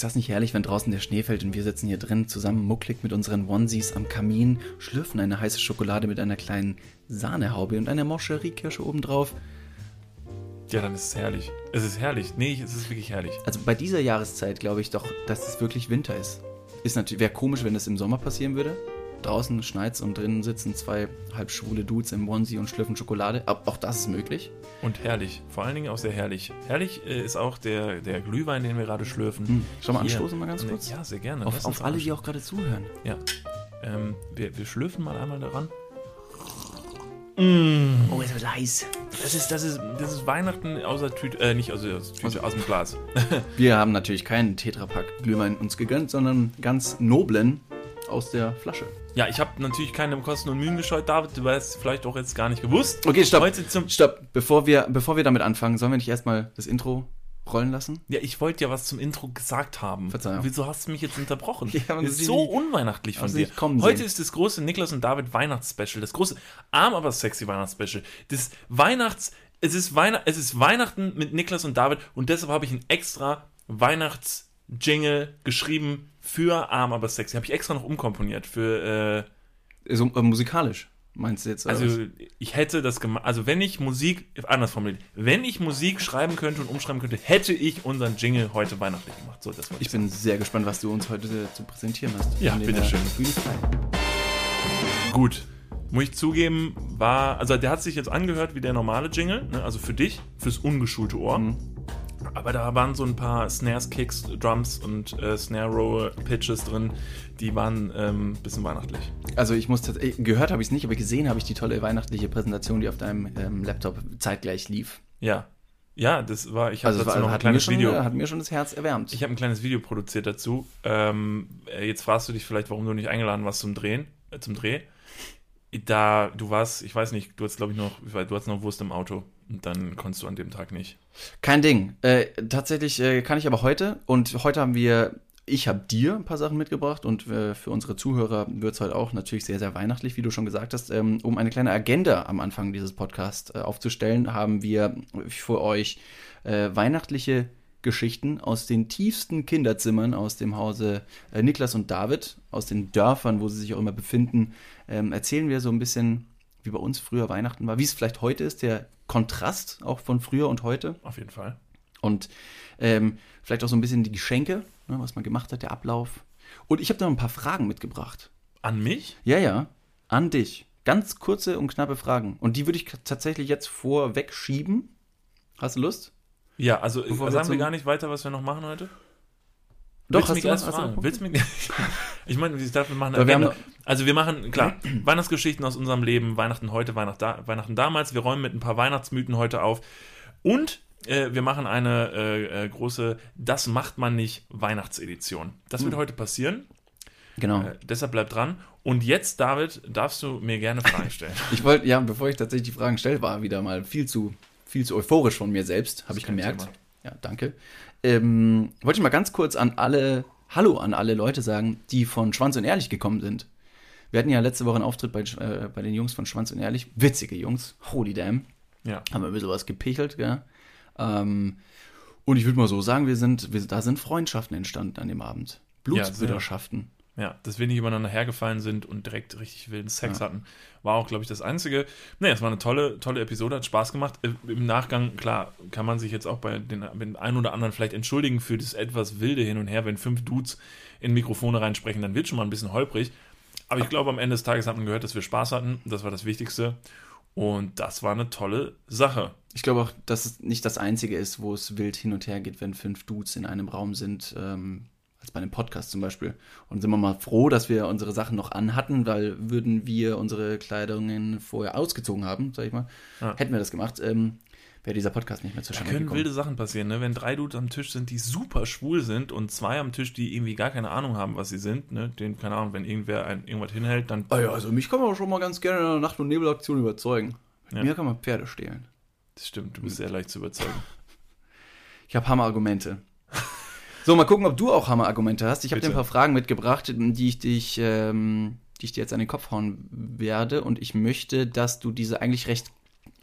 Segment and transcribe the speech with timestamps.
[0.00, 2.64] Ist das nicht herrlich, wenn draußen der Schnee fällt und wir sitzen hier drin zusammen
[2.64, 7.86] mucklig mit unseren Onesies am Kamin, schlürfen eine heiße Schokolade mit einer kleinen Sahnehaube und
[7.86, 9.34] einer Moscherie-Kirsche obendrauf?
[10.70, 11.50] Ja, dann ist es herrlich.
[11.74, 12.32] Es ist herrlich.
[12.38, 13.32] Nee, es ist wirklich herrlich.
[13.44, 16.40] Also bei dieser Jahreszeit glaube ich doch, dass es wirklich Winter ist.
[16.82, 18.74] Ist natürlich, wäre komisch, wenn das im Sommer passieren würde.
[19.22, 23.42] Draußen schneit's und drinnen sitzen zwei halb schwule Dudes im Onesie und schlürfen Schokolade.
[23.46, 24.50] Aber auch das ist möglich.
[24.82, 25.42] Und herrlich.
[25.48, 26.52] Vor allen Dingen auch sehr herrlich.
[26.66, 29.46] Herrlich äh, ist auch der, der Glühwein, den wir gerade schlürfen.
[29.46, 29.64] Hm.
[29.80, 30.12] Schau mal Hier.
[30.12, 30.90] anstoßen mal ganz kurz.
[30.90, 31.46] Ja, sehr gerne.
[31.46, 32.84] auf auf alle, die auch gerade zuhören.
[33.04, 33.16] Ja.
[33.82, 35.68] Ähm, wir, wir schlürfen mal einmal daran.
[37.40, 38.86] Oh, es wird heiß.
[39.22, 42.44] Das ist, das ist, das ist Weihnachten aus der Tüte, äh, nicht aus der Tüte,
[42.44, 42.98] aus dem Glas.
[43.56, 47.62] Wir haben natürlich keinen Tetrapack Glühwein uns gegönnt, sondern ganz noblen
[48.10, 48.84] aus der Flasche.
[49.14, 52.34] Ja, ich habe natürlich keine Kosten und Mühen gescheut, David, du weißt vielleicht auch jetzt
[52.34, 53.06] gar nicht gewusst.
[53.06, 53.42] Okay, stopp.
[53.42, 54.20] Heute zum, Stopp.
[54.32, 57.08] Bevor wir, bevor wir damit anfangen, sollen wir nicht erstmal das Intro
[57.50, 58.00] rollen lassen?
[58.08, 60.10] ja, ich wollte ja was zum Intro gesagt haben.
[60.10, 60.44] Verzeihung.
[60.44, 61.68] Wieso hast du mich jetzt unterbrochen?
[61.88, 63.46] Ja, das ist so nie- unweihnachtlich von dir.
[63.48, 64.06] nicht Heute sehen.
[64.06, 66.36] ist das große Niklas und David Weihnachtsspecial, das große
[66.70, 68.04] arm aber sexy Weihnachtsspecial.
[68.28, 72.64] Das Weihnachts es ist Weihnacht es ist Weihnachten mit Niklas und David und deshalb habe
[72.64, 77.36] ich ein extra Weihnachts-Jingle geschrieben für arm aber sexy.
[77.36, 79.26] Habe ich extra noch umkomponiert für
[79.86, 81.66] äh, So äh, musikalisch, meinst du jetzt?
[81.66, 82.08] Also was?
[82.38, 86.60] ich hätte das gemacht, also wenn ich Musik, anders formuliert, wenn ich Musik schreiben könnte
[86.60, 89.42] und umschreiben könnte, hätte ich unseren Jingle heute weihnachtlich gemacht.
[89.42, 92.40] So, das wollte ich bin sehr gespannt, was du uns heute äh, zu präsentieren hast.
[92.40, 93.00] Ja, dem bitteschön.
[95.12, 95.46] Gut.
[95.92, 99.64] Muss ich zugeben, war, also der hat sich jetzt angehört wie der normale Jingle, ne?
[99.64, 101.40] also für dich, fürs ungeschulte Ohr.
[101.40, 101.56] Mhm.
[102.34, 106.92] Aber da waren so ein paar Snares, Kicks, Drums und äh, Snare Roll Pitches drin,
[107.40, 109.12] die waren ähm, bisschen weihnachtlich.
[109.36, 111.80] Also ich muss tatsächlich, gehört habe ich es nicht, aber gesehen habe ich die tolle
[111.82, 115.00] weihnachtliche Präsentation, die auf deinem ähm, Laptop zeitgleich lief.
[115.20, 115.48] Ja.
[115.96, 117.92] Ja, das war, ich habe Also dazu war, noch ein kleines schon, Video.
[118.02, 119.12] hat mir schon das Herz erwärmt.
[119.12, 120.66] Ich habe ein kleines Video produziert dazu.
[120.84, 124.38] Ähm, äh, jetzt fragst du dich vielleicht, warum du nicht eingeladen warst zum Drehen, äh,
[124.38, 124.80] zum Dreh.
[125.86, 128.80] Da du warst, ich weiß nicht, du hast glaube ich noch, du hast noch Wurst
[128.80, 130.98] im Auto und dann konntest du an dem Tag nicht.
[131.42, 131.94] Kein Ding.
[132.02, 136.24] Äh, tatsächlich äh, kann ich aber heute und heute haben wir, ich habe dir ein
[136.24, 139.74] paar Sachen mitgebracht und äh, für unsere Zuhörer wird es heute auch natürlich sehr, sehr
[139.74, 140.90] weihnachtlich, wie du schon gesagt hast.
[140.90, 144.96] Ähm, um eine kleine Agenda am Anfang dieses Podcasts äh, aufzustellen, haben wir
[145.28, 146.00] für euch
[146.42, 147.48] äh, weihnachtliche
[147.82, 151.02] Geschichten aus den tiefsten Kinderzimmern aus dem Hause
[151.32, 154.52] äh, Niklas und David, aus den Dörfern, wo sie sich auch immer befinden,
[154.88, 156.26] ähm, erzählen wir so ein bisschen,
[156.62, 160.20] wie bei uns früher Weihnachten war, wie es vielleicht heute ist, der Kontrast auch von
[160.20, 160.94] früher und heute.
[161.02, 161.58] Auf jeden Fall.
[162.00, 162.28] Und
[162.78, 166.24] ähm, vielleicht auch so ein bisschen die Geschenke, ne, was man gemacht hat, der Ablauf.
[166.68, 168.30] Und ich habe da noch ein paar Fragen mitgebracht.
[168.62, 169.16] An mich?
[169.24, 169.68] Ja, ja,
[170.08, 170.66] an dich.
[170.84, 172.36] Ganz kurze und knappe Fragen.
[172.40, 174.88] Und die würde ich tatsächlich jetzt vorweg schieben.
[175.58, 176.12] Hast du Lust?
[176.62, 178.88] Ja, also Bevor wir sagen wir zum- gar nicht weiter, was wir noch machen heute?
[180.08, 181.42] Doch, Willst du hast mich du- erst Willst du mich
[182.26, 183.54] Ich meine, ich darf, wir machen Aber wir
[183.84, 188.12] Also wir machen, klar, Weihnachtsgeschichten aus unserem Leben, Weihnachten heute, Weihnacht da, Weihnachten damals.
[188.12, 189.80] Wir räumen mit ein paar Weihnachtsmythen heute auf.
[190.42, 195.52] Und äh, wir machen eine äh, äh, große Das macht man nicht Weihnachtsedition.
[195.68, 196.64] Das wird heute passieren.
[197.38, 197.62] Genau.
[197.62, 198.58] Äh, deshalb bleib dran.
[198.82, 201.32] Und jetzt, David, darfst du mir gerne Fragen stellen.
[201.52, 204.34] Ich wollte, ja, bevor ich tatsächlich die Fragen stelle, war wieder mal viel zu,
[204.70, 206.60] viel zu euphorisch von mir selbst, habe ich gemerkt.
[206.60, 206.72] Thema.
[207.02, 207.54] Ja, danke.
[208.02, 212.32] Ähm, wollte ich mal ganz kurz an alle, Hallo an alle Leute sagen, die von
[212.32, 213.46] Schwanz und Ehrlich gekommen sind.
[214.10, 216.58] Wir hatten ja letzte Woche einen Auftritt bei, äh, bei den Jungs von Schwanz und
[216.58, 216.86] Ehrlich.
[216.94, 217.76] Witzige Jungs.
[217.92, 218.44] Holy damn.
[218.84, 219.02] ja.
[219.12, 220.42] Haben wir ein bisschen was gepichelt, gell?
[220.98, 221.58] Ähm,
[222.24, 225.20] und ich würde mal so sagen, wir sind, wir, da sind Freundschaften entstanden an dem
[225.20, 225.60] Abend.
[225.82, 226.78] Blutsbrüderschaften.
[226.78, 226.99] Ja,
[227.42, 230.44] dass wir nicht übereinander hergefallen sind und direkt richtig wilden Sex hatten,
[230.82, 231.86] war auch, glaube ich, das Einzige.
[232.18, 234.14] Nee, es war eine tolle, tolle Episode, hat Spaß gemacht.
[234.22, 237.72] Äh, Im Nachgang, klar, kann man sich jetzt auch bei den, den einen oder anderen
[237.72, 239.84] vielleicht entschuldigen für das etwas wilde Hin und Her.
[239.84, 240.58] Wenn fünf Dudes
[241.00, 243.12] in Mikrofone reinsprechen, dann wird schon mal ein bisschen holprig.
[243.68, 245.80] Aber ich glaube, am Ende des Tages hat man gehört, dass wir Spaß hatten.
[245.84, 246.76] Das war das Wichtigste.
[247.34, 249.32] Und das war eine tolle Sache.
[249.54, 252.40] Ich glaube auch, dass es nicht das Einzige ist, wo es wild hin und her
[252.40, 254.86] geht, wenn fünf Dudes in einem Raum sind, ähm,
[255.20, 256.34] als bei einem Podcast zum Beispiel.
[256.68, 260.58] Und sind wir mal froh, dass wir unsere Sachen noch anhatten, weil würden wir unsere
[260.58, 262.86] Kleidungen vorher ausgezogen haben, sag ich mal,
[263.20, 263.36] Ja.
[263.36, 264.38] hätten wir das gemacht, ähm,
[264.82, 266.16] wäre dieser Podcast nicht mehr Da zustande können gekommen.
[266.16, 267.02] wilde Sachen passieren, ne?
[267.02, 270.34] Wenn drei Dudes am Tisch sind, die super schwul sind und zwei am Tisch, die
[270.34, 272.08] irgendwie gar keine Ahnung haben, was sie sind, ne?
[272.18, 274.24] Den, keine Ahnung, wenn irgendwer ein, irgendwas hinhält, dann.
[274.30, 276.78] Ah ja, also mich kann man schon mal ganz gerne in einer Nacht- und Nebelaktion
[276.78, 277.34] überzeugen.
[277.66, 277.84] Mit Ja.
[277.84, 278.86] mir kann man Pferde stehlen.
[279.34, 280.72] Das stimmt, du bist sehr leicht zu überzeugen.
[282.08, 283.02] Ich habe Hammerargumente.
[284.10, 285.64] So, mal gucken, ob du auch Hammerargumente hast.
[285.64, 289.12] Ich habe dir ein paar Fragen mitgebracht, die ich dich, ähm, die ich dir jetzt
[289.12, 290.64] an den Kopf hauen werde.
[290.64, 292.72] Und ich möchte, dass du diese eigentlich recht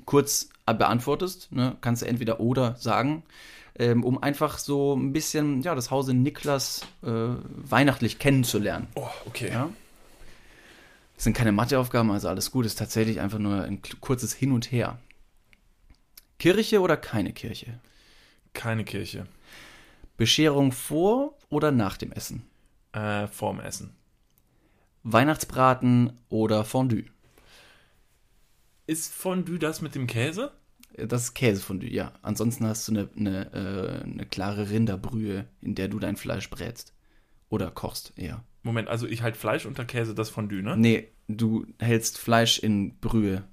[0.05, 1.51] kurz beantwortest.
[1.51, 1.75] Ne?
[1.81, 3.23] Kannst du entweder oder sagen.
[3.77, 8.87] ähm, um einfach so ein bisschen ja, das Hause Niklas äh, weihnachtlich kennenzulernen.
[8.95, 9.49] Oh, okay.
[9.51, 9.69] Ja?
[11.15, 12.65] Das sind keine Matheaufgaben, also alles gut.
[12.65, 14.99] Es ist tatsächlich einfach nur ein kurzes Hin und Her.
[16.39, 17.79] Kirche oder keine Kirche?
[18.53, 19.27] Keine Kirche.
[20.17, 22.43] Bescherung vor oder nach dem Essen?
[22.91, 23.95] Äh, vorm Essen.
[25.03, 27.05] Weihnachtsbraten oder Fondue?
[28.87, 30.51] Ist Fondue das mit dem Käse?
[30.97, 32.13] Das ist Käsefondue, ja.
[32.23, 36.93] Ansonsten hast du eine, eine, äh, eine klare Rinderbrühe, in der du dein Fleisch brätst.
[37.49, 38.43] Oder kochst, eher.
[38.63, 40.75] Moment, also ich halt Fleisch unter Käse, das Fondue, ne?
[40.75, 43.43] Nee, du hältst Fleisch in Brühe.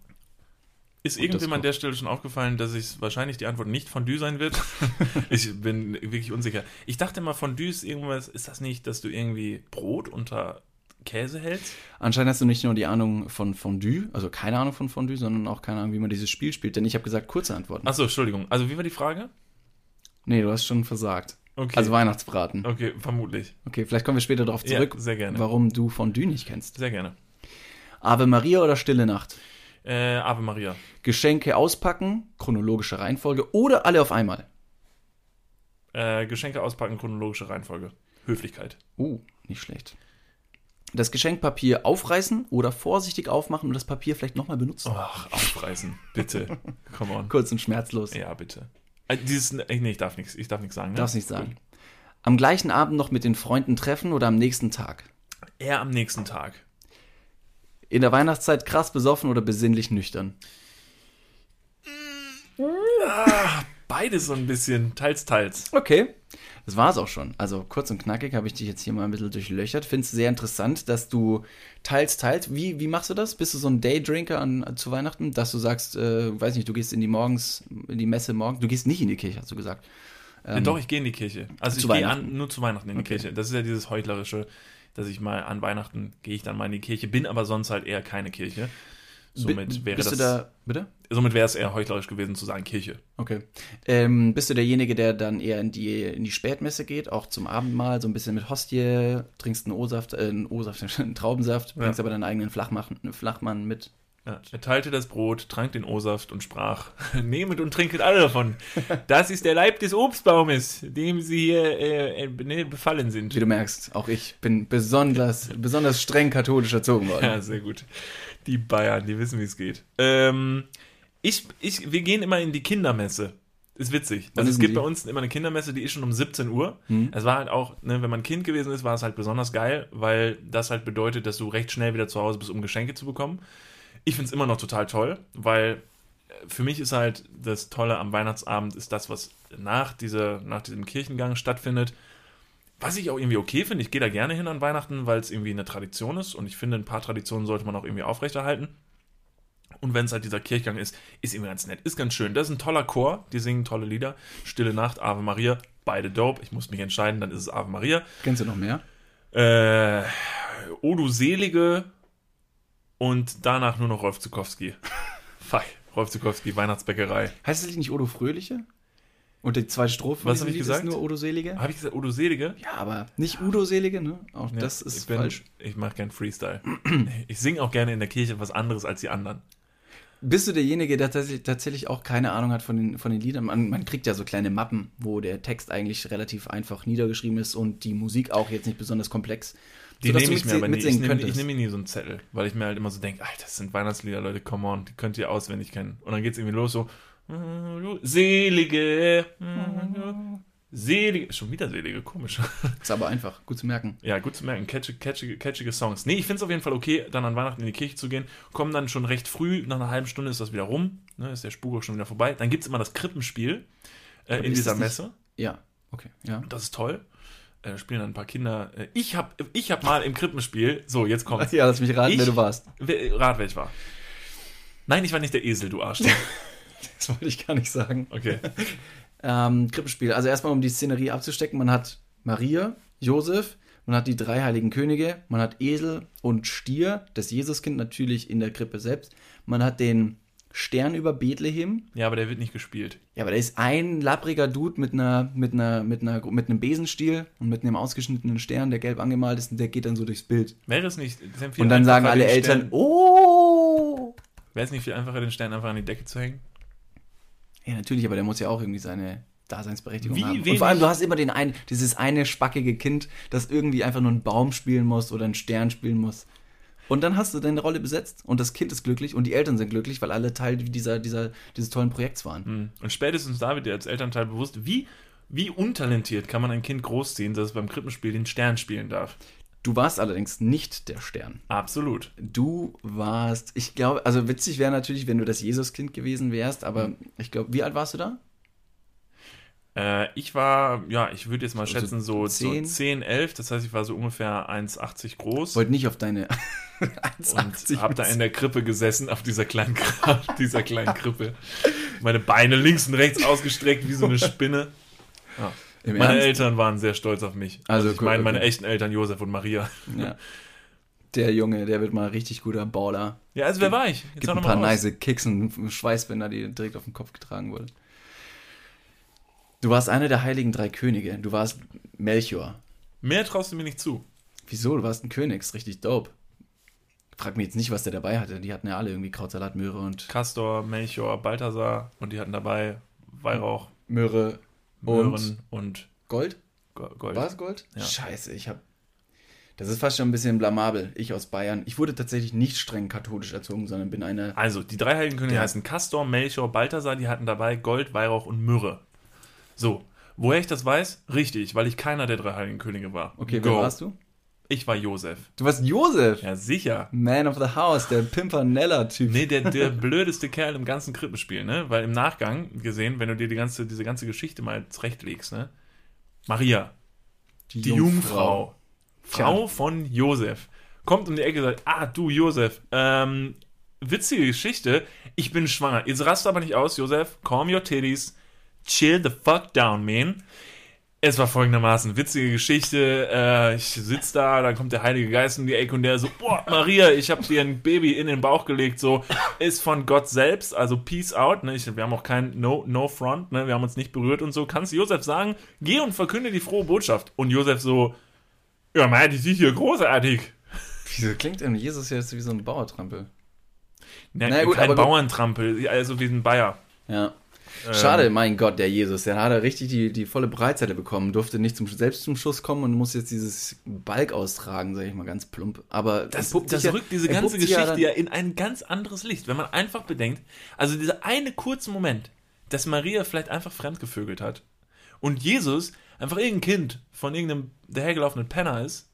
[1.07, 4.39] Ist irgendjemand an der Stelle schon aufgefallen, dass es wahrscheinlich die Antwort nicht Fondue sein
[4.39, 4.59] wird?
[5.31, 6.65] ich bin wirklich unsicher.
[6.87, 10.63] Ich dachte mal, Fondue ist irgendwas, ist das nicht, dass du irgendwie Brot unter
[11.05, 11.75] Käse hältst?
[11.99, 15.47] Anscheinend hast du nicht nur die Ahnung von Fondue, also keine Ahnung von Fondue, sondern
[15.47, 16.75] auch keine Ahnung, wie man dieses Spiel spielt.
[16.77, 17.87] Denn ich habe gesagt, kurze Antworten.
[17.87, 18.47] Achso, Entschuldigung.
[18.49, 19.29] Also wie war die Frage?
[20.25, 21.37] Nee, du hast schon versagt.
[21.57, 21.77] Okay.
[21.77, 22.65] Also Weihnachtsbraten.
[22.65, 23.55] okay, vermutlich.
[23.67, 25.39] Okay, vielleicht kommen wir später darauf zurück, Ja, sehr gerne.
[25.39, 26.79] warum du Fondue nicht kennst.
[26.79, 27.15] Sehr gerne.
[28.01, 29.37] Ave Maria oder Stille Nacht?
[29.85, 30.77] Äh, Ave Maria.
[31.03, 34.49] Geschenke auspacken, chronologische Reihenfolge oder alle auf einmal?
[35.93, 37.93] Äh, Geschenke auspacken, chronologische Reihenfolge.
[38.27, 38.79] Höflichkeit.
[38.97, 39.97] Uh, nicht schlecht.
[40.95, 44.93] Das Geschenkpapier aufreißen oder vorsichtig aufmachen und das Papier vielleicht nochmal benutzen.
[44.95, 45.99] Ach, aufreißen.
[46.15, 46.59] Bitte.
[46.97, 47.29] Come on.
[47.29, 48.15] Kurz und schmerzlos.
[48.15, 48.69] Ja, bitte.
[49.09, 50.35] Äh, dieses, äh, nee, ich darf nichts.
[50.35, 50.93] Ich darf nichts sagen.
[50.93, 50.97] Ne?
[50.97, 51.57] Darfst nicht sagen.
[52.23, 55.05] Am gleichen Abend noch mit den Freunden treffen oder am nächsten Tag?
[55.59, 56.65] Eher am nächsten Tag.
[57.89, 60.35] In der Weihnachtszeit krass besoffen oder besinnlich nüchtern?
[63.89, 64.95] Beides so ein bisschen.
[64.95, 65.73] Teils, teils.
[65.73, 66.09] Okay.
[66.67, 67.35] Das war's auch schon.
[67.37, 69.85] Also kurz und knackig habe ich dich jetzt hier mal ein bisschen durchlöchert.
[69.85, 71.45] Finde es sehr interessant, dass du
[71.83, 72.55] teils, teils.
[72.55, 73.35] Wie, wie machst du das?
[73.35, 76.73] Bist du so ein Daydrinker an, zu Weihnachten, dass du sagst, äh, weiß nicht, du
[76.73, 78.61] gehst in die morgens, in die Messe morgen.
[78.61, 79.85] Du gehst nicht in die Kirche, hast du gesagt.
[80.47, 81.49] Ja, Doch, ich gehe in die Kirche.
[81.61, 83.17] Also Zu ich gehe nur zu Weihnachten in die Okay.
[83.17, 83.33] Kirche.
[83.33, 84.47] Das ist ja dieses heuchlerische,
[84.95, 87.71] dass ich mal an Weihnachten gehe ich dann mal in die Kirche, bin aber sonst
[87.71, 88.69] halt eher keine Kirche.
[89.37, 90.87] Somit wäre bist das, du da, bitte?
[91.11, 93.01] somit wäre es eher heuchlerisch gewesen zu sagen Kirche.
[93.17, 93.41] Okay.
[93.85, 97.49] Ähm, bist du derjenige, der dann eher in die, in die Spätmesse geht, auch zum
[97.49, 101.99] Abendmahl, so ein bisschen mit Hostie, trinkst einen O-Saft, äh, einen O-Saft, einen Traubensaft, bringst
[101.99, 103.91] aber deinen eigenen Flachmann, Flachmann mit.
[104.27, 106.91] Ja, er teilte das Brot, trank den O-Saft und sprach:
[107.23, 108.57] Nehmet und trinket alle davon.
[109.07, 113.35] Das ist der Leib des Obstbaumes, dem sie hier äh, äh, ne, befallen sind.
[113.35, 117.25] Wie du merkst, auch ich bin besonders, besonders streng katholisch erzogen worden.
[117.25, 117.85] Ja, sehr gut.
[118.47, 119.85] Die Bayern, die wissen, wie es geht.
[119.99, 120.65] Ähm,
[121.21, 123.33] ich, ich, wir gehen immer in die Kindermesse.
[123.77, 124.31] Ist witzig.
[124.35, 124.87] Wann Also es gibt bei die?
[124.87, 126.79] uns immer eine Kindermesse, die ist schon um 17 Uhr.
[126.87, 127.09] Hm.
[127.13, 129.89] Es war halt auch, ne, wenn man Kind gewesen ist, war es halt besonders geil,
[129.91, 133.05] weil das halt bedeutet, dass du recht schnell wieder zu Hause bist, um Geschenke zu
[133.05, 133.41] bekommen.
[134.05, 135.83] Ich finde es immer noch total toll, weil
[136.29, 140.63] äh, für mich ist halt das Tolle am Weihnachtsabend ist das, was nach, dieser, nach
[140.63, 141.95] diesem Kirchengang stattfindet.
[142.81, 145.31] Was ich auch irgendwie okay finde, ich gehe da gerne hin an Weihnachten, weil es
[145.31, 148.69] irgendwie eine Tradition ist und ich finde, ein paar Traditionen sollte man auch irgendwie aufrechterhalten.
[149.81, 152.35] Und wenn es halt dieser Kirchgang ist, ist irgendwie ganz nett, ist ganz schön.
[152.35, 154.17] Das ist ein toller Chor, die singen tolle Lieder.
[154.45, 156.43] Stille Nacht, Ave Maria, beide dope.
[156.43, 158.03] Ich muss mich entscheiden, dann ist es Ave Maria.
[158.23, 158.81] Kennst du noch mehr?
[159.33, 160.05] Äh,
[160.81, 161.85] O du Selige
[162.99, 164.75] und danach nur noch Rolf Zukowski.
[165.41, 165.65] Fuck,
[165.97, 167.31] Rolf Zukowski, Weihnachtsbäckerei.
[167.47, 168.61] Heißt es nicht Odo Fröhliche?
[169.43, 170.85] Und die zweite Strophe Was von hab diesem ich Lied gesagt?
[170.85, 171.59] ist nur Odo Selige?
[171.59, 172.55] Habe ich gesagt O du Selige?
[172.63, 174.19] Ja, aber nicht Udo Selige, ne?
[174.33, 175.45] Auch Ja, das ist ich bin, falsch.
[175.59, 176.63] Ich mache gern Freestyle.
[177.29, 179.43] ich singe auch gerne in der Kirche was anderes als die anderen.
[180.27, 183.45] Bist du derjenige, der tatsächlich, auch keine Ahnung hat von den, von den Liedern?
[183.45, 187.55] Man, man kriegt ja so kleine Mappen, wo der Text eigentlich relativ einfach niedergeschrieben ist
[187.55, 189.55] und die Musik auch jetzt nicht besonders komplex.
[190.03, 190.79] Die nehme ich mir aber nie.
[190.79, 193.01] Ich nehme, ich nehme mir nie so einen Zettel, weil ich mir halt immer so
[193.01, 195.99] denke, Alter, das sind Weihnachtslieder, Leute, come on, die könnt ihr auswendig kennen.
[196.05, 196.89] Und dann geht es irgendwie los so,
[198.03, 199.27] Selige,
[200.77, 202.41] Selige, schon wieder Selige, komisch.
[202.83, 203.97] Ist aber einfach, gut zu merken.
[204.03, 206.05] Ja, gut zu merken, catchige, catchige, catchige Songs.
[206.05, 208.09] Nee, ich finde es auf jeden Fall okay, dann an Weihnachten in die Kirche zu
[208.09, 208.25] gehen.
[208.53, 211.45] Kommen dann schon recht früh, nach einer halben Stunde ist das wieder rum, ne, ist
[211.45, 212.35] der Spuk auch schon wieder vorbei.
[212.35, 213.65] Dann gibt es immer das Krippenspiel
[214.27, 215.13] äh, in dieser Messe.
[215.37, 215.59] Ja,
[215.93, 216.43] okay, ja.
[216.49, 217.05] Das ist toll.
[217.63, 218.73] Äh, spielen dann ein paar Kinder.
[218.77, 221.53] Äh, ich habe ich hab mal im Krippenspiel, so, jetzt kommt's.
[221.53, 222.67] Ja, lass mich raten, Ich- wer du warst.
[222.81, 223.71] Wer, rat, wer ich war.
[224.87, 226.03] Nein, ich war nicht der Esel, du Arsch.
[226.99, 228.07] Das wollte ich gar nicht sagen.
[228.11, 228.39] Okay.
[229.25, 230.13] Ähm, Krippenspiel.
[230.13, 234.71] Also erstmal, um die Szenerie abzustecken, man hat Maria, Josef, man hat die drei heiligen
[234.71, 239.15] Könige, man hat Esel und Stier, das Jesuskind natürlich in der Krippe selbst.
[239.47, 240.19] Man hat den
[240.53, 241.83] Stern über Bethlehem.
[241.95, 242.99] Ja, aber der wird nicht gespielt.
[243.17, 246.61] Ja, aber da ist ein lappriger Dude mit einer, mit einer, mit einer, mit einem
[246.61, 250.05] Besenstiel und mit einem ausgeschnittenen Stern, der gelb angemalt ist und der geht dann so
[250.05, 250.55] durchs Bild.
[250.67, 251.19] Wäre es nicht.
[251.59, 254.15] Und dann sagen alle Eltern, Stern, oh!
[254.55, 256.41] Wäre es nicht viel einfacher, den Stern einfach an die Decke zu hängen?
[257.65, 260.43] Ja, natürlich, aber der muss ja auch irgendwie seine Daseinsberechtigung Wie haben.
[260.43, 264.01] Und vor allem, du hast immer den einen, dieses eine spackige Kind, das irgendwie einfach
[264.01, 266.27] nur einen Baum spielen muss oder einen Stern spielen muss.
[266.89, 269.57] Und dann hast du deine Rolle besetzt und das Kind ist glücklich und die Eltern
[269.57, 272.45] sind glücklich, weil alle Teil dieser, dieser, dieses tollen Projekts waren.
[272.45, 272.71] Hm.
[272.83, 274.87] Und spätestens da wird dir als Elternteil bewusst, wie,
[275.31, 279.17] wie untalentiert kann man ein Kind großziehen, dass es beim Krippenspiel den Stern spielen darf.
[279.65, 281.41] Du warst allerdings nicht der Stern.
[281.49, 282.13] Absolut.
[282.19, 286.89] Du warst, ich glaube, also witzig wäre natürlich, wenn du das Jesuskind gewesen wärst, aber
[286.89, 286.97] Mhm.
[287.19, 288.19] ich glaube, wie alt warst du da?
[289.77, 292.65] Äh, ich war, ja, ich würde jetzt mal So schätzen, so, so 10?
[292.65, 293.35] 10, 11.
[293.35, 295.57] Das heißt, ich war so ungefähr 1,80 groß.
[295.57, 296.29] Wollte nicht auf deine
[296.81, 296.91] und
[297.25, 301.35] 1,80 habe da in der Krippe gesessen, auf dieser kleinen, auf dieser kleinen Krippe.
[302.03, 304.69] Meine Beine links und rechts ausgestreckt wie so eine Spinne.
[305.85, 306.27] Im Meine Ernst?
[306.27, 307.61] Eltern waren sehr stolz auf mich.
[307.69, 309.69] Also Also, ich meine, meine echten Eltern, Josef und Maria.
[309.97, 310.17] Ja.
[311.15, 313.21] Der Junge, der wird mal richtig guter Baller.
[313.35, 314.03] Ja, also wer war ich?
[314.15, 317.71] Jetzt Gibt ein paar nice Kicks und Schweißbänder, die direkt auf den Kopf getragen wurden.
[319.61, 321.17] Du warst einer der heiligen drei Könige.
[321.19, 321.61] Du warst
[321.97, 322.59] Melchior.
[323.01, 324.05] Mehr traust du mir nicht zu.
[324.49, 324.77] Wieso?
[324.77, 325.41] Du warst ein König.
[325.41, 326.11] Ist richtig dope.
[327.17, 328.41] Frag mich jetzt nicht, was der dabei hatte.
[328.41, 332.79] Die hatten ja alle irgendwie Krautsalat, Möhre und Castor, Melchior, Balthasar und die hatten dabei
[333.23, 334.41] Weihrauch, Möhre
[334.85, 336.37] Möhren und Gold.
[336.75, 337.17] Go- Gold.
[337.17, 337.65] War es Gold?
[337.77, 337.83] Ja.
[337.83, 338.61] Scheiße, ich hab.
[339.57, 340.91] Das ist fast schon ein bisschen blamabel.
[340.97, 341.63] Ich aus Bayern.
[341.67, 344.37] Ich wurde tatsächlich nicht streng katholisch erzogen, sondern bin eine.
[344.37, 345.43] Also, die drei heiligen Könige Ja.
[345.43, 348.81] heißen Castor, Melchior, Balthasar, die hatten dabei Gold, Weihrauch und Myrrhe.
[349.55, 349.85] So,
[350.17, 351.05] woher ich das weiß?
[351.15, 353.15] Richtig, weil ich keiner der drei heiligen Könige war.
[353.17, 353.51] Okay, Go.
[353.51, 353.93] wer warst du?
[354.49, 355.19] Ich war Josef.
[355.37, 356.23] Du warst Josef.
[356.23, 356.89] Ja, sicher.
[356.93, 359.11] Man of the House, der Pimpernella-Typ.
[359.11, 361.71] Nee, der, der blödeste Kerl im ganzen Krippenspiel, ne?
[361.71, 365.49] Weil im Nachgang gesehen, wenn du dir die ganze, diese ganze Geschichte mal zurechtlegst, ne?
[366.27, 366.73] Maria,
[367.53, 368.55] die Jungfrau,
[369.03, 370.49] Frau von Josef,
[370.85, 373.35] kommt um die Ecke und sagt, ah, du Josef, ähm,
[373.81, 374.87] witzige Geschichte,
[375.17, 375.87] ich bin schwanger.
[375.87, 378.17] Jetzt rast aber nicht aus, Josef, calm your titties,
[378.67, 380.23] chill the fuck down, man.
[381.07, 385.47] Es war folgendermaßen, witzige Geschichte, äh, ich sitz da, dann kommt der Heilige Geist um
[385.47, 388.47] die Ecke und der so, boah, Maria, ich hab dir ein Baby in den Bauch
[388.47, 389.05] gelegt, so,
[389.39, 392.89] ist von Gott selbst, also peace out, ne, ich, wir haben auch kein no, no
[392.89, 396.33] front, ne, wir haben uns nicht berührt und so, kannst Josef sagen, geh und verkünde
[396.33, 397.13] die frohe Botschaft.
[397.17, 397.95] Und Josef so,
[398.75, 400.23] ja, man, die sieht hier großartig.
[400.97, 403.11] Wieso klingt denn Jesus jetzt wie so ein Bauertrampel?
[404.15, 404.75] Ne, Na gut, kein.
[404.75, 406.57] Bauerntrampel, also wie ein Bayer.
[406.89, 407.13] Ja.
[407.67, 411.13] Ähm, Schade, mein Gott, der Jesus, der hat er richtig die, die volle Breitseite bekommen,
[411.13, 414.95] durfte nicht zum, selbst zum Schuss kommen und muss jetzt dieses Balk austragen, sage ich
[414.95, 415.63] mal ganz plump.
[415.69, 419.47] Aber Das, das rückt diese ganze Geschichte ja in ein ganz anderes Licht, wenn man
[419.47, 420.23] einfach bedenkt,
[420.57, 422.11] also dieser eine kurze Moment,
[422.49, 424.43] dass Maria vielleicht einfach fremdgevögelt hat
[425.01, 428.89] und Jesus einfach irgendein Kind von irgendeinem dahergelaufenen Penner ist.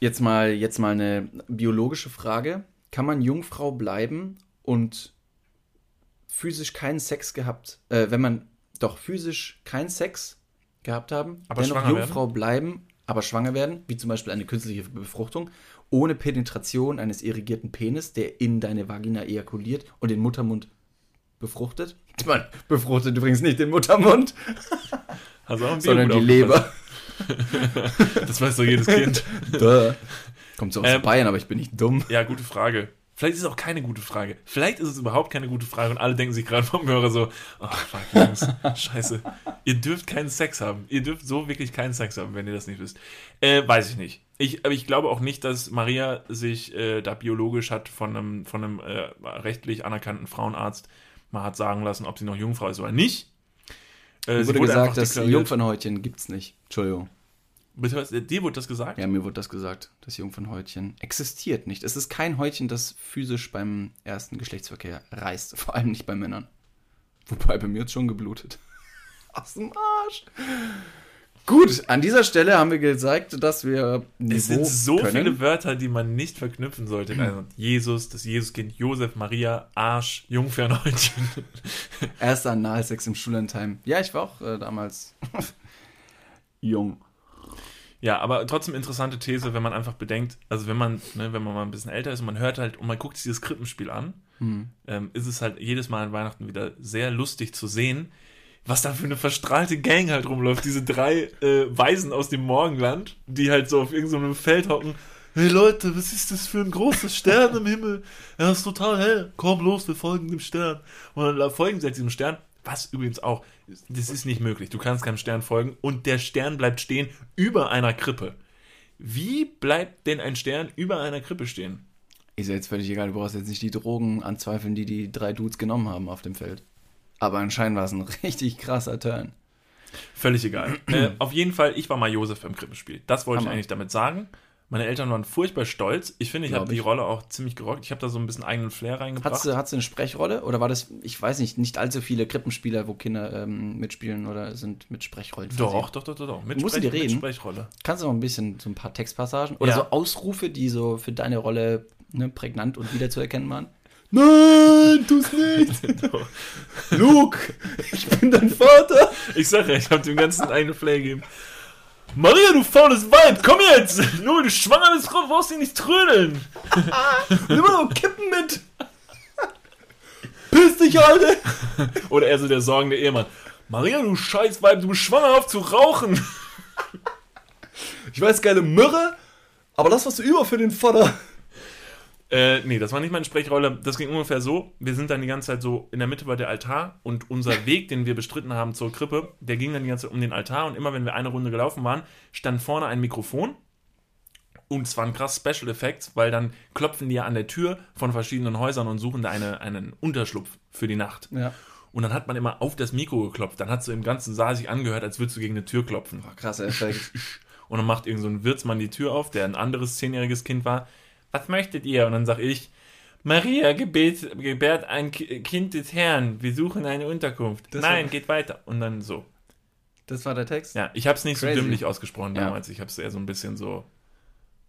[0.00, 2.64] Jetzt mal, jetzt mal eine biologische Frage.
[2.90, 5.12] Kann man Jungfrau bleiben und
[6.26, 8.48] physisch keinen Sex gehabt, äh, wenn man
[8.80, 10.38] doch physisch keinen Sex
[10.82, 15.50] gehabt haben, Aber dennoch Jungfrau bleiben, aber schwanger werden, wie zum Beispiel eine künstliche Befruchtung,
[15.90, 20.68] ohne Penetration eines irrigierten Penis, der in deine Vagina ejakuliert und den Muttermund
[21.38, 21.96] befruchtet?
[22.18, 24.32] Ich meine, befruchtet übrigens nicht den Muttermund,
[25.44, 26.72] Also sondern die Leber.
[28.26, 29.22] Das weiß doch jedes Kind.
[29.52, 29.92] Duh.
[30.56, 32.04] Kommt so aus Ähm, Bayern, aber ich bin nicht dumm.
[32.08, 32.88] Ja, gute Frage.
[33.18, 34.36] Vielleicht ist es auch keine gute Frage.
[34.44, 37.30] Vielleicht ist es überhaupt keine gute Frage und alle denken sich gerade vom Hörer so,
[37.60, 39.22] oh fuck, Jungs, scheiße.
[39.64, 40.84] Ihr dürft keinen Sex haben.
[40.90, 43.00] Ihr dürft so wirklich keinen Sex haben, wenn ihr das nicht wisst.
[43.40, 44.20] Äh, weiß ich nicht.
[44.36, 48.44] Ich, aber ich glaube auch nicht, dass Maria sich äh, da biologisch hat von einem,
[48.44, 50.86] von einem äh, rechtlich anerkannten Frauenarzt
[51.30, 53.32] mal hat sagen lassen, ob sie noch Jungfrau ist oder nicht.
[54.26, 56.54] Äh, wurde einfach gesagt, das Jungfernhäutchen gibt's nicht.
[56.64, 57.08] Entschuldigung.
[57.76, 58.08] Bitte was?
[58.10, 58.98] Dir wurde das gesagt?
[58.98, 59.90] Ja, mir wurde das gesagt.
[60.00, 61.84] Das Jungfernhäutchen existiert nicht.
[61.84, 65.58] Es ist kein Häutchen, das physisch beim ersten Geschlechtsverkehr reißt.
[65.58, 66.48] Vor allem nicht bei Männern.
[67.26, 68.58] Wobei bei mir hat schon geblutet.
[69.34, 69.72] Aus dem
[70.06, 70.24] Arsch.
[71.44, 75.10] Gut, an dieser Stelle haben wir gezeigt, dass wir Niveau Es sind so können.
[75.12, 77.14] viele Wörter, die man nicht verknüpfen sollte.
[77.20, 81.28] Also Jesus, das Jesuskind, Josef, Maria, Arsch, Jungfernhäutchen.
[82.20, 83.78] Erster Analsex im Schullandheim.
[83.84, 85.14] Ja, ich war auch äh, damals
[86.60, 87.00] jung.
[88.00, 91.54] Ja, aber trotzdem interessante These, wenn man einfach bedenkt, also wenn man, ne, wenn man
[91.54, 93.90] mal ein bisschen älter ist und man hört halt und man guckt sich dieses Krippenspiel
[93.90, 94.68] an, Hm.
[94.86, 98.12] ähm, ist es halt jedes Mal an Weihnachten wieder sehr lustig zu sehen,
[98.66, 100.64] was da für eine verstrahlte Gang halt rumläuft.
[100.64, 104.94] Diese drei äh, Weisen aus dem Morgenland, die halt so auf irgendeinem Feld hocken.
[105.34, 108.02] Hey Leute, was ist das für ein großer Stern im Himmel?
[108.38, 109.32] Er ist total hell.
[109.36, 110.80] Komm los, wir folgen dem Stern.
[111.14, 112.38] Und dann folgen sie halt diesem Stern.
[112.66, 113.44] Was übrigens auch,
[113.88, 114.70] das ist nicht möglich.
[114.70, 118.34] Du kannst keinem Stern folgen und der Stern bleibt stehen über einer Krippe.
[118.98, 121.86] Wie bleibt denn ein Stern über einer Krippe stehen?
[122.34, 125.32] Ist ja jetzt völlig egal, du brauchst jetzt nicht die Drogen anzweifeln, die die drei
[125.32, 126.64] Dudes genommen haben auf dem Feld.
[127.18, 129.32] Aber anscheinend war es ein richtig krasser Turn.
[130.14, 130.76] Völlig egal.
[130.88, 133.00] äh, auf jeden Fall, ich war mal Josef im Krippenspiel.
[133.06, 133.54] Das wollte ich Hammer.
[133.54, 134.28] eigentlich damit sagen.
[134.68, 136.14] Meine Eltern waren furchtbar stolz.
[136.18, 136.80] Ich finde, ich habe die.
[136.80, 137.84] Rolle auch ziemlich gerockt.
[137.84, 139.32] Ich habe da so ein bisschen eigenen Flair reingebracht.
[139.44, 140.42] Hattest du eine Sprechrolle?
[140.42, 144.56] Oder war das, ich weiß nicht, nicht allzu viele Krippenspieler, wo Kinder ähm, mitspielen oder
[144.56, 146.44] sind mit Sprechrollen doch, doch, doch, doch, doch.
[146.44, 147.12] Mit, Mussten die Sprech- reden?
[147.14, 147.68] mit Sprechrolle.
[147.84, 149.56] Kannst du noch ein bisschen, so ein paar Textpassagen?
[149.58, 149.76] Oder Ja.
[149.76, 153.68] so Ausrufe, die so für deine Rolle ne, prägnant und wiederzuerkennen waren?
[154.10, 155.80] Nein, tu's nicht!
[156.90, 157.38] Luke,
[157.92, 159.10] ich bin dein Vater!
[159.36, 161.22] Ich sag ja, ich habe dem Ganzen einen Flair gegeben.
[162.18, 164.00] Maria, du faules Weib, komm jetzt!
[164.22, 166.40] Nur, du schwanger bist, brauchst du nicht trödeln.
[167.48, 168.60] Nimm mal noch Kippen mit!
[170.50, 171.36] Piss dich, Alter!
[172.08, 173.26] Oder eher so der sorgende Ehemann.
[173.68, 176.18] Maria, du Scheißweib, du bist schwanger auf zu rauchen.
[178.14, 179.14] Ich weiß, geile Mürre,
[179.76, 181.12] aber das was du über für den Vater.
[182.28, 183.78] Äh, nee, das war nicht meine Sprechrolle.
[183.82, 184.72] Das ging ungefähr so.
[184.80, 187.52] Wir sind dann die ganze Zeit so in der Mitte war der Altar und unser
[187.66, 190.32] Weg, den wir bestritten haben zur Krippe, der ging dann die ganze Zeit um den
[190.32, 192.02] Altar und immer wenn wir eine Runde gelaufen waren,
[192.32, 193.56] stand vorne ein Mikrofon
[194.68, 198.12] und es waren krass Special Effects, weil dann klopfen die ja an der Tür von
[198.12, 201.28] verschiedenen Häusern und suchen da eine, einen Unterschlupf für die Nacht.
[201.30, 201.52] Ja.
[201.92, 203.60] Und dann hat man immer auf das Mikro geklopft.
[203.60, 206.22] Dann hat so im ganzen Saal sich angehört, als würdest du gegen eine Tür klopfen.
[206.34, 207.12] Krasser Effekt.
[207.68, 210.64] Und dann macht irgend so ein Wirtsmann die Tür auf, der ein anderes zehnjähriges Kind
[210.64, 210.86] war.
[211.40, 212.06] Was möchtet ihr?
[212.06, 212.70] Und dann sag ich,
[213.22, 216.40] Maria gebet, gebärt ein Ki- Kind des Herrn.
[216.42, 217.66] Wir suchen eine Unterkunft.
[217.74, 218.60] Das Nein, geht weiter.
[218.66, 219.24] Und dann so.
[220.06, 220.74] Das war der Text?
[220.76, 221.56] Ja, ich habe es nicht Crazy.
[221.56, 222.44] so dümmlich ausgesprochen Ja.
[222.44, 222.68] damals.
[222.68, 223.84] Ich habe es eher so ein bisschen so.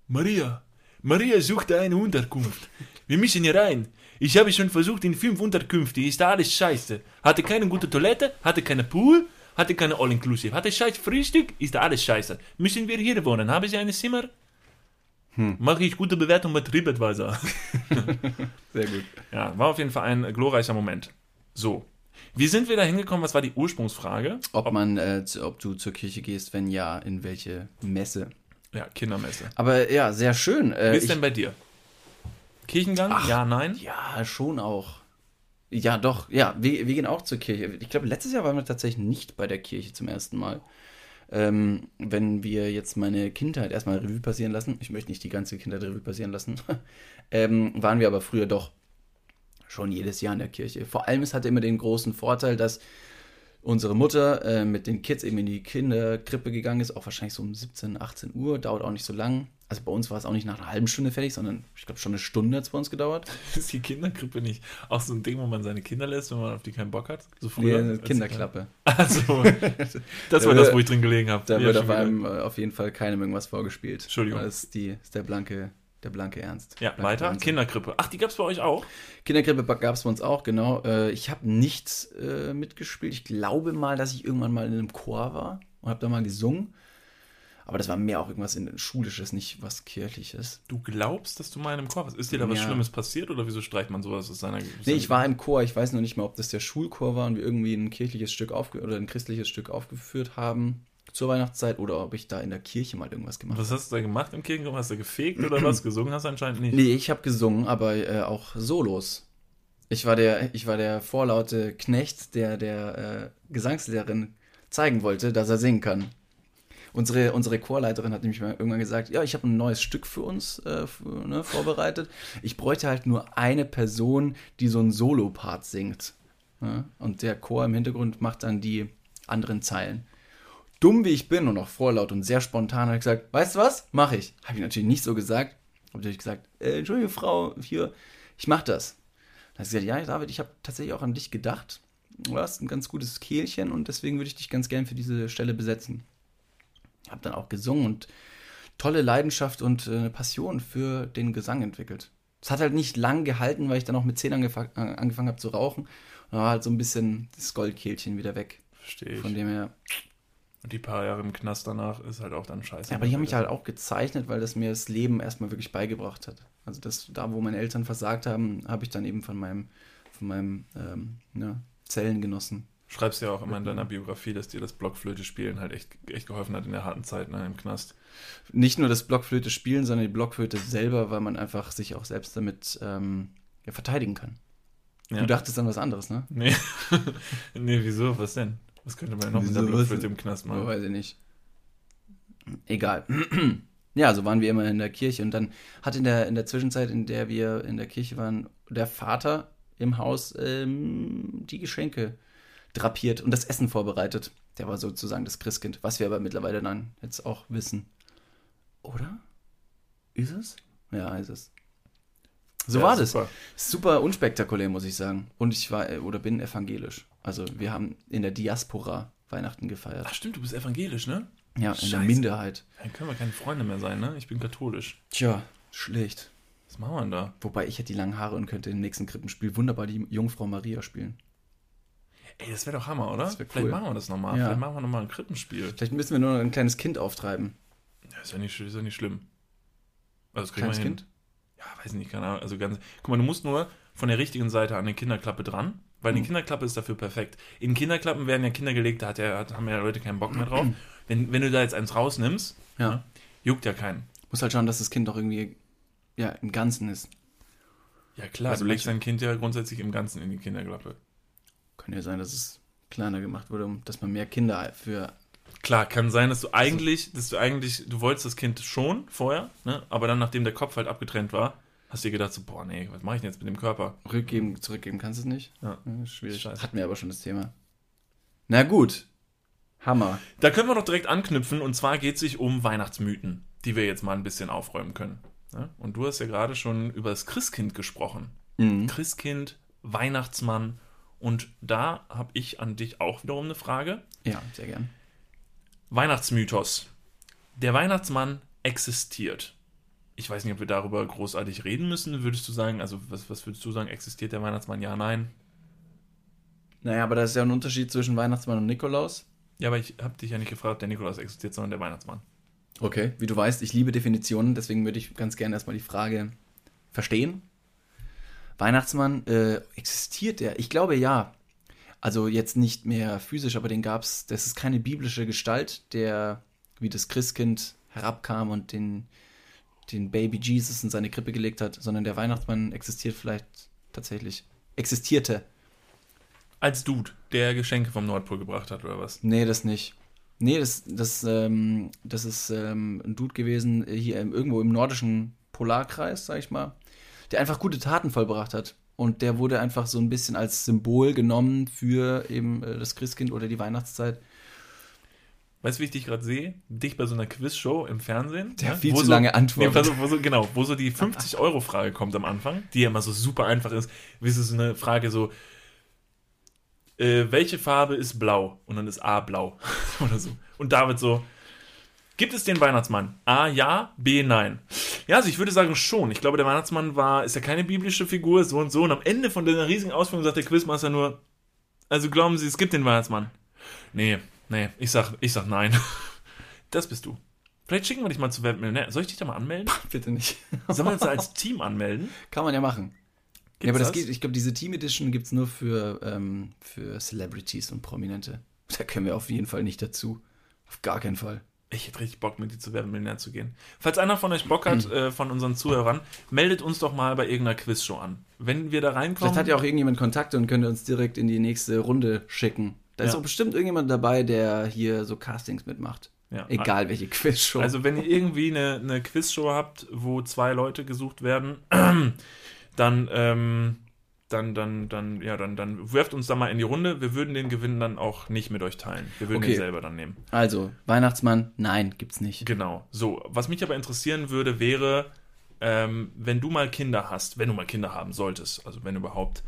[0.07, 0.61] Maria,
[1.01, 2.69] Maria sucht eine Unterkunft.
[3.07, 3.87] Wir müssen hier rein.
[4.19, 6.01] Ich habe schon versucht in fünf Unterkünfte.
[6.01, 7.01] Ist da alles scheiße.
[7.23, 10.55] Hatte keine gute Toilette, hatte keine Pool, hatte keine All-Inclusive.
[10.55, 12.39] Hatte scheiß Frühstück, ist da alles scheiße.
[12.57, 13.51] Müssen wir hier wohnen?
[13.51, 14.23] Haben Sie ein Zimmer?
[15.37, 17.37] Mache ich gute Bewertung bei TripAdvisor.
[18.73, 19.03] Sehr gut.
[19.31, 21.11] ja, war auf jeden Fall ein glorreicher Moment.
[21.53, 21.85] So.
[22.35, 23.23] Wie sind wir da hingekommen?
[23.23, 24.39] Was war die Ursprungsfrage?
[24.51, 28.29] Ob man, äh, zu, ob du zur Kirche gehst, wenn ja, in welche Messe.
[28.73, 29.45] Ja, Kindermesse.
[29.55, 30.73] Aber ja, sehr schön.
[30.73, 31.53] Äh, Wie ist ich- denn bei dir?
[32.67, 33.15] Kirchengang?
[33.27, 33.77] ja, nein?
[33.81, 34.95] Ja, schon auch.
[35.69, 36.29] Ja, doch.
[36.29, 37.77] Ja, wir, wir gehen auch zur Kirche.
[37.79, 40.61] Ich glaube, letztes Jahr waren wir tatsächlich nicht bei der Kirche zum ersten Mal.
[41.29, 45.57] Ähm, wenn wir jetzt meine Kindheit erstmal Revue passieren lassen, ich möchte nicht die ganze
[45.57, 46.55] Kindheit Revue passieren lassen,
[47.31, 48.71] ähm, waren wir aber früher doch
[49.67, 50.85] schon jedes Jahr in der Kirche.
[50.85, 52.79] Vor allem, es hatte immer den großen Vorteil, dass
[53.61, 57.43] unsere Mutter äh, mit den Kids eben in die Kinderkrippe gegangen ist, auch wahrscheinlich so
[57.43, 59.47] um 17, 18 Uhr, dauert auch nicht so lang.
[59.69, 61.99] Also bei uns war es auch nicht nach einer halben Stunde fertig, sondern ich glaube
[61.99, 63.29] schon eine Stunde hat es bei uns gedauert.
[63.55, 66.53] Ist die Kinderkrippe nicht auch so ein Ding, wo man seine Kinder lässt, wenn man
[66.55, 67.23] auf die keinen Bock hat?
[67.41, 67.79] So Nee, früher?
[67.79, 68.67] eine Kinderklappe.
[68.85, 69.43] Also,
[69.77, 69.97] das
[70.29, 71.43] Da war das, wo ich drin gelegen habe.
[71.45, 74.03] Da Ja, wird auf, einem, äh, auf jeden Fall keinem irgendwas vorgespielt.
[74.03, 74.41] Entschuldigung.
[74.41, 76.79] Das ist, die, ist der, blanke, der blanke Ernst.
[76.79, 77.25] Ja, Blanke weiter.
[77.25, 77.41] Wahnsinn.
[77.41, 77.93] Kinderkrippe.
[77.97, 78.85] Ach, die gab es bei euch auch?
[79.25, 80.81] Kinderkrippe gab es bei uns auch, genau.
[80.85, 83.11] Äh, Ich habe nichts äh, mitgespielt.
[83.11, 86.23] Ich glaube mal, dass ich irgendwann mal in einem Chor war und habe da mal
[86.23, 86.73] gesungen.
[87.67, 90.61] Aber das war mehr auch irgendwas in Schulisches, nicht was Kirchliches.
[90.69, 92.15] Du glaubst, dass du mal in einem Chor warst?
[92.15, 92.65] Ist dir da was Ja.
[92.65, 94.59] Schlimmes passiert oder wieso streicht man sowas aus seiner.
[94.85, 95.61] Nee, ich war im Chor.
[95.63, 98.31] Ich weiß noch nicht mehr, ob das der Schulchor war und wir irgendwie ein kirchliches
[98.31, 102.51] Stück aufge oder ein christliches Stück aufgeführt haben zur Weihnachtszeit oder ob ich da in
[102.51, 103.67] der Kirche mal irgendwas gemacht habe.
[103.67, 104.75] Was hast du da gemacht im Kirchenraum?
[104.75, 105.83] Hast du gefegt oder was?
[105.83, 106.73] Gesungen hast du anscheinend nicht.
[106.73, 109.27] Nee, ich habe gesungen, aber äh, auch Solos.
[109.89, 114.35] Ich war der, ich war der vorlaute Knecht, der der äh, Gesangslehrerin
[114.69, 116.05] zeigen wollte, dass er singen kann.
[116.97, 120.23] Unsere, unsere Chorleiterin hat nämlich mal irgendwann gesagt, ja, ich habe ein neues Stück für
[120.23, 122.09] uns äh, f- ne, vorbereitet.
[122.41, 126.15] Ich bräuchte halt nur eine Person, die so einen Solo-Part singt.
[126.59, 126.85] Ja?
[126.97, 128.89] Und der Chor im Hintergrund macht dann die
[129.27, 130.07] anderen Zeilen.
[130.79, 133.59] Dumm wie ich bin und auch vorlaut und sehr spontan habe ich gesagt, weißt du
[133.59, 134.33] was, mache ich.
[134.45, 135.55] Habe ich natürlich nicht so gesagt.
[135.89, 137.93] Habe natürlich gesagt, äh, Entschuldige Frau, hier,
[138.39, 138.95] ich mache das.
[139.53, 141.79] Dann hat sie gesagt, ja, David, ich habe tatsächlich auch an dich gedacht.
[142.17, 145.29] Du hast ein ganz gutes Kehlchen und deswegen würde ich dich ganz gern für diese
[145.29, 146.03] Stelle besetzen.
[147.09, 148.07] Habe dann auch gesungen und
[148.77, 152.11] tolle Leidenschaft und äh, eine Passion für den Gesang entwickelt.
[152.41, 155.27] Es hat halt nicht lang gehalten, weil ich dann auch mit 10 angef äh, angefangen
[155.27, 155.83] habe zu rauchen.
[155.83, 155.89] Und
[156.31, 158.61] dann war halt so ein bisschen das Goldkehlchen wieder weg.
[158.73, 159.19] Verstehe ich.
[159.19, 159.71] Von dem her.
[160.63, 162.91] Und die paar Jahre im Knast danach ist halt auch dann scheiße.
[162.91, 165.71] Ja, aber die haben mich halt auch gezeichnet, weil das mir das Leben erstmal wirklich
[165.71, 166.43] beigebracht hat.
[166.65, 169.69] Also das, da, wo meine Eltern versagt haben, habe ich dann eben von meinem,
[170.11, 172.67] von meinem ähm, ne, Zellengenossen.
[172.89, 176.27] Schreibst ja auch immer in deiner Biografie, dass dir das Blockflöte spielen halt echt, echt
[176.27, 177.95] geholfen hat in der harten Zeit ne, im Knast.
[178.53, 182.37] Nicht nur das Blockflöte spielen, sondern die Blockflöte selber, weil man einfach sich auch selbst
[182.37, 183.31] damit ähm,
[183.65, 184.37] ja, verteidigen kann.
[185.09, 185.19] Ja.
[185.19, 186.23] Du dachtest an was anderes, ne?
[186.29, 186.55] Nee.
[187.53, 188.17] nee, wieso?
[188.17, 188.57] Was denn?
[188.85, 190.65] Was könnte man noch mit Wieso, der was Blockflöte im Knast machen?
[190.65, 191.17] weiß ich nicht.
[192.67, 193.05] Egal.
[193.95, 196.45] ja, so waren wir immer in der Kirche und dann hat in der, in der
[196.45, 202.17] Zwischenzeit, in der wir in der Kirche waren, der Vater im Haus ähm, die Geschenke
[202.77, 204.31] drapiert und das Essen vorbereitet.
[204.57, 207.85] Der war sozusagen das Christkind, was wir aber mittlerweile dann jetzt auch wissen.
[208.81, 209.17] Oder?
[210.13, 210.55] Ist es?
[210.91, 211.51] Ja, ist es.
[212.65, 213.11] So Ja, war das.
[213.11, 213.29] super.
[213.55, 215.29] Super unspektakulär, muss ich sagen.
[215.37, 217.05] Und ich war äh, oder bin evangelisch.
[217.23, 220.05] Also wir haben in der Diaspora Weihnachten gefeiert.
[220.09, 221.27] Ach stimmt, du bist evangelisch, ne?
[221.57, 221.99] Ja, in der.
[222.01, 222.65] Minderheit.
[222.81, 224.15] Dann können wir keine Freunde mehr sein, ne?
[224.17, 225.01] Ich bin katholisch.
[225.09, 226.31] Tja, schlecht.
[226.67, 227.33] Was machen wir denn da?
[227.41, 230.81] Wobei ich hätte die langen Haare und könnte im nächsten Krippenspiel wunderbar die Jungfrau Maria
[230.81, 231.17] spielen.
[232.39, 233.25] Ey, das wäre doch Hammer, oder?
[233.25, 233.69] Wär Vielleicht cool.
[233.71, 234.37] machen wir das nochmal.
[234.37, 234.45] Ja.
[234.45, 235.73] Vielleicht machen wir nochmal ein Krippenspiel.
[235.75, 237.55] Vielleicht müssen wir nur noch ein kleines Kind auftreiben.
[238.11, 239.21] Ja, ist ja nicht, ist ja nicht schlimm.
[240.33, 240.95] Also das kriegen wir Kleines hin.
[240.97, 241.05] Kind?
[241.57, 242.41] Ja, weiß nicht, keine Ahnung.
[242.41, 242.77] Also ganz.
[243.01, 246.19] Guck mal, du musst nur von der richtigen Seite an die Kinderklappe dran, weil die
[246.21, 246.25] Mhm.
[246.25, 247.37] Kinderklappe ist dafür perfekt.
[247.59, 250.35] In Kinderklappen werden ja Kinder gelegt, da hat ja, hat, haben ja Leute keinen Bock
[250.35, 250.67] mehr drauf.
[251.07, 252.89] Wenn, wenn du da jetzt eins rausnimmst, Ja.
[252.89, 253.03] ne,
[253.41, 254.03] juckt ja keinen.
[254.29, 255.55] Muss halt schauen, dass das Kind auch irgendwie
[256.17, 257.09] ja, im Ganzen ist.
[258.17, 260.95] Ja klar, Also du legst dein Kind ja grundsätzlich im Ganzen in die Kinderklappe.
[261.77, 262.59] Kann ja sein, dass es
[262.89, 265.13] kleiner gemacht wurde, um dass man mehr Kinder für.
[265.61, 269.49] Klar, kann sein, dass du eigentlich, dass du eigentlich, du wolltest das Kind schon vorher,
[269.65, 269.83] ne?
[269.89, 271.57] aber dann, nachdem der Kopf halt abgetrennt war,
[271.89, 273.97] hast du dir gedacht so, boah, nee, was mache ich denn jetzt mit dem Körper?
[274.11, 275.53] Rückgeben, zurückgeben kannst du es nicht.
[275.61, 275.77] Ja.
[276.05, 276.41] schwierig.
[276.41, 276.61] Scheiße.
[276.61, 277.53] Hatten wir aber schon das Thema.
[278.47, 279.07] Na gut.
[279.81, 280.19] Hammer.
[280.39, 283.85] Da können wir doch direkt anknüpfen und zwar geht es sich um Weihnachtsmythen, die wir
[283.85, 285.19] jetzt mal ein bisschen aufräumen können.
[285.53, 285.69] Ne?
[285.77, 288.29] Und du hast ja gerade schon über das Christkind gesprochen.
[288.57, 288.87] Mhm.
[288.87, 290.79] Christkind, Weihnachtsmann
[291.19, 294.03] und da habe ich an dich auch wiederum eine Frage.
[294.25, 294.89] Ja, sehr gern.
[295.89, 296.87] Weihnachtsmythos.
[297.55, 299.55] Der Weihnachtsmann existiert.
[300.15, 302.23] Ich weiß nicht, ob wir darüber großartig reden müssen.
[302.23, 304.81] Würdest du sagen, also was, was würdest du sagen, existiert der Weihnachtsmann?
[304.81, 305.31] Ja, nein.
[306.81, 309.25] Naja, aber da ist ja ein Unterschied zwischen Weihnachtsmann und Nikolaus.
[309.59, 312.21] Ja, aber ich habe dich ja nicht gefragt, ob der Nikolaus existiert, sondern der Weihnachtsmann.
[312.79, 316.31] Okay, wie du weißt, ich liebe Definitionen, deswegen würde ich ganz gerne erstmal die Frage
[316.91, 317.41] verstehen.
[318.57, 320.59] Weihnachtsmann, äh, existiert der?
[320.59, 321.33] Ich glaube ja.
[321.99, 326.43] Also jetzt nicht mehr physisch, aber den gab es, das ist keine biblische Gestalt, der
[326.79, 329.07] wie das Christkind herabkam und den,
[329.91, 333.45] den Baby Jesus in seine Krippe gelegt hat, sondern der Weihnachtsmann existiert vielleicht
[333.93, 334.43] tatsächlich.
[334.75, 335.43] Existierte.
[336.59, 339.23] Als Dude, der Geschenke vom Nordpol gebracht hat, oder was?
[339.23, 339.95] Nee, das nicht.
[340.39, 344.69] Nee, das, das, ähm, das ist ähm, ein Dude gewesen, äh, hier im, irgendwo im
[344.69, 346.75] nordischen Polarkreis, sag ich mal,
[347.31, 348.75] der einfach gute Taten vollbracht hat.
[348.95, 353.31] Und der wurde einfach so ein bisschen als Symbol genommen für eben äh, das Christkind
[353.31, 354.19] oder die Weihnachtszeit.
[355.61, 356.55] Weißt du, wie ich dich gerade sehe?
[356.69, 358.55] Dich bei so einer Quizshow im Fernsehen.
[358.57, 359.85] Der ja, viel wo zu so, lange antwortet.
[359.85, 363.11] Nee, wo so, genau, wo so die 50-Euro-Frage kommt am Anfang, die ja immer so
[363.11, 363.89] super einfach ist.
[364.19, 365.31] Wie ist es eine Frage so,
[366.97, 368.61] äh, welche Farbe ist blau?
[368.65, 369.57] Und dann ist A blau.
[369.99, 370.29] Oder so.
[370.57, 371.23] Und David so,
[372.17, 373.19] gibt es den Weihnachtsmann?
[373.25, 374.59] A ja, B nein.
[375.07, 376.11] Ja, also ich würde sagen schon.
[376.11, 378.83] Ich glaube, der Weihnachtsmann war, ist ja keine biblische Figur, so und so.
[378.83, 381.21] Und am Ende von dieser riesigen Ausführung sagt der Quizmaster nur,
[381.89, 383.29] also glauben Sie, es gibt den Weihnachtsmann?
[383.93, 385.75] Nee, nee, ich sag, ich sag nein.
[386.69, 387.15] Das bist du.
[387.65, 388.91] Vielleicht schicken wir dich mal zu Weltmillionär.
[388.91, 389.71] Soll ich dich da mal anmelden?
[389.89, 390.35] Bitte nicht.
[390.67, 392.09] Sollen wir uns da als Team anmelden?
[392.29, 392.93] Kann man ja machen.
[393.59, 396.51] Gibt's ja, aber das, geht, ich glaube, diese Team Edition gibt es nur für, ähm,
[396.59, 398.41] für Celebrities und Prominente.
[398.77, 400.21] Da können wir auf jeden Fall nicht dazu.
[400.67, 401.41] Auf gar keinen Fall.
[401.69, 403.53] Ich hätte richtig Bock, mit dir zu Werbemillionär zu gehen.
[403.79, 405.99] Falls einer von euch Bock hat, äh, von unseren Zuhörern,
[406.31, 408.23] meldet uns doch mal bei irgendeiner Quizshow an.
[408.39, 409.17] Wenn wir da reinkommen.
[409.17, 412.75] Vielleicht hat ja auch irgendjemand Kontakte und könnte uns direkt in die nächste Runde schicken.
[412.95, 413.19] Da ist Ja.
[413.19, 416.11] auch bestimmt irgendjemand dabei, der hier so Castings mitmacht.
[416.29, 416.45] Ja.
[416.49, 417.59] Egal welche Quizshow.
[417.59, 421.57] Also, wenn ihr irgendwie eine, eine Quizshow habt, wo zwei Leute gesucht werden,
[422.75, 423.77] dann, ähm,
[424.29, 426.99] dann, dann, dann, ja, dann, dann werft uns da mal in die Runde.
[427.01, 429.07] Wir würden den Gewinn dann auch nicht mit euch teilen.
[429.19, 429.51] Wir würden Okay.
[429.53, 430.17] den selber dann nehmen.
[430.31, 432.45] Also, Weihnachtsmann, nein, gibt's nicht.
[432.45, 432.85] Genau.
[432.91, 435.11] So, was mich aber interessieren würde, wäre,
[435.61, 439.43] ähm, wenn du mal Kinder hast, wenn du mal Kinder haben solltest, also wenn überhaupt,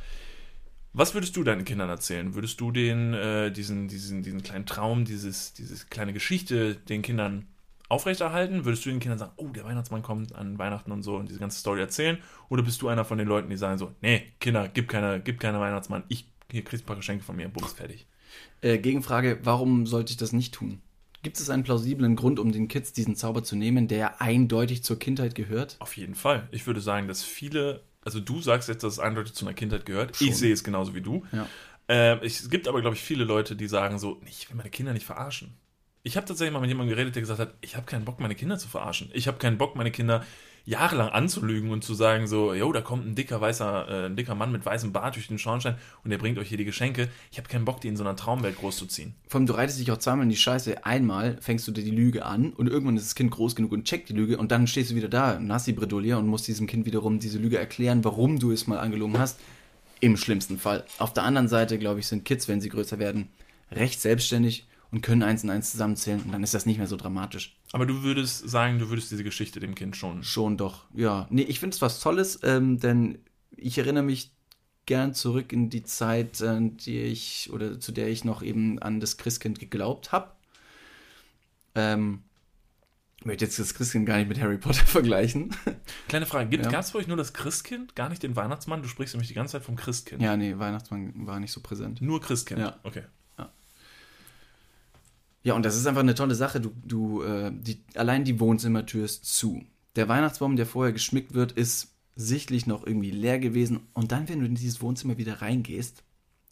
[0.94, 2.34] was würdest du deinen Kindern erzählen?
[2.34, 7.48] Würdest du den, äh, diesen, diesen, diesen kleinen Traum, dieses, diese kleine Geschichte den Kindern
[7.90, 8.66] aufrechterhalten?
[8.66, 11.40] Würdest du den Kindern sagen, oh, der Weihnachtsmann kommt an Weihnachten und so und diese
[11.40, 12.20] ganze Story erzählen?
[12.48, 15.40] Oder bist du einer von den Leuten, die sagen so, nee, Kinder, gib keine, gib
[15.40, 18.08] keine Weihnachtsmann, ich, hier kriegst ein paar Geschenke von mir, bums, fertig.
[18.62, 20.82] Äh, Gegenfrage, warum sollte ich das nicht tun?
[21.22, 24.98] Gibt es einen plausiblen Grund, um den Kids diesen Zauber zu nehmen, der eindeutig zur
[25.00, 25.76] Kindheit gehört?
[25.80, 26.48] Auf jeden Fall.
[26.52, 29.86] Ich würde sagen, dass viele, also du sagst jetzt, dass es eindeutig zu einer Kindheit
[29.86, 30.16] gehört.
[30.16, 30.28] Schon.
[30.28, 31.26] Ich sehe es genauso wie du.
[31.34, 31.48] Ja.
[31.90, 34.94] Äh, es gibt aber, glaube ich, viele Leute, die sagen so, ich will meine Kinder
[34.94, 35.56] nicht verarschen.
[36.04, 38.36] Ich habe tatsächlich mal mit jemandem geredet, der gesagt hat, ich habe keinen Bock, meine
[38.36, 39.10] Kinder zu verarschen.
[39.14, 40.24] Ich habe keinen Bock, meine Kinder
[40.66, 44.36] jahrelang anzulügen und zu sagen so, yo, da kommt ein dicker weißer, äh, ein dicker
[44.36, 47.10] Mann mit weißem Bart durch den Schornstein und der bringt euch hier die Geschenke.
[47.32, 49.16] Ich habe keinen Bock, die in so einer Traumwelt großzuziehen.
[49.28, 50.86] Vor allem, du reitest dich auch zweimal in die Scheiße.
[50.86, 53.86] Einmal fängst du dir die Lüge an und irgendwann ist das Kind groß genug und
[53.86, 56.86] checkt die Lüge und dann stehst du wieder da, nassi Bredouille und musst diesem Kind
[56.86, 59.40] wiederum diese Lüge erklären, warum du es mal angelogen hast.
[60.02, 60.86] Im schlimmsten Fall.
[60.98, 63.28] Auf der anderen Seite, glaube ich, sind Kids, wenn sie größer werden,
[63.72, 66.98] recht selbstständig und können eins und eins zusammenzählen und dann ist das nicht mehr so
[66.98, 67.58] dramatisch.
[67.72, 70.24] Aber du würdest sagen, du würdest diese Geschichte dem Kind schon.
[70.24, 71.28] Schon doch, ja.
[71.30, 73.20] Nee, ich finde es was Tolles, ähm, denn
[73.56, 74.32] ich erinnere mich
[74.86, 79.00] gern zurück in die Zeit, äh, die ich oder zu der ich noch eben an
[79.00, 80.32] das Christkind geglaubt habe.
[81.76, 82.24] Ähm,
[83.20, 85.54] ich möchte jetzt das Christkind gar nicht mit Harry Potter vergleichen.
[86.08, 88.82] Kleine Frage, gab es bei euch nur das Christkind, gar nicht den Weihnachtsmann?
[88.82, 90.22] Du sprichst nämlich die ganze Zeit vom Christkind.
[90.22, 92.02] Ja, nee, Weihnachtsmann war nicht so präsent.
[92.02, 92.62] Nur Christkind.
[92.62, 92.80] Ja.
[92.84, 93.04] Okay.
[95.50, 96.62] Ja, und das ist einfach eine tolle Sache.
[96.62, 99.64] Du, du, äh, die, allein die Wohnzimmertür ist zu.
[99.96, 103.80] Der Weihnachtsbaum, der vorher geschmückt wird, ist sichtlich noch irgendwie leer gewesen.
[103.94, 106.04] Und dann, wenn du in dieses Wohnzimmer wieder reingehst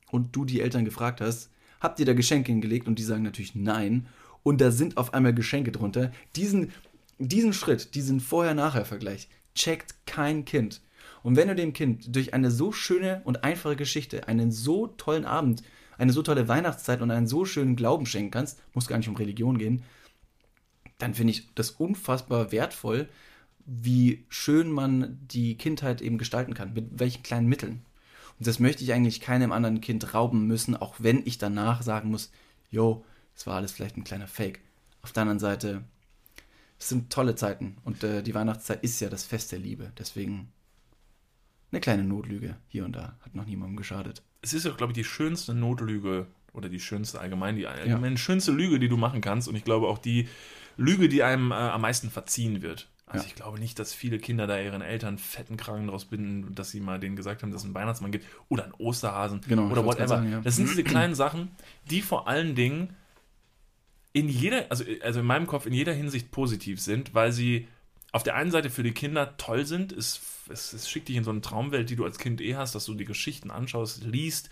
[0.10, 2.88] und du die Eltern gefragt hast, habt ihr da Geschenke hingelegt?
[2.88, 4.08] Und die sagen natürlich nein.
[4.42, 6.12] Und da sind auf einmal Geschenke drunter.
[6.36, 6.72] Diesen,
[7.20, 10.82] diesen Schritt, diesen Vorher-Nachher-Vergleich, checkt kein Kind.
[11.22, 15.26] Und wenn du dem Kind durch eine so schöne und einfache Geschichte einen so tollen
[15.26, 15.62] Abend,
[15.98, 19.16] eine so tolle Weihnachtszeit und einen so schönen Glauben schenken kannst, muss gar nicht um
[19.16, 19.84] Religion gehen,
[20.98, 23.08] dann finde ich das unfassbar wertvoll,
[23.66, 27.86] wie schön man die Kindheit eben gestalten kann, mit welchen kleinen Mitteln.
[28.40, 32.10] Und das möchte ich eigentlich keinem anderen Kind rauben müssen, auch wenn ich danach sagen
[32.10, 32.32] muss,
[32.72, 33.04] yo,
[33.36, 34.62] das war alles vielleicht ein kleiner Fake.
[35.02, 35.84] Auf der anderen Seite,
[36.80, 39.92] es sind tolle Zeiten und äh, die Weihnachtszeit ist ja das Fest der Liebe.
[39.98, 40.52] Deswegen
[41.72, 44.22] eine kleine Notlüge hier und da hat noch niemandem geschadet.
[44.42, 48.52] Es ist ja, glaube ich, die schönste Notlüge oder die schönste allgemein, die allgemein schönste
[48.52, 49.48] Lüge, die du machen kannst.
[49.48, 50.28] Und ich glaube auch die
[50.78, 52.88] Lüge, die einem äh, am meisten verziehen wird.
[53.06, 53.28] Also Ja.
[53.30, 56.80] ich glaube nicht, dass viele Kinder da ihren Eltern fetten Kragen draus binden, dass sie
[56.80, 60.08] mal denen gesagt haben, dass es einen Weihnachtsmann gibt oder einen Osterhasen Genau, oder whatever.
[60.08, 60.42] sagen, ja.
[60.42, 61.50] Das sind diese kleinen Sachen,
[61.90, 62.96] die vor allen Dingen
[64.14, 67.68] in jeder, also, also in meinem Kopf in jeder Hinsicht positiv sind, weil sie
[68.18, 71.24] auf der einen Seite für die Kinder toll sind, es, es, es schickt dich in
[71.24, 74.50] so eine Traumwelt, die du als Kind eh hast, dass du die Geschichten anschaust, liest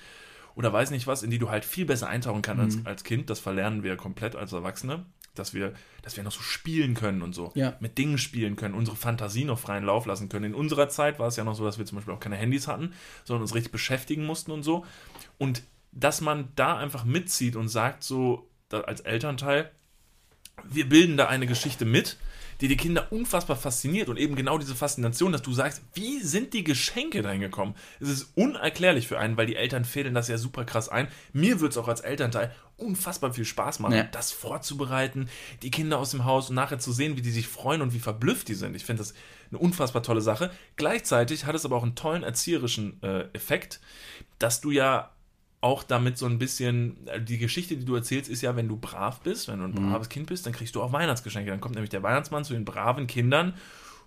[0.55, 3.29] oder weiß nicht was, in die du halt viel besser eintauchen kannst als, als Kind.
[3.29, 7.33] Das verlernen wir komplett als Erwachsene, dass wir, dass wir noch so spielen können und
[7.35, 7.75] so, Ja.
[7.81, 10.45] mit Dingen spielen können, unsere Fantasie noch freien Lauf lassen können.
[10.45, 12.67] In unserer Zeit war es ja noch so, dass wir zum Beispiel auch keine Handys
[12.69, 12.93] hatten,
[13.25, 14.85] sondern uns richtig beschäftigen mussten und so.
[15.37, 19.71] Und dass man da einfach mitzieht und sagt so als Elternteil,
[20.63, 22.17] wir bilden da eine Geschichte mit,
[22.61, 26.53] die die Kinder unfassbar fasziniert und eben genau diese Faszination, dass du sagst, wie sind
[26.53, 27.75] die Geschenke dahin gekommen?
[27.99, 31.07] Es ist unerklärlich für einen, weil die Eltern fädeln das ja super krass ein.
[31.33, 34.03] Mir wird es auch als Elternteil unfassbar viel Spaß machen, Ja.
[34.03, 35.29] das vorzubereiten,
[35.61, 37.99] die Kinder aus dem Haus und nachher zu sehen, wie die sich freuen und wie
[37.99, 38.75] verblüfft die sind.
[38.75, 39.13] Ich finde das
[39.49, 40.51] eine unfassbar tolle Sache.
[40.75, 43.79] Gleichzeitig hat es aber auch einen tollen erzieherischen äh, Effekt,
[44.39, 45.11] dass du ja
[45.65, 48.77] auch damit so ein bisschen, äh, die Geschichte, die du erzählst, ist ja, wenn du
[48.77, 51.49] brav bist, wenn du ein braves Kind bist, dann kriegst du auch Weihnachtsgeschenke.
[51.49, 53.55] Dann kommt nämlich der Weihnachtsmann zu den braven Kindern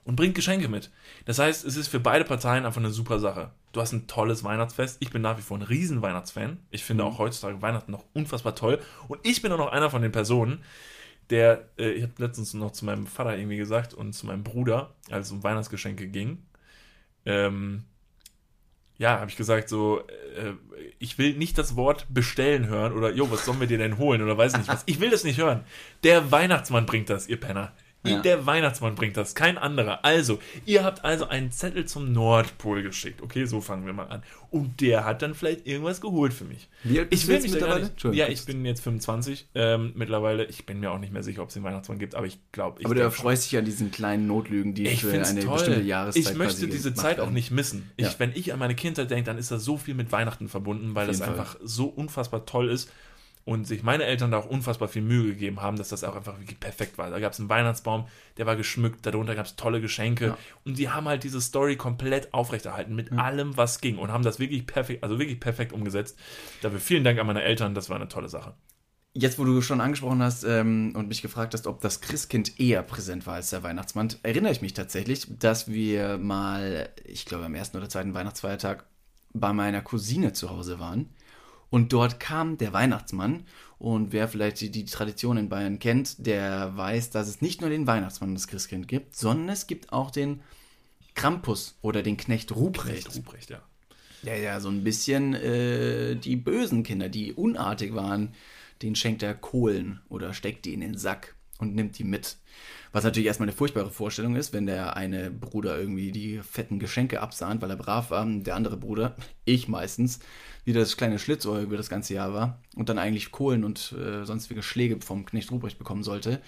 [0.04, 0.92] und bringt Geschenke mit.
[1.24, 3.50] Das heißt, es ist für beide Parteien einfach eine super Sache.
[3.72, 4.98] Du hast ein tolles Weihnachtsfest.
[5.00, 6.60] Ich bin nach wie vor ein riesen Weihnachtsfan.
[6.70, 8.78] Ich finde auch heutzutage Weihnachten noch unfassbar toll.
[9.08, 10.62] Und ich bin auch noch einer von den Personen,
[11.28, 14.94] der, äh, ich habe letztens noch zu meinem Vater irgendwie gesagt und zu meinem Bruder,
[15.10, 16.38] als es um Weihnachtsgeschenke ging,
[17.26, 17.82] ähm,
[18.98, 20.52] ja, habe ich gesagt, so, äh,
[20.98, 24.22] ich will nicht das Wort bestellen hören oder, jo, was sollen wir dir denn holen
[24.22, 24.82] oder weiß nicht was.
[24.86, 25.64] Ich will das nicht hören.
[26.02, 27.72] Der Weihnachtsmann bringt das, ihr Penner.
[28.06, 28.20] Ja.
[28.20, 30.04] Der Weihnachtsmann bringt das, kein anderer.
[30.04, 33.22] Also, ihr habt also einen Zettel zum Nordpol geschickt.
[33.22, 34.22] Okay, so fangen wir mal an.
[34.50, 36.68] Und der hat dann vielleicht irgendwas geholt für mich.
[36.84, 37.84] Wie alt bist Ich will mich mittlerweile?
[37.84, 40.44] nicht, ja, ich bin jetzt 25 ähm, mittlerweile.
[40.44, 42.80] Ich bin mir auch nicht mehr sicher, ob es den Weihnachtsmann gibt, aber ich glaube,
[42.80, 45.54] ich Aber du erfreust dich an diesen kleinen Notlügen, die Ich für eine toll.
[45.54, 47.90] bestimmte Jahreszeit ich möchte diese Zeit auch nicht missen.
[47.98, 48.08] Ja.
[48.08, 50.94] Ich, wenn ich an meine Kindheit denke, dann ist da so viel mit Weihnachten verbunden,
[50.94, 52.90] weil das einfach so unfassbar toll ist
[53.48, 56.38] und sich meine Eltern da auch unfassbar viel Mühe gegeben haben, dass das auch einfach
[56.38, 57.08] wirklich perfekt war.
[57.08, 58.06] Da gab es einen Weihnachtsbaum,
[58.36, 60.38] der war geschmückt, darunter gab es tolle Geschenke Ja.
[60.66, 64.38] und die haben halt diese Story komplett aufrechterhalten mit allem, was ging und haben das
[64.38, 66.18] wirklich perfekt, also wirklich perfekt umgesetzt.
[66.60, 68.52] Dafür vielen Dank an meine Eltern, das war eine tolle Sache.
[69.14, 72.82] Jetzt, wo du schon angesprochen hast ähm, und mich gefragt hast, ob das Christkind eher
[72.82, 77.54] präsent war als der Weihnachtsmann, erinnere ich mich tatsächlich, dass wir mal, ich glaube am
[77.54, 78.84] ersten oder zweiten Weihnachtsfeiertag
[79.32, 81.08] bei meiner Cousine zu Hause waren.
[81.70, 83.44] Und dort kam der Weihnachtsmann.
[83.78, 87.70] Und wer vielleicht die, die Tradition in Bayern kennt, der weiß, dass es nicht nur
[87.70, 90.40] den Weihnachtsmann und das Christkind gibt, sondern es gibt auch den
[91.14, 93.14] Krampus oder den Knecht Ruprecht.
[93.16, 93.62] Ruprecht, ja.
[94.22, 98.34] Ja, ja, so ein bisschen äh, die bösen Kinder, die unartig waren,
[98.82, 102.36] den schenkt er Kohlen oder steckt die in den Sack und nimmt die mit.
[102.92, 107.20] Was natürlich erstmal eine furchtbare Vorstellung ist, wenn der eine Bruder irgendwie die fetten Geschenke
[107.20, 110.20] absahnt, weil er brav war, der andere Bruder, ich meistens,
[110.68, 114.24] wieder das kleine Schlitzohr über das ganze Jahr war und dann eigentlich Kohlen und äh,
[114.24, 116.42] sonstige Schläge vom Knecht Ruprecht bekommen sollte,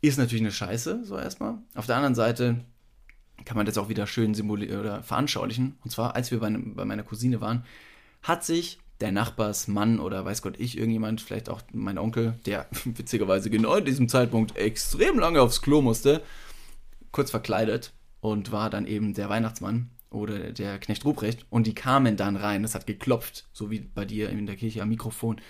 [0.00, 1.58] ist natürlich eine Scheiße, so erstmal.
[1.74, 2.64] Auf der anderen Seite
[3.44, 5.76] kann man das auch wieder schön symbolieren oder veranschaulichen.
[5.84, 7.64] Und zwar, als wir bei, bei meiner Cousine waren,
[8.22, 13.50] hat sich der Nachbarsmann oder weiß Gott ich, irgendjemand, vielleicht auch mein Onkel, der witzigerweise
[13.50, 16.22] genau in diesem Zeitpunkt extrem lange aufs Klo musste,
[17.12, 22.16] kurz verkleidet und war dann eben der Weihnachtsmann oder der Knecht Ruprecht und die kamen
[22.16, 22.62] dann rein.
[22.62, 25.40] Das hat geklopft, so wie bei dir in der Kirche am Mikrofon.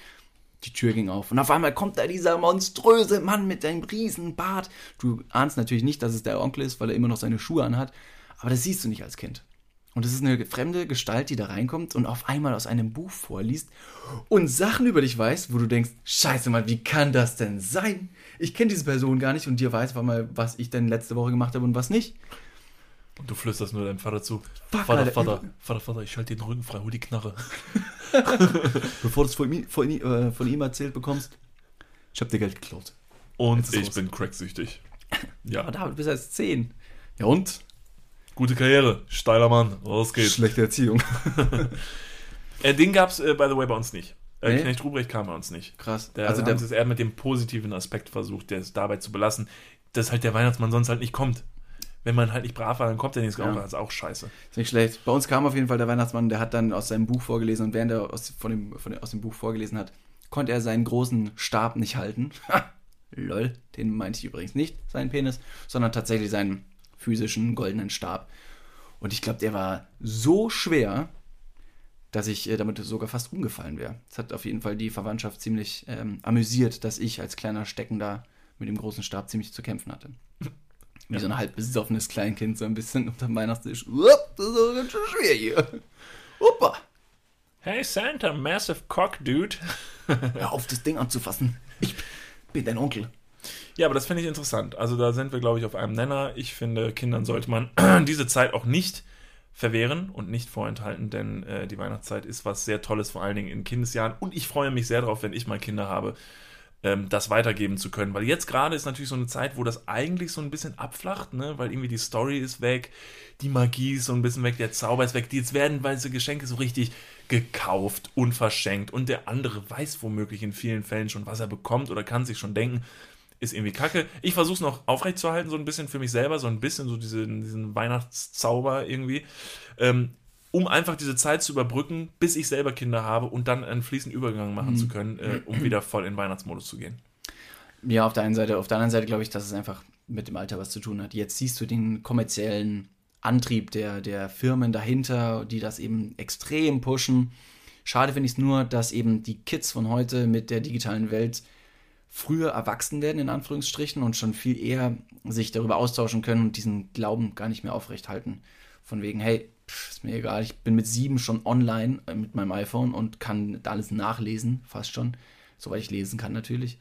[0.64, 4.34] Die Tür ging auf und auf einmal kommt da dieser monströse Mann mit seinem riesen
[4.34, 4.70] Bart.
[4.98, 7.64] Du ahnst natürlich nicht, dass es der Onkel ist, weil er immer noch seine Schuhe
[7.64, 7.92] anhat,
[8.38, 9.44] aber das siehst du nicht als Kind.
[9.94, 13.10] Und es ist eine fremde Gestalt, die da reinkommt und auf einmal aus einem Buch
[13.10, 13.68] vorliest
[14.28, 18.08] und Sachen über dich weiß, wo du denkst, scheiße Mann, wie kann das denn sein?
[18.40, 21.30] Ich kenne diese Person gar nicht und dir weiß mal, was ich denn letzte Woche
[21.30, 22.16] gemacht habe und was nicht.
[23.18, 24.42] Und du flüsterst nur deinem Vater zu.
[24.70, 25.12] Fuck, Vater, Alter.
[25.12, 27.34] Vater, Vater, Vater, ich halte den Rücken frei, hol die Knarre.
[29.02, 31.36] Bevor du es von, ihm- von, äh, von ihm erzählt bekommst,
[32.12, 32.92] ich hab dir Geld geklaut.
[33.36, 33.94] Und ich raus.
[33.94, 34.80] bin cracksüchtig.
[35.44, 36.72] Ja, Ja, David, du bist erst 10.
[37.18, 37.60] Ja und?
[38.34, 40.34] gute Karriere, steiler Mann, los geht's.
[40.34, 41.00] Schlechte Erziehung.
[42.62, 44.16] Äh, den gab's, äh, by the way, bei uns nicht.
[44.40, 44.62] Äh, Nee?
[44.62, 45.76] Knecht Ruprecht kam bei uns nicht.
[45.76, 46.12] Krass.
[46.14, 48.72] Der, also also der, haben sie es eher mit dem positiven Aspekt versucht, der es
[48.72, 49.48] dabei zu belassen,
[49.92, 51.44] dass halt der Weihnachtsmann sonst halt nicht kommt.
[52.04, 53.38] Wenn man halt nicht brav war, dann kommt der nicht.
[53.38, 53.52] Ja.
[53.52, 54.30] Das ist auch scheiße.
[54.50, 55.04] ist nicht schlecht.
[55.04, 57.66] Bei uns kam auf jeden Fall der Weihnachtsmann, der hat dann aus seinem Buch vorgelesen
[57.66, 59.92] und während er aus, von dem, von aus dem Buch vorgelesen hat,
[60.30, 62.30] konnte er seinen großen Stab nicht halten.
[62.48, 62.70] Ha,
[63.16, 66.64] Lol, den meinte ich übrigens nicht, seinen Penis, sondern tatsächlich seinen
[66.96, 68.28] physischen goldenen Stab.
[69.00, 71.08] Und ich glaube, der war so schwer,
[72.10, 73.96] dass ich äh, damit sogar fast umgefallen wäre.
[74.10, 77.98] Es hat auf jeden Fall die Verwandtschaft ziemlich ähm, amüsiert, dass ich als kleiner Stecken
[77.98, 78.24] da
[78.58, 80.10] mit dem großen Stab ziemlich zu kämpfen hatte.
[81.08, 81.20] Wie Ja.
[81.20, 83.86] so ein halb besoffenes Kleinkind, so ein bisschen unter dem Weihnachtstisch.
[83.86, 85.66] Upp, das ist ganz schön schwer hier.
[86.38, 86.76] Opa,
[87.60, 89.56] Hey Santa, massive cock, dude.
[90.06, 91.56] hör auf, das Ding anzufassen.
[91.80, 91.94] Ich
[92.52, 93.08] bin dein Onkel.
[93.78, 94.76] Ja, aber das finde ich interessant.
[94.76, 96.32] Also da sind wir, glaube ich, auf einem Nenner.
[96.36, 97.70] Ich finde, Kindern sollte man
[98.06, 99.02] diese Zeit auch nicht
[99.54, 103.48] verwehren und nicht vorenthalten, denn äh, die Weihnachtszeit ist was sehr Tolles, vor allen Dingen
[103.48, 104.14] in Kindesjahren.
[104.20, 106.14] Und ich freue mich sehr darauf, wenn ich mal Kinder habe,
[106.84, 108.14] ähm, das weitergeben zu können.
[108.14, 111.32] Weil jetzt gerade ist natürlich so eine Zeit, wo das eigentlich so ein bisschen abflacht,
[111.32, 111.54] ne?
[111.56, 112.92] weil irgendwie die Story ist weg,
[113.40, 115.32] die Magie ist so ein bisschen weg, der Zauber ist weg.
[115.32, 116.92] Jetzt werden diese Geschenke so richtig
[117.28, 121.90] gekauft und verschenkt und der andere weiß womöglich in vielen Fällen schon, was er bekommt
[121.90, 122.82] oder kann sich schon denken,
[123.40, 124.06] ist irgendwie kacke.
[124.20, 126.96] Ich versuche es noch aufrechtzuerhalten, so ein bisschen für mich selber, so ein bisschen so
[126.96, 129.24] diesen, diesen Weihnachtszauber irgendwie,
[129.78, 130.10] ähm,
[130.54, 134.16] um einfach diese Zeit zu überbrücken, bis ich selber Kinder habe und dann einen fließenden
[134.16, 137.00] Übergang machen zu können, äh, um wieder voll in Weihnachtsmodus zu gehen.
[137.82, 138.56] Ja, auf der einen Seite.
[138.56, 141.02] Auf der anderen Seite glaube ich, dass es einfach mit dem Alter was zu tun
[141.02, 141.12] hat.
[141.12, 142.86] Jetzt siehst du den kommerziellen
[143.20, 147.32] Antrieb der, der Firmen dahinter, die das eben extrem pushen.
[147.82, 151.42] Schade finde ich es nur, dass eben die Kids von heute mit der digitalen Welt
[152.08, 156.92] früher erwachsen werden, in Anführungsstrichen, und schon viel eher sich darüber austauschen können und diesen
[156.92, 158.40] Glauben gar nicht mehr aufrechthalten.
[158.84, 162.52] Von wegen, hey, ist mir egal, ich bin mit sieben schon online äh, mit meinem
[162.52, 165.16] iPhone und kann da alles nachlesen, fast schon,
[165.58, 166.78] soweit ich lesen kann natürlich.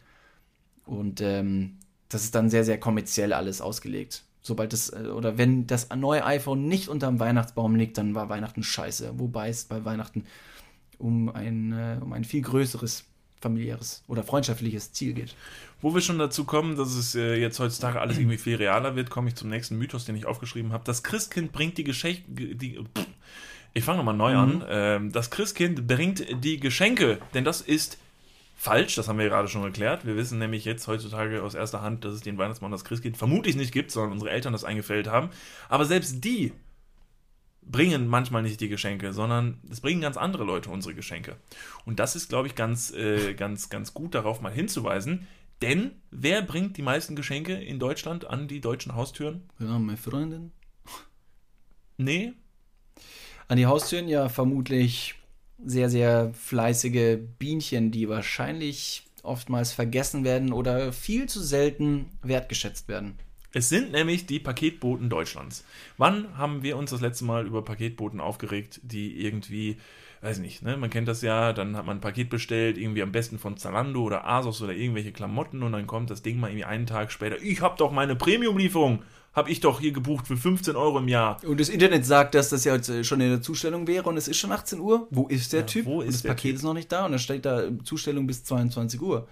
[0.85, 1.77] Und ähm,
[2.09, 4.23] das ist dann sehr, sehr kommerziell alles ausgelegt.
[4.41, 8.63] Sobald das, äh, oder wenn das neue iPhone nicht unterm Weihnachtsbaum liegt, dann war Weihnachten
[8.63, 9.17] scheiße.
[9.17, 10.25] Wobei es bei Weihnachten
[10.97, 13.05] um ein, äh, um ein viel größeres
[13.43, 15.35] familiäres oder freundschaftliches Ziel geht.
[15.81, 19.11] Wo wir schon dazu kommen, dass es äh, jetzt heutzutage alles irgendwie viel realer wird,
[19.11, 20.83] komme ich zum nächsten Mythos, den ich aufgeschrieben habe.
[20.85, 23.07] Das Christkind bringt die pff,
[23.73, 24.63] ich fange nochmal neu an.
[24.67, 27.97] Ähm, das Christkind bringt die Geschenke, denn das ist
[28.55, 30.05] falsch, das haben wir gerade schon erklärt.
[30.05, 33.17] Wir wissen nämlich jetzt heutzutage aus erster Hand, dass es den Weihnachtsmann und das Christkind
[33.17, 35.29] vermutlich nicht gibt, sondern unsere Eltern das eingefällt haben.
[35.69, 36.53] Aber selbst die
[37.65, 41.37] bringen manchmal nicht die Geschenke, sondern es bringen ganz andere Leute unsere Geschenke.
[41.85, 45.27] Und das ist, glaube ich, ganz, äh, ganz, ganz gut darauf mal hinzuweisen.
[45.61, 49.49] Denn wer bringt die meisten Geschenke in Deutschland an die deutschen Haustüren?
[49.59, 50.51] Ja, meine Freundin.
[51.97, 52.33] Nee,
[53.47, 55.15] An die Haustüren ja vermutlich
[55.63, 63.17] sehr, sehr fleißige Bienchen, die wahrscheinlich oftmals vergessen werden oder viel zu selten wertgeschätzt werden.
[63.53, 65.63] Es sind nämlich die Paketboten Deutschlands.
[65.97, 69.77] Wann haben wir uns das letzte Mal über Paketboten aufgeregt, die irgendwie,
[70.21, 73.11] weiß nicht, ne, man kennt das ja, dann hat man ein Paket bestellt, irgendwie am
[73.11, 76.65] besten von Zalando oder Asos oder irgendwelche Klamotten und dann kommt das Ding mal irgendwie
[76.65, 80.75] einen Tag später, ich hab doch meine Premium-Lieferung, hab ich doch hier gebucht für 15
[80.75, 81.39] Euro im Jahr.
[81.43, 84.17] Und das Internet sagt, dass das ja jetzt äh, schon in der Zustellung wäre und
[84.17, 85.07] es ist schon 18 Uhr.
[85.11, 85.85] Wo ist der Ja, Typ?
[85.85, 86.55] wo und ist das der Paket Typ?
[86.57, 89.27] ist noch nicht da und da steht da äh, Zustellung bis 22 Uhr.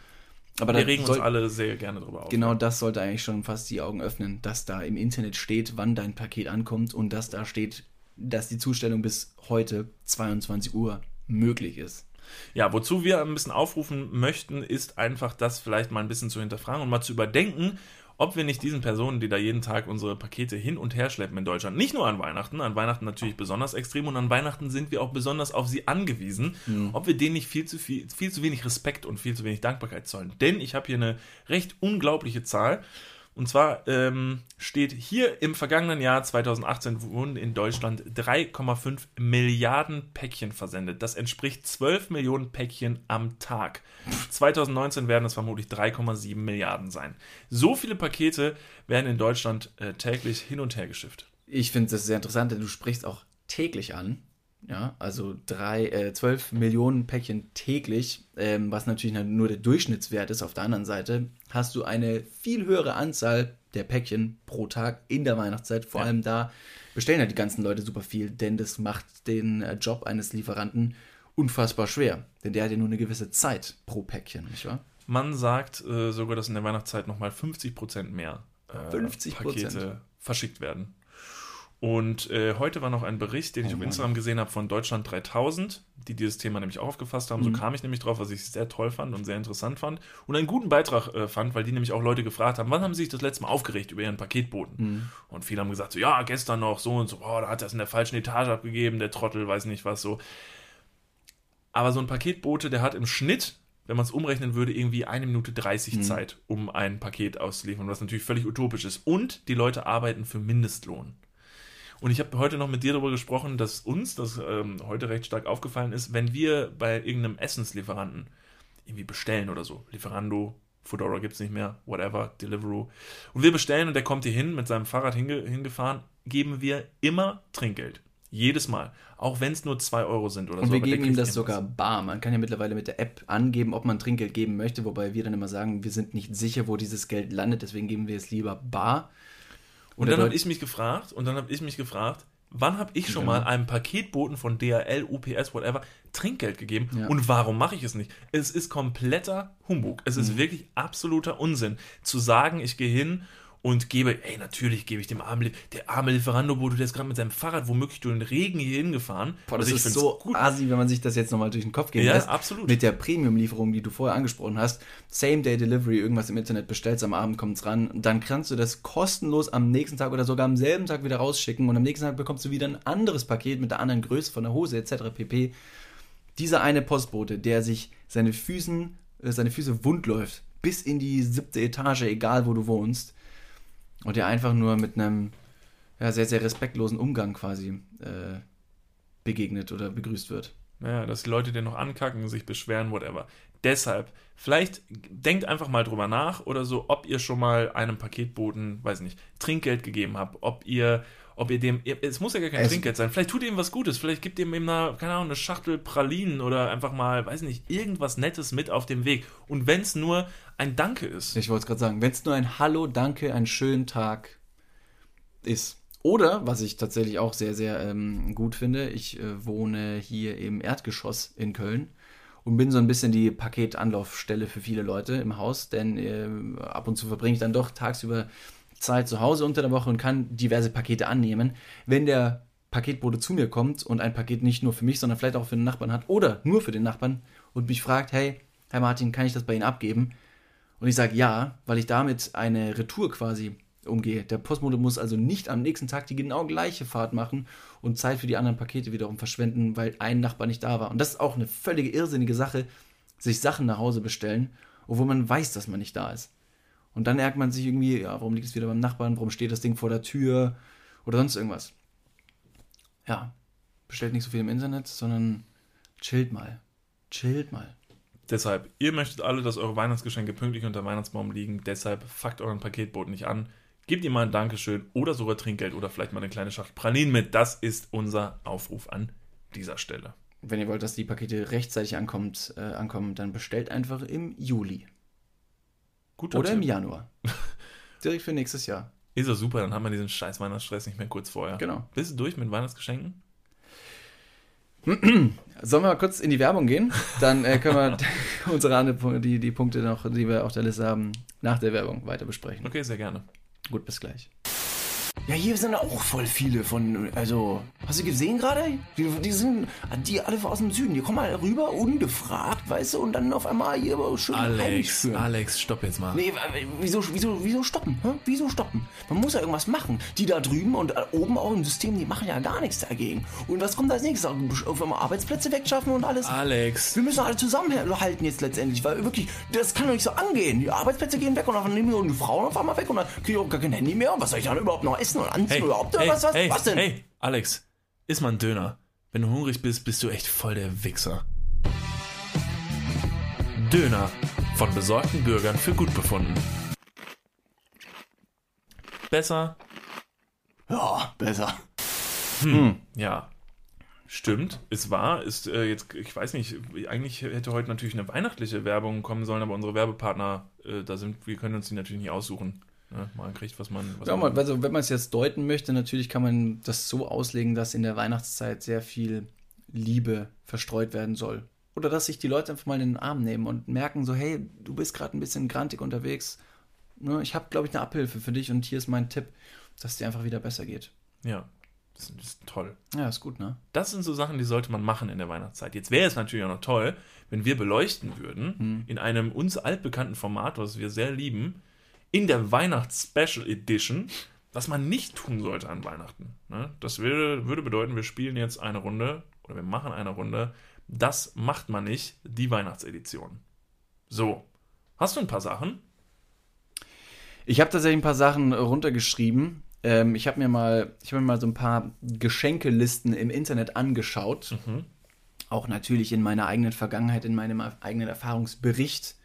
[0.59, 2.29] Aber Wir regen uns soll- alle sehr gerne drüber auf.
[2.29, 5.95] Genau das sollte eigentlich schon fast die Augen öffnen, dass da im Internet steht, wann
[5.95, 7.83] dein Paket ankommt und dass da steht,
[8.17, 12.05] dass die Zustellung bis heute 22 Uhr möglich ist.
[12.53, 16.39] Ja, wozu wir ein bisschen aufrufen möchten, ist einfach das vielleicht mal ein bisschen zu
[16.39, 17.77] hinterfragen und mal zu überdenken,
[18.21, 21.39] ob wir nicht diesen Personen, die da jeden Tag unsere Pakete hin und her schleppen
[21.39, 24.91] in Deutschland, nicht nur an Weihnachten, an Weihnachten natürlich besonders extrem und an Weihnachten sind
[24.91, 26.91] wir auch besonders auf sie angewiesen, mhm.
[26.93, 29.61] ob wir denen nicht viel zu viel, viel zu wenig Respekt und viel zu wenig
[29.61, 30.33] Dankbarkeit zollen.
[30.39, 31.17] Denn ich habe hier eine
[31.49, 32.83] recht unglaubliche Zahl.
[33.33, 40.51] Und zwar ähm, steht hier im vergangenen Jahr 2018 wurden in Deutschland 3,5 Milliarden Päckchen
[40.51, 41.01] versendet.
[41.01, 43.81] Das entspricht 12 Millionen Päckchen am Tag.
[44.29, 47.15] 2019 werden es vermutlich 3,7 Milliarden sein.
[47.49, 48.57] So viele Pakete
[48.87, 51.31] werden in Deutschland äh, täglich hin und her geschifft.
[51.47, 54.23] Ich finde das sehr interessant, denn du sprichst auch täglich an.
[54.67, 60.43] Ja, also drei, äh, 12 Millionen Päckchen täglich, ähm, was natürlich nur der Durchschnittswert ist.
[60.43, 65.23] Auf der anderen Seite hast du eine viel höhere Anzahl der Päckchen pro Tag in
[65.23, 65.85] der Weihnachtszeit.
[65.85, 66.07] Vor ja.
[66.07, 66.51] allem da
[66.93, 70.95] bestellen ja die ganzen Leute super viel, denn das macht den äh, Job eines Lieferanten
[71.35, 72.25] unfassbar schwer.
[72.43, 74.85] Denn der hat ja nur eine gewisse Zeit pro Päckchen, nicht wahr?
[75.07, 79.35] Man sagt äh, sogar, dass in der Weihnachtszeit nochmal 50% mehr äh, 50%.
[79.35, 80.93] Pakete verschickt werden.
[81.81, 84.67] Und äh, heute war noch ein Bericht, den ich oh, auf Instagram gesehen habe von
[84.67, 87.39] Deutschland 3000, die dieses Thema nämlich auch aufgefasst haben.
[87.39, 87.45] Mhm.
[87.45, 89.99] So kam ich nämlich drauf, was ich sehr toll fand und sehr interessant fand.
[90.27, 92.93] Und einen guten Beitrag äh, fand, weil die nämlich auch Leute gefragt haben, wann haben
[92.93, 94.75] sie sich das letzte Mal aufgeregt über ihren Paketboten?
[94.77, 95.09] Mhm.
[95.29, 97.65] Und viele haben gesagt, so, ja, gestern noch so und so, boah, da hat er
[97.65, 100.19] es in der falschen Etage abgegeben, der Trottel, weiß nicht was so.
[101.71, 103.55] Aber so ein Paketbote, der hat im Schnitt
[103.87, 106.03] wenn man es umrechnen würde, irgendwie eine Minute 30 mhm.
[106.03, 109.05] Zeit, um ein Paket auszuliefern, was natürlich völlig utopisch ist.
[109.05, 111.15] Und die Leute arbeiten für Mindestlohn.
[112.01, 115.25] Und ich habe heute noch mit dir darüber gesprochen, dass uns das ähm, heute recht
[115.25, 118.27] stark aufgefallen ist, wenn wir bei irgendeinem Essenslieferanten
[118.85, 122.89] irgendwie bestellen oder so, Lieferando, Foodora gibt es nicht mehr, whatever, Deliveroo,
[123.33, 126.87] und wir bestellen und der kommt hier hin mit seinem Fahrrad hinge hingefahren, geben wir
[127.01, 128.01] immer Trinkgeld.
[128.31, 128.93] Jedes Mal.
[129.17, 130.73] Auch wenn es nur 2 Euro sind oder und so.
[130.73, 132.01] Und wir geben ihm das sogar bar.
[132.01, 135.23] Man kann ja mittlerweile mit der App angeben, ob man Trinkgeld geben möchte, wobei wir
[135.23, 138.31] dann immer sagen, wir sind nicht sicher, wo dieses Geld landet, deswegen geben wir es
[138.31, 139.11] lieber bar.
[140.01, 143.09] Und dann habe ich mich gefragt, und dann habe ich mich gefragt, wann habe ich
[143.09, 143.27] schon ja.
[143.27, 145.81] mal einem Paketboten von DHL, UPS, whatever,
[146.11, 147.07] Trinkgeld gegeben ja.
[147.07, 148.11] und warum mache ich es nicht?
[148.31, 150.01] Es ist kompletter Humbug.
[150.05, 150.37] Es ist mhm.
[150.37, 153.23] wirklich absoluter Unsinn zu sagen, ich gehe hin
[153.63, 157.17] und gebe, ey, natürlich gebe ich dem armen, der arme Lieferando-Bote, der ist gerade mit
[157.17, 159.35] seinem Fahrrad womöglich durch den Regen hier hingefahren.
[159.45, 160.35] Boah, das also ist so gut.
[160.35, 162.03] asi, wenn man sich das jetzt nochmal durch den Kopf geht.
[162.03, 162.27] Ja, lässt.
[162.27, 162.67] absolut.
[162.67, 167.37] Mit der Premium-Lieferung, die du vorher angesprochen hast, Same-Day-Delivery, irgendwas im Internet bestellst, am Abend
[167.37, 170.87] kommt es ran, dann kannst du das kostenlos am nächsten Tag oder sogar am selben
[170.87, 173.79] Tag wieder rausschicken und am nächsten Tag bekommst du wieder ein anderes Paket mit der
[173.79, 175.13] anderen Größe von der Hose etc.
[175.13, 175.53] pp.
[176.39, 181.21] Dieser eine Postbote, der sich seine Füßen, äh, seine Füße wund läuft, bis in die
[181.21, 183.13] siebte Etage, egal wo du wohnst,
[184.03, 185.31] und der einfach nur mit einem
[185.99, 188.39] ja, sehr, sehr respektlosen Umgang quasi äh,
[189.23, 190.55] begegnet oder begrüßt wird.
[190.79, 193.27] Naja, dass die Leute den noch ankacken, sich beschweren, whatever.
[193.63, 198.83] Deshalb, vielleicht denkt einfach mal drüber nach oder so, ob ihr schon mal einem Paketboten,
[198.83, 201.05] weiß nicht, Trinkgeld gegeben habt, ob ihr
[201.41, 203.57] ob ihr dem, es muss ja gar kein es Trinkgeld sein, vielleicht tut ihr ihm
[203.57, 207.25] was Gutes, vielleicht gibt ihr ihm eine, keine Ahnung, eine Schachtel Pralinen oder einfach mal,
[207.25, 209.25] weiß nicht, irgendwas Nettes mit auf dem Weg.
[209.47, 210.27] Und wenn es nur
[210.59, 211.35] ein Danke ist.
[211.35, 214.37] Ich wollte es gerade sagen, wenn es nur ein Hallo, Danke, einen schönen Tag
[215.43, 215.81] ist.
[216.03, 220.61] Oder, was ich tatsächlich auch sehr, sehr ähm, gut finde, ich äh, wohne hier im
[220.61, 221.89] Erdgeschoss in Köln
[222.43, 226.87] und bin so ein bisschen die Paketanlaufstelle für viele Leute im Haus, denn äh, ab
[226.87, 228.29] und zu verbringe ich dann doch tagsüber
[228.81, 231.55] Zeit zu Hause unter der Woche und kann diverse Pakete annehmen.
[231.85, 235.35] Wenn der Paketbote zu mir kommt und ein Paket nicht nur für mich, sondern vielleicht
[235.35, 237.21] auch für den Nachbarn hat oder nur für den Nachbarn
[237.53, 240.11] und mich fragt, hey, Herr Martin, kann ich das bei Ihnen abgeben?
[240.79, 243.55] Und ich sage ja, weil ich damit eine Retour quasi
[243.85, 244.23] umgehe.
[244.23, 247.47] Der Postbote muss also nicht am nächsten Tag die genau gleiche Fahrt machen
[247.81, 250.91] und Zeit für die anderen Pakete wiederum verschwenden, weil ein Nachbar nicht da war.
[250.91, 252.65] Und das ist auch eine völlige irrsinnige Sache,
[253.17, 254.51] sich Sachen nach Hause bestellen,
[254.87, 256.31] obwohl man weiß, dass man nicht da ist.
[256.93, 259.51] Und dann ärgert man sich irgendwie, ja, warum liegt es wieder beim Nachbarn, warum steht
[259.51, 260.57] das Ding vor der Tür
[261.05, 261.73] oder sonst irgendwas.
[263.07, 263.33] Ja,
[263.87, 265.45] bestellt nicht so viel im Internet, sondern
[265.99, 266.61] chillt mal.
[267.09, 267.75] Chillt mal.
[268.29, 271.63] Deshalb, ihr möchtet alle, dass eure Weihnachtsgeschenke pünktlich unter Weihnachtsbaum liegen.
[271.65, 273.49] Deshalb fuckt euren Paketboten nicht an.
[273.87, 277.11] Gebt ihr mal ein Dankeschön oder sogar Trinkgeld oder vielleicht mal eine kleine Schachtel Pralinen
[277.11, 277.35] mit.
[277.35, 279.11] Das ist unser Aufruf an
[279.55, 280.13] dieser Stelle.
[280.41, 284.87] Wenn ihr wollt, dass die Pakete rechtzeitig ankommt, äh, ankommen, dann bestellt einfach im Juli.
[286.21, 286.57] Guter Oder Tipp.
[286.57, 287.09] im Januar.
[288.03, 288.91] Direkt für nächstes Jahr.
[289.15, 291.57] Ist ja super, dann haben wir diesen scheiß Weihnachtsstress nicht mehr kurz vorher.
[291.57, 291.89] Genau.
[291.95, 293.23] Bist du durch mit Weihnachtsgeschenken?
[294.85, 296.93] Sollen wir mal kurz in die Werbung gehen?
[297.21, 297.97] Dann äh, können wir
[298.53, 301.11] unsere anderen, die, die Punkte noch, die wir auf der Liste haben,
[301.41, 302.67] nach der Werbung weiter besprechen.
[302.67, 303.23] Okay, sehr gerne.
[303.71, 304.29] Gut, bis gleich.
[305.27, 308.63] Ja, hier sind auch voll viele von, also, hast du gesehen gerade?
[308.97, 309.67] Die, die sind,
[310.05, 313.45] die alle aus dem Süden, die kommen mal rüber ungefragt, weißt du, und dann auf
[313.45, 316.15] einmal hier schön Alex, Alex, stopp jetzt mal.
[316.15, 316.33] Nee,
[316.81, 317.99] wieso, wieso, wieso stoppen?
[318.03, 318.09] Hä?
[318.25, 318.87] Wieso stoppen?
[319.09, 319.99] Man muss ja irgendwas machen.
[320.17, 323.25] Die da drüben und oben auch im System, die machen ja gar nichts dagegen.
[323.47, 324.29] Und was kommt als nächstes?
[324.65, 326.25] Auf einmal Arbeitsplätze wegschaffen und alles?
[326.25, 326.95] Alex.
[326.95, 330.59] Wir müssen alle zusammenhalten jetzt letztendlich, weil wirklich, das kann doch nicht so angehen.
[330.59, 333.07] Die Arbeitsplätze gehen weg und dann nehmen wir die Frauen auf einmal weg und dann
[333.23, 334.13] kriege ich auch gar kein Handy mehr.
[334.13, 335.21] Und was soll ich dann überhaupt noch essen?
[335.21, 336.77] und anziehen hey, überhaupt hey, was, was, hey, was denn?
[336.77, 337.67] Hey, Alex,
[338.07, 338.77] iss mal einen Döner.
[339.11, 341.25] Wenn du hungrig bist, bist du echt voll der Wichser.
[343.71, 344.09] Döner
[344.55, 346.33] von besorgten Bürgern für gut befunden.
[349.09, 349.57] Besser?
[350.69, 351.57] Ja, besser.
[352.41, 352.53] Hm.
[352.53, 352.81] hm.
[352.95, 353.29] Ja,
[354.13, 356.57] Stimmt, es war, ist äh, jetzt, ich weiß nicht,
[356.89, 361.25] eigentlich hätte heute natürlich eine weihnachtliche Werbung kommen sollen, aber unsere Werbepartner, äh, da sind,
[361.25, 362.61] wir können uns die natürlich nicht aussuchen.
[362.91, 363.09] Ne?
[363.15, 363.95] Man kriegt, was man.
[363.99, 367.07] Was ja, man also wenn man es jetzt deuten möchte, natürlich kann man das so
[367.07, 369.27] auslegen, dass in der Weihnachtszeit sehr viel
[369.71, 371.47] Liebe verstreut werden soll.
[371.75, 374.49] Oder dass sich die Leute einfach mal in den Arm nehmen und merken, so, hey,
[374.59, 376.37] du bist gerade ein bisschen grantig unterwegs.
[376.97, 379.27] Ne, ich habe, glaube ich, eine Abhilfe für dich und hier ist mein Tipp,
[379.79, 380.91] dass es dir einfach wieder besser geht.
[381.23, 381.47] Ja,
[381.95, 382.75] das ist, toll.
[382.95, 383.55] Ja, ist gut, ne?
[383.73, 385.75] Das sind so Sachen, die sollte man machen in der Weihnachtszeit.
[385.75, 386.95] Jetzt wäre es natürlich auch noch toll,
[387.29, 388.83] wenn wir beleuchten würden, hm.
[388.87, 391.61] in einem uns altbekannten Format, was wir sehr lieben,
[392.11, 394.09] in der Weihnachts-Special Edition,
[394.53, 396.35] was man nicht tun sollte an Weihnachten.
[396.49, 396.71] Ne?
[396.79, 400.53] Das würde, würde bedeuten, wir spielen jetzt eine Runde oder wir machen eine Runde.
[400.87, 403.39] Das macht man nicht, die Weihnachtsedition.
[404.09, 404.45] So.
[404.97, 405.79] Hast du ein paar Sachen?
[407.45, 409.63] Ich habe tatsächlich ein paar Sachen runtergeschrieben.
[409.83, 413.75] Ähm, ich habe mir mal, ich habe mir mal so ein paar Geschenkelisten im Internet
[413.77, 414.57] angeschaut.
[414.65, 414.85] Mhm.
[415.49, 419.15] Auch natürlich in meiner eigenen Vergangenheit, in meinem eigenen Erfahrungsbericht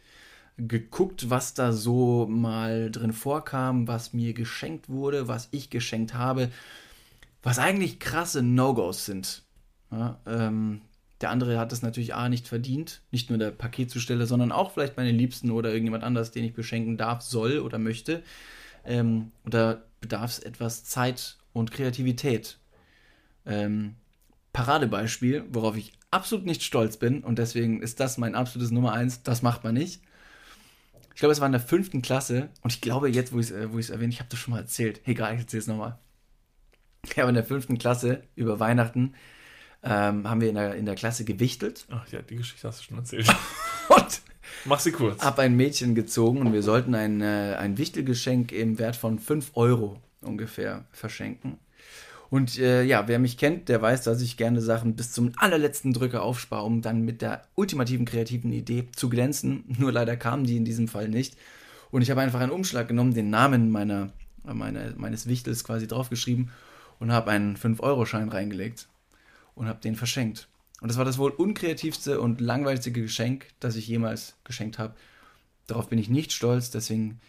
[0.57, 6.49] geguckt, was da so mal drin vorkam, was mir geschenkt wurde, was ich geschenkt habe,
[7.43, 9.43] was eigentlich krasse No-Gos sind.
[9.91, 10.81] Ja, ähm,
[11.21, 14.97] der andere hat es natürlich A nicht verdient, nicht nur der Paketzusteller, sondern auch vielleicht
[14.97, 18.23] meine Liebsten oder irgendjemand anders, den ich beschenken darf, soll oder möchte.
[18.83, 22.57] Ähm, und da bedarf es etwas Zeit und Kreativität.
[23.45, 23.95] Ähm,
[24.53, 29.21] Paradebeispiel, worauf ich absolut nicht stolz bin und deswegen ist das mein absolutes Nummer eins,
[29.21, 30.01] das macht man nicht
[31.17, 33.51] ich glaube, es war in der fünften Klasse und ich glaube jetzt, wo ich es
[33.51, 35.01] äh, erwähne, ich habe das schon mal erzählt.
[35.05, 35.97] Egal, ich erzähle es nochmal.
[37.03, 39.15] Ich habe in der fünften Klasse über Weihnachten
[39.81, 41.87] ähm, haben wir in der, in der Klasse gewichtelt.
[41.89, 43.27] Ach ja, die Geschichte hast du schon erzählt.
[43.89, 44.21] und
[44.65, 45.23] mach sie kurz.
[45.23, 49.53] Hab ein Mädchen gezogen und wir sollten ein, äh, ein Wichtelgeschenk im Wert von 5
[49.55, 51.57] Euro ungefähr verschenken.
[52.29, 55.93] Und äh, ja, wer mich kennt, der weiß, dass ich gerne Sachen bis zum allerletzten
[55.93, 59.63] Drücker aufspare, um dann mit der ultimativen kreativen Idee zu glänzen.
[59.77, 61.37] Nur leider kamen die in diesem Fall nicht.
[61.89, 64.11] Und ich habe einfach einen Umschlag genommen, den Namen meiner,
[64.43, 66.51] meine, meines Wichtels quasi draufgeschrieben
[66.99, 68.87] und habe einen 5-Euro-Schein reingelegt
[69.55, 70.49] und habe den verschenkt.
[70.81, 74.93] Und das war das wohl unkreativste und langweiligste Geschenk, das ich jemals geschenkt habe.
[75.65, 77.19] Darauf bin ich nicht stolz, deswegen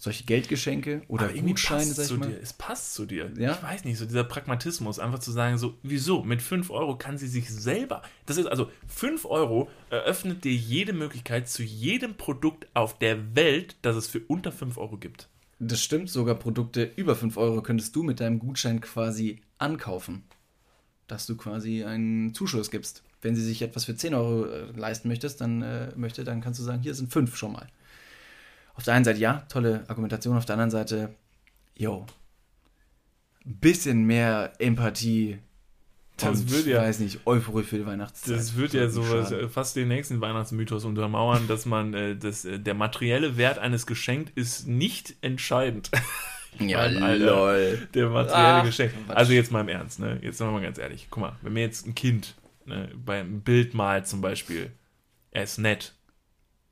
[0.00, 2.28] solche Geldgeschenke oder Gutscheine, sag ich mal.
[2.28, 2.40] Dir.
[2.40, 3.32] Es passt zu dir.
[3.36, 3.52] Ja?
[3.52, 6.22] Ich weiß nicht, so dieser Pragmatismus, einfach zu sagen, so, wieso?
[6.22, 8.02] Mit 5 Euro kann sie sich selber.
[8.24, 13.76] Das ist also 5 Euro eröffnet dir jede Möglichkeit zu jedem Produkt auf der Welt,
[13.82, 15.28] das es für unter 5 Euro gibt.
[15.58, 20.22] Das stimmt, sogar Produkte über 5 Euro könntest du mit deinem Gutschein quasi ankaufen.
[21.08, 23.02] Dass du quasi einen Zuschuss gibst.
[23.20, 26.60] Wenn sie sich etwas für 10 Euro äh, leisten möchtest, dann äh, möchte, dann kannst
[26.60, 27.66] du sagen, hier sind 5 schon mal
[28.78, 31.10] auf der einen Seite ja, tolle Argumentation, auf der anderen Seite,
[31.76, 32.06] yo,
[33.44, 35.38] ein bisschen mehr Empathie.
[36.16, 38.36] Das und, wird ja, weiß nicht, Euphorie für die Weihnachtszeit.
[38.36, 39.02] Das wird ja so
[39.48, 44.30] fast den nächsten Weihnachtsmythos untermauern, dass man, äh, das, äh, der materielle Wert eines Geschenks
[44.36, 45.90] ist nicht entscheidend.
[46.60, 47.88] Ja, Alter, lol.
[47.94, 48.92] Der materielle ah, Geschenk.
[49.08, 50.18] Also jetzt mal im Ernst, ne?
[50.22, 51.06] Jetzt sagen wir mal ganz ehrlich.
[51.08, 54.72] Guck mal, wenn mir jetzt ein Kind ne, beim Bild malt zum Beispiel,
[55.30, 55.94] er ist nett,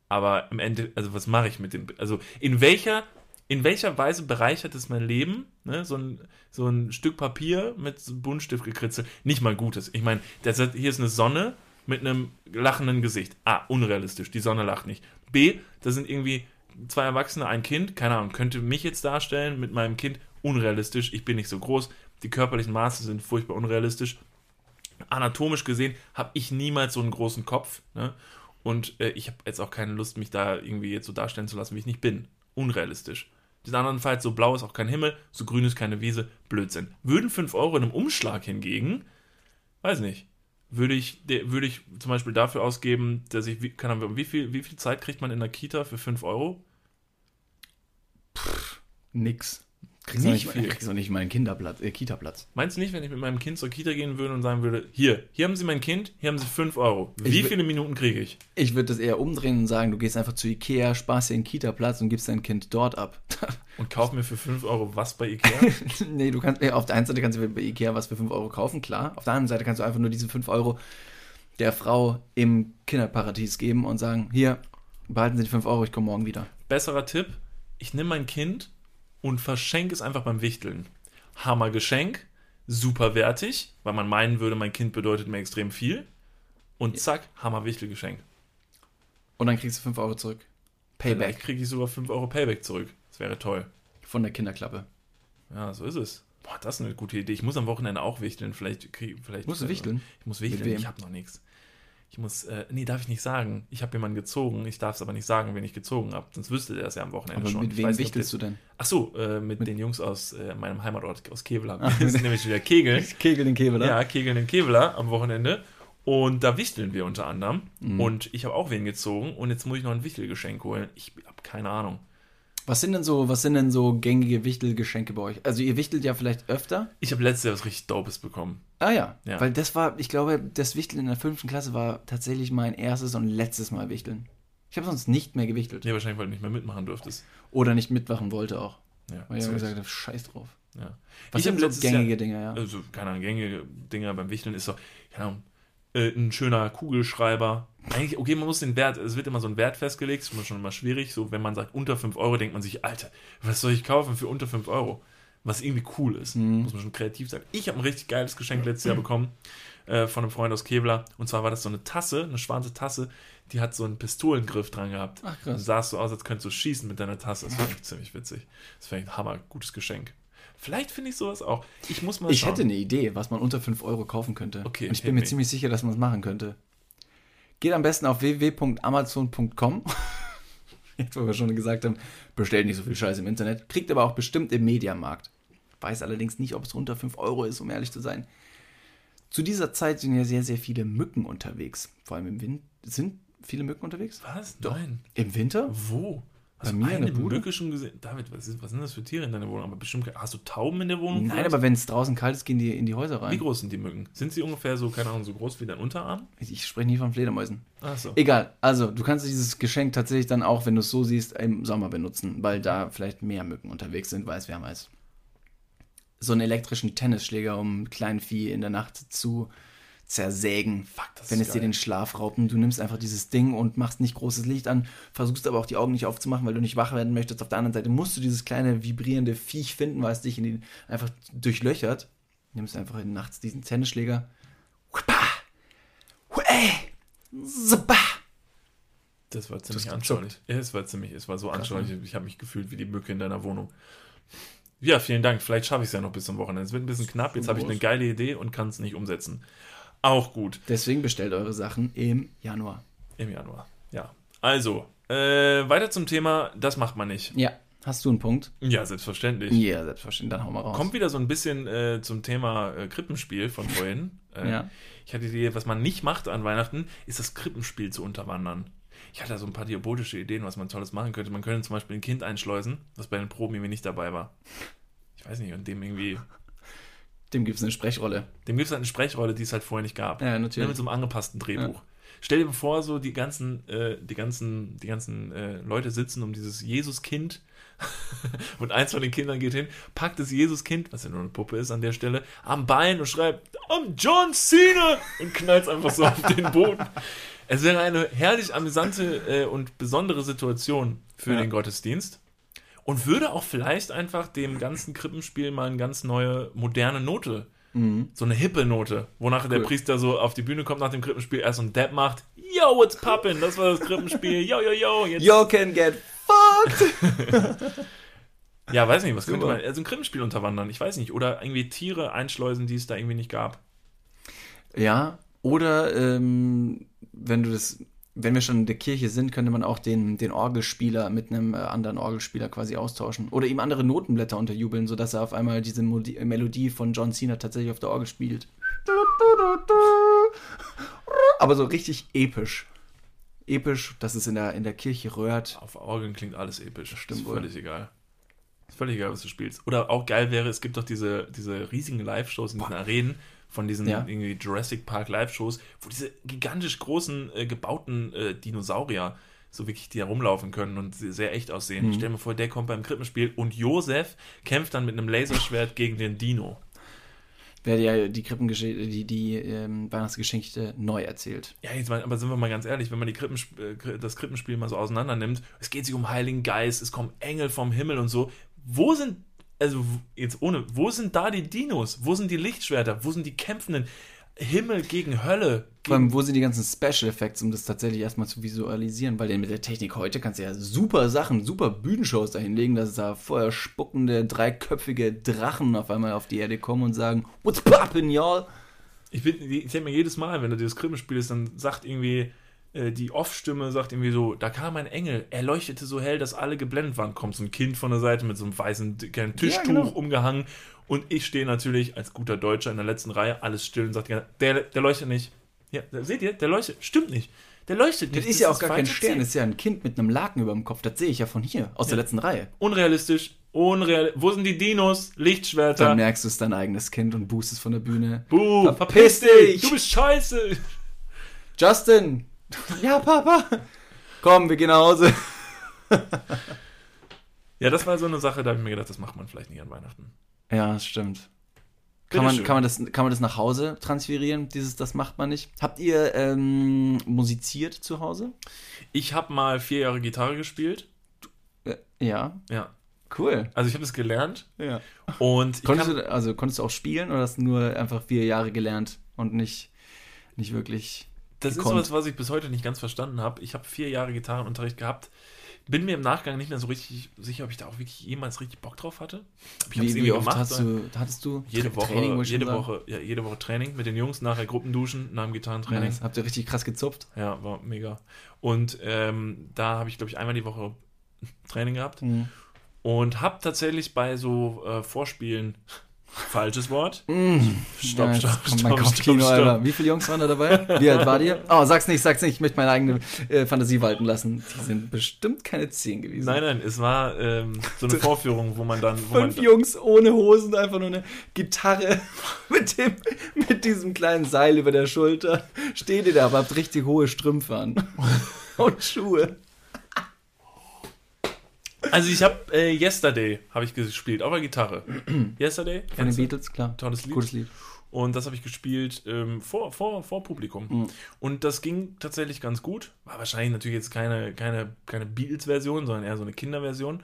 [0.08, 1.86] aber im Ende, also was mache ich mit dem?
[1.98, 3.04] Also in welcher,
[3.48, 5.46] in welcher Weise bereichert es mein Leben?
[5.64, 5.84] Ne?
[5.84, 9.06] So, ein, so ein Stück Papier mit Buntstift gekritzelt.
[9.24, 9.90] Nicht mal Gutes.
[9.92, 11.54] Ich meine, hier ist eine Sonne
[11.86, 13.36] mit einem lachenden Gesicht.
[13.44, 14.30] A, unrealistisch.
[14.30, 15.04] Die Sonne lacht nicht.
[15.32, 16.44] B, da sind irgendwie
[16.88, 17.96] zwei Erwachsene, ein Kind.
[17.96, 20.18] Keine Ahnung, könnte mich jetzt darstellen mit meinem Kind.
[20.42, 21.12] Unrealistisch.
[21.12, 21.88] Ich bin nicht so groß.
[22.22, 24.18] Die körperlichen Maße sind furchtbar unrealistisch.
[25.10, 27.82] Anatomisch gesehen habe ich niemals so einen großen Kopf.
[27.94, 28.14] Ne?
[28.66, 31.56] Und äh, ich habe jetzt auch keine Lust, mich da irgendwie jetzt so darstellen zu
[31.56, 32.26] lassen, wie ich nicht bin.
[32.56, 33.30] Unrealistisch.
[33.64, 36.92] Den anderen Fall, so blau ist auch kein Himmel, so grün ist keine Wiese, Blödsinn.
[37.04, 39.04] Würden 5 Euro in einem Umschlag hingegen,
[39.82, 40.26] weiß nicht,
[40.68, 44.64] würde ich, würde ich zum Beispiel dafür ausgeben, dass ich, keine Ahnung, wie viel, wie
[44.64, 46.64] viel Zeit kriegt man in der Kita für 5 Euro?
[48.36, 49.64] Pff, nix.
[50.06, 50.68] Kriegst du Nicht viel.
[50.68, 52.46] kriegst du nicht mal einen Kinderplatz, äh, Kita-Platz.
[52.54, 54.86] Meinst du nicht, wenn ich mit meinem Kind zur Kita gehen würde und sagen würde,
[54.92, 57.12] hier, hier haben Sie mein Kind, hier haben Sie 5 Euro.
[57.20, 58.38] Wie Ich viele Minuten kriege ich?
[58.54, 61.42] Ich würde das eher umdrehen und sagen, du gehst einfach zu Ikea, sparst dir einen
[61.42, 63.20] Kita-Platz und gibst dein Kind dort ab.
[63.78, 65.70] Und kauf mir für 5 Euro was bei Ikea?
[66.10, 68.30] nee, du kannst, äh, auf der einen Seite kannst du bei Ikea was für 5
[68.30, 69.12] Euro kaufen, klar.
[69.16, 70.78] Auf der anderen Seite kannst du einfach nur diese 5 Euro
[71.58, 74.58] der Frau im Kinderparadies geben und sagen, hier,
[75.08, 76.46] behalten Sie die 5 Euro, ich komme morgen wieder.
[76.70, 77.26] Besserer Tipp,
[77.78, 78.70] ich nehme mein Kind
[79.26, 80.86] und verschenke es einfach beim Wichteln.
[81.34, 82.24] Hammer Geschenk,
[82.68, 86.06] super wertig, weil man meinen würde, mein Kind bedeutet mir extrem viel.
[86.78, 88.20] Und zack, Hammer Wichtelgeschenk.
[89.36, 90.46] Und dann kriegst du 5 Euro zurück.
[90.98, 92.88] Vielleicht Payback kriege ich sogar 5 Euro Payback zurück.
[93.10, 93.66] Das wäre toll.
[94.02, 94.86] von der Kinderklappe.
[95.52, 96.24] Ja, so ist es.
[96.44, 97.32] Boah, das ist eine gute Idee.
[97.32, 98.54] Ich muss am Wochenende auch wichteln.
[98.54, 99.48] Vielleicht krieg, vielleicht.
[99.48, 100.00] Musst du wichteln?
[100.20, 100.76] Ich muss wichteln.
[100.76, 101.42] Ich habe noch nichts.
[102.10, 103.66] Ich muss, äh, nee, darf ich nicht sagen.
[103.68, 104.64] Ich habe jemanden gezogen.
[104.66, 106.26] Ich darf es aber nicht sagen, wen ich gezogen habe.
[106.30, 107.60] Sonst wüsste der es ja am Wochenende Aber schon.
[107.62, 108.58] mit wem wichtelst du denn?
[108.78, 111.78] Ach so, äh, mit, den Jungs aus äh, meinem Heimatort, aus Kevlar.
[111.82, 113.02] Ach, Das ist mit- nämlich wieder Kegel.
[113.18, 115.62] Kegel den Kebel, Ja, Kegeln in Kevlar am Wochenende.
[116.04, 117.62] Und da wichteln wir unter anderem.
[117.80, 118.00] Mhm.
[118.00, 119.34] Und ich habe auch wen gezogen.
[119.36, 120.88] Und jetzt muss ich noch ein Wichtelgeschenk holen.
[120.94, 121.98] Ich habe keine Ahnung.
[122.66, 125.40] Was sind denn so, was sind denn so gängige Wichtelgeschenke bei euch?
[125.44, 126.90] Also ihr wichtelt ja vielleicht öfter.
[127.00, 128.60] Ich habe letztes Jahr was richtig Dopes bekommen.
[128.80, 129.40] Ah ja, Ja.
[129.40, 133.14] weil das war, ich glaube, das Wichteln in der fünften Klasse war tatsächlich mein erstes
[133.14, 134.28] und letztes Mal Wichteln.
[134.70, 135.84] Ich habe sonst nicht mehr gewichtelt.
[135.84, 137.24] Nee, wahrscheinlich, weil du nicht mehr mitmachen durftest.
[137.52, 138.78] Oder nicht mitmachen wollte auch.
[139.12, 140.48] Ja, Weil ich gesagt habe, scheiß drauf.
[140.76, 140.98] Ja.
[141.30, 142.52] Was Ich sind so gängige Jahr- Dinge, ja?
[142.52, 143.62] Also, keine Ahnung, gängige
[143.92, 144.74] Dinger beim Wichteln ist so,
[145.12, 145.42] keine Ahnung,
[145.94, 147.68] äh, ein schöner Kugelschreiber.
[147.94, 150.44] Eigentlich, okay, man muss den Wert, es wird immer so ein Wert festgelegt, ist immer
[150.44, 151.14] schon immer schwierig.
[151.14, 153.10] So, wenn man sagt unter 5 Euro, denkt man sich, Alter,
[153.42, 155.02] was soll ich kaufen für unter 5 Euro?
[155.44, 156.34] Was irgendwie cool ist.
[156.34, 156.62] Mhm.
[156.64, 157.40] Muss man schon kreativ sein.
[157.52, 159.28] Ich habe ein richtig geiles Geschenk letztes Jahr bekommen
[159.86, 161.04] äh, von einem Freund aus Kevlar.
[161.18, 163.08] Und zwar war das so eine Tasse, eine schwarze Tasse,
[163.52, 165.20] die hat so einen Pistolengriff dran gehabt.
[165.24, 165.64] Ach, Und krass.
[165.64, 167.46] sah so aus, als könntest du schießen mit deiner Tasse.
[167.46, 168.44] Das ich ziemlich witzig.
[168.80, 170.12] Das ich ein hammer gutes Geschenk.
[170.58, 171.64] Vielleicht finde ich sowas auch.
[171.88, 172.50] Ich muss mal Ich schauen.
[172.50, 174.62] hätte eine Idee, was man unter 5 Euro kaufen könnte.
[174.64, 175.26] Okay, Und ich bin mir me.
[175.26, 176.56] ziemlich sicher, dass man es machen könnte.
[177.60, 179.84] Geht am besten auf www.amazon.com.
[180.98, 181.96] Jetzt, wo wir schon gesagt haben,
[182.34, 183.68] bestellt nicht so viel Scheiß im Internet.
[183.68, 185.30] Kriegt aber auch bestimmt im Mediamarkt.
[185.80, 188.26] Weiß allerdings nicht, ob es unter 5 Euro ist, um ehrlich zu sein.
[189.30, 191.90] Zu dieser Zeit sind ja sehr, sehr viele Mücken unterwegs.
[192.04, 192.64] Vor allem im Winter.
[192.84, 194.22] Sind viele Mücken unterwegs?
[194.24, 194.58] Was?
[194.58, 194.74] Doch.
[194.74, 195.00] Nein.
[195.14, 195.68] Im Winter?
[195.70, 196.22] Wo?
[196.58, 197.36] Hast Bei du mir in eine der Bude?
[197.36, 197.98] Mücke schon gesehen?
[198.00, 199.64] David, was, ist, was sind das für Tiere in deiner Wohnung?
[199.64, 201.26] Aber bestimmt, hast du Tauben in der Wohnung?
[201.26, 203.38] Nein, aber wenn es draußen kalt ist, gehen die in die Häuser Wie rein.
[203.38, 204.08] groß sind die Mücken?
[204.14, 206.28] Sind sie ungefähr so, keine Ahnung, so groß wie dein Unterarm?
[206.38, 207.60] Ich spreche nie von Fledermäusen.
[207.82, 208.12] Achso.
[208.16, 211.66] Egal, also du kannst dieses Geschenk tatsächlich dann auch, wenn du es so siehst, im
[211.66, 214.88] Sommer benutzen, weil da vielleicht mehr Mücken unterwegs sind, weil es wärmer ist.
[216.20, 219.50] So einen elektrischen Tennisschläger, um Kleinvieh in der Nacht zu
[220.06, 221.62] zersägen, Fuck, das wenn es dir geil.
[221.62, 222.38] den Schlaf raubt.
[222.38, 225.66] Und du nimmst einfach dieses Ding und machst nicht großes Licht an, versuchst aber auch
[225.66, 227.42] die Augen nicht aufzumachen, weil du nicht wach werden möchtest.
[227.42, 230.44] Auf der anderen Seite musst du dieses kleine vibrierende Viech finden, weil es dich in
[230.44, 232.08] die, einfach durchlöchert.
[232.52, 234.30] Nimmst einfach nachts diesen Tennisschläger.
[239.30, 240.40] Das war ziemlich Das anschaulich.
[240.46, 241.90] Ja, es war ziemlich, es war so anschaulich.
[242.02, 243.70] Ich habe mich gefühlt wie die Mücke in deiner Wohnung.
[244.80, 245.42] Ja, vielen Dank.
[245.42, 246.62] Vielleicht schaffe ich es ja noch bis zum Wochenende.
[246.62, 247.34] Es wird ein bisschen knapp.
[247.34, 249.42] Jetzt habe ich eine geile Idee und kann es nicht umsetzen.
[250.06, 250.60] Auch gut.
[250.68, 252.84] Deswegen bestellt eure Sachen im Januar.
[253.16, 253.66] Im Januar.
[253.90, 254.12] Ja.
[254.40, 255.14] Also, äh,
[255.68, 257.34] weiter zum Thema, das macht man nicht.
[257.36, 257.50] Ja.
[257.84, 258.50] Hast du einen Punkt?
[258.60, 259.52] Ja, selbstverständlich.
[259.52, 260.36] Ja, selbstverständlich.
[260.38, 260.76] Dann hau mal raus.
[260.76, 264.10] Kommt wieder so ein bisschen äh, zum Thema äh, Krippenspiel von vorhin.
[264.34, 264.70] Äh, Ja.
[265.06, 268.70] Ich hatte die Idee, was man nicht macht an Weihnachten, ist das Krippenspiel zu unterwandern.
[269.12, 271.30] Ich hatte da so ein paar diabolische Ideen, was man Tolles machen könnte.
[271.30, 274.34] Man könnte zum Beispiel ein Kind einschleusen, das bei den Proben irgendwie nicht dabei war.
[275.16, 276.18] Ich weiß nicht, und dem irgendwie.
[277.32, 278.24] Dem gibt es eine Sprechrolle.
[278.46, 280.22] Dem gibt es halt eine Sprechrolle, die es halt vorher nicht gab.
[280.22, 280.68] Ja, natürlich.
[280.68, 281.82] mit so einem angepassten Drehbuch.
[282.20, 286.32] Stell dir vor, so die ganzen, äh, die ganzen, die ganzen äh, Leute sitzen um
[286.32, 287.42] dieses Jesuskind
[288.58, 291.58] und eins von den Kindern geht hin, packt das Jesuskind, was ja nur eine Puppe
[291.58, 296.04] ist an der Stelle, am Bein und schreibt, I'm John Cena und knallt einfach so
[296.06, 296.86] auf den Boden.
[297.48, 301.40] Es wäre eine herrlich amüsante äh, und besondere Situation für Ja.
[301.42, 302.18] den Gottesdienst
[302.86, 308.08] und würde auch vielleicht einfach dem ganzen Krippenspiel mal eine ganz neue, moderne Note Mhm.
[308.14, 309.66] so eine hippe Note, wonach der Cool.
[309.66, 312.74] Priester so auf die Bühne kommt nach dem Krippenspiel, erst so ein Depp macht, yo,
[312.74, 315.22] what's poppin', das war das Krippenspiel, yo, yo, yo, jetzt.
[315.22, 315.92] You can get
[316.26, 316.94] fucked!
[318.72, 321.68] Ja, weiß nicht, was könnte man, also ein Krippenspiel unterwandern, ich weiß nicht, oder irgendwie
[321.68, 323.60] Tiere einschleusen, die es da irgendwie nicht gab.
[324.74, 327.78] ja, oder ähm, wenn du das,
[328.18, 331.52] wenn wir schon in der Kirche sind, könnte man auch den, den Orgelspieler mit einem
[331.52, 333.28] äh, anderen Orgelspieler quasi austauschen.
[333.28, 337.36] Oder ihm andere Notenblätter unterjubeln, sodass er auf einmal diese Modi Melodie von John Cena
[337.36, 338.48] tatsächlich auf der Orgel spielt.
[341.38, 342.66] Aber so richtig episch.
[343.46, 345.58] Episch, dass es in der, in der Kirche röhrt.
[345.60, 347.90] Auf Orgeln klingt alles episch, stimmt ist völlig egal.
[348.66, 349.60] Ist völlig egal, was du spielst.
[349.66, 353.14] Oder auch geil wäre, es gibt doch diese, diese riesigen Live-Shows in diesen Arenen
[353.48, 354.04] von diesen Ja.
[354.06, 359.16] irgendwie Jurassic Park Live-Shows, wo diese gigantisch großen, äh, gebauten äh, Dinosaurier
[359.50, 361.86] so wirklich die herumlaufen können und se- sehr echt aussehen.
[361.86, 361.92] Mhm.
[361.94, 365.76] Stell dir mal vor, der kommt beim Krippenspiel und Josef kämpft dann mit einem Laserschwert
[365.76, 366.58] gegen den Dino.
[367.64, 371.56] Wer ja die Krippengeschichte, die, die ähm, Weihnachtsgeschichte neu erzählt.
[371.62, 374.14] Ja, jetzt mal, aber sind wir mal ganz ehrlich, wenn man die Krippensp äh, das
[374.14, 377.72] Krippenspiel mal so auseinander nimmt, es geht sich um Heiligen Geist, es kommen Engel vom
[377.72, 378.30] Himmel und so.
[378.64, 379.16] Wo sind,
[379.58, 379.84] also
[380.14, 382.00] jetzt ohne, wo sind da die Dinos?
[382.02, 383.04] Wo sind die Lichtschwerter?
[383.04, 383.86] Wo sind die kämpfenden
[384.38, 385.68] Himmel gegen Hölle?
[385.86, 389.18] Vor allem, wo sind die ganzen Special Effects, um das tatsächlich erstmal zu visualisieren?
[389.18, 393.14] Weil mit der Technik heute kannst du ja super Sachen, super Bühnenshows dahinlegen, dass da
[393.14, 398.46] vorher spuckende, dreiköpfige Drachen auf einmal auf die Erde kommen und sagen, What's poppin', y'all?
[399.10, 402.32] Ich, bin- ich denke mir jedes Mal, wenn du dieses Krippenspiel ist, dann sagt irgendwie
[402.76, 406.34] äh, die Off-Stimme, sagt irgendwie so, da kam ein Engel, er leuchtete so hell, dass
[406.34, 407.14] alle geblendet waren.
[407.14, 408.98] Kommt so ein Kind von der Seite mit so einem weißen
[409.36, 409.88] Tischtuch genau.
[409.88, 410.44] umgehangen
[410.86, 414.08] und ich stehe natürlich als guter Deutscher in der letzten Reihe, alles still und sagt,
[414.08, 415.32] der, der leuchtet nicht.
[415.72, 417.30] Ja, seht ihr, der leuchtet, stimmt nicht.
[417.68, 418.30] Der leuchtet Das nicht.
[418.30, 419.18] ist ja auch gar kein Stern, Ziel.
[419.18, 420.82] das ist ja ein Kind mit einem Laken über dem Kopf.
[420.82, 422.46] Das sehe ich ja von hier, aus der letzten Reihe.
[422.60, 424.12] Unrealistisch, unreal.
[424.14, 425.10] Wo sind die Dinos?
[425.16, 425.86] Lichtschwerter.
[425.86, 428.24] Dann merkst du, es ist dein eigenes Kind und boostest von der Bühne.
[428.28, 429.62] Buh, Verpiss dich!
[429.62, 430.56] Du bist scheiße!
[431.58, 432.26] Justin!
[432.82, 433.44] Ja, Papa!
[434.22, 435.12] Komm, wir gehen nach Hause.
[437.58, 439.48] Ja, das war so eine Sache, da habe ich mir gedacht, das macht man vielleicht
[439.48, 440.12] nicht an Weihnachten.
[440.52, 441.30] Ja, das stimmt.
[442.10, 444.48] Kann man, kann, man das, kann man das nach Hause transferieren?
[444.50, 445.50] Dieses, das macht man nicht.
[445.60, 448.32] Habt ihr ähm, musiziert zu Hause?
[448.92, 450.86] Ich habe mal vier Jahre Gitarre gespielt.
[451.64, 452.74] Äh, ja, Ja.
[453.18, 453.48] cool.
[453.54, 454.82] Also ich habe das gelernt Ja.
[455.18, 458.24] und Konntest kann, du, also konntest du auch spielen oder hast du nur einfach vier
[458.26, 459.70] Jahre gelernt und nicht,
[460.36, 461.08] nicht wirklich.
[461.40, 461.78] Das ist gekonnt?
[461.78, 463.42] was, was ich bis heute nicht ganz verstanden habe.
[463.42, 465.10] Ich habe vier Jahre Gitarrenunterricht gehabt.
[465.68, 468.40] Bin mir im Nachgang nicht mehr so richtig sicher, ob ich da auch wirklich jemals
[468.40, 469.24] richtig Bock drauf hatte.
[469.70, 472.46] Wie, wie oft gemacht, hast du, hattest du jede Tra- Woche, Training, jede?
[472.46, 475.88] Woche, ja, jede Woche Training mit den Jungs, nachher Gruppenduschen, nach dem Gitarrentraining.
[475.88, 476.02] Nice.
[476.02, 477.08] Habt ihr richtig krass gezupft?
[477.16, 477.98] Ja, war mega.
[478.40, 480.76] Und ähm, da habe ich, glaube ich, einmal die Woche
[481.48, 482.00] Training gehabt
[482.82, 485.58] und habe tatsächlich bei so äh, Vorspielen,
[486.06, 489.32] falsches Wort, Stopp, Ja, stopp, stopp, mein stopp, Kopfkino, stopp.
[489.32, 489.64] Alter.
[489.64, 490.80] Wie viele Jungs waren da dabei?
[490.80, 491.42] Wie alt war ihr?
[491.48, 492.34] Oh, sag's nicht, sag's nicht.
[492.34, 494.42] Ich möchte meine eigene äh, Fantasie walten lassen.
[494.58, 496.26] Die sind bestimmt keine 10 gewesen.
[496.26, 498.98] Nein, nein, es war ähm, so eine Vorführung, wo man dann.
[499.10, 501.04] Wo man, Fünf Jungs ohne Hosen, einfach nur eine
[501.34, 502.00] Gitarre
[502.48, 502.96] mit, dem,
[503.34, 505.46] mit diesem kleinen Seil über der Schulter.
[505.74, 507.74] Steht ihr da, aber habt richtig hohe Strümpfe an.
[508.56, 509.36] Und Schuhe.
[511.92, 514.82] Also ich habe äh, Yesterday habe ich gespielt, auf der Gitarre.
[515.40, 516.16] Yesterday, Von den?
[516.16, 516.76] Beatles, klar.
[516.76, 517.14] Tolles Lied.
[517.14, 517.48] Gutes Lied.
[517.90, 520.66] Und das habe ich gespielt ähm, vor, vor, vor Publikum.
[520.68, 520.86] Mhm.
[521.20, 522.92] Und das ging tatsächlich ganz gut.
[523.04, 527.02] War wahrscheinlich natürlich jetzt keine, keine, keine Beatles-Version, sondern eher so eine Kinderversion.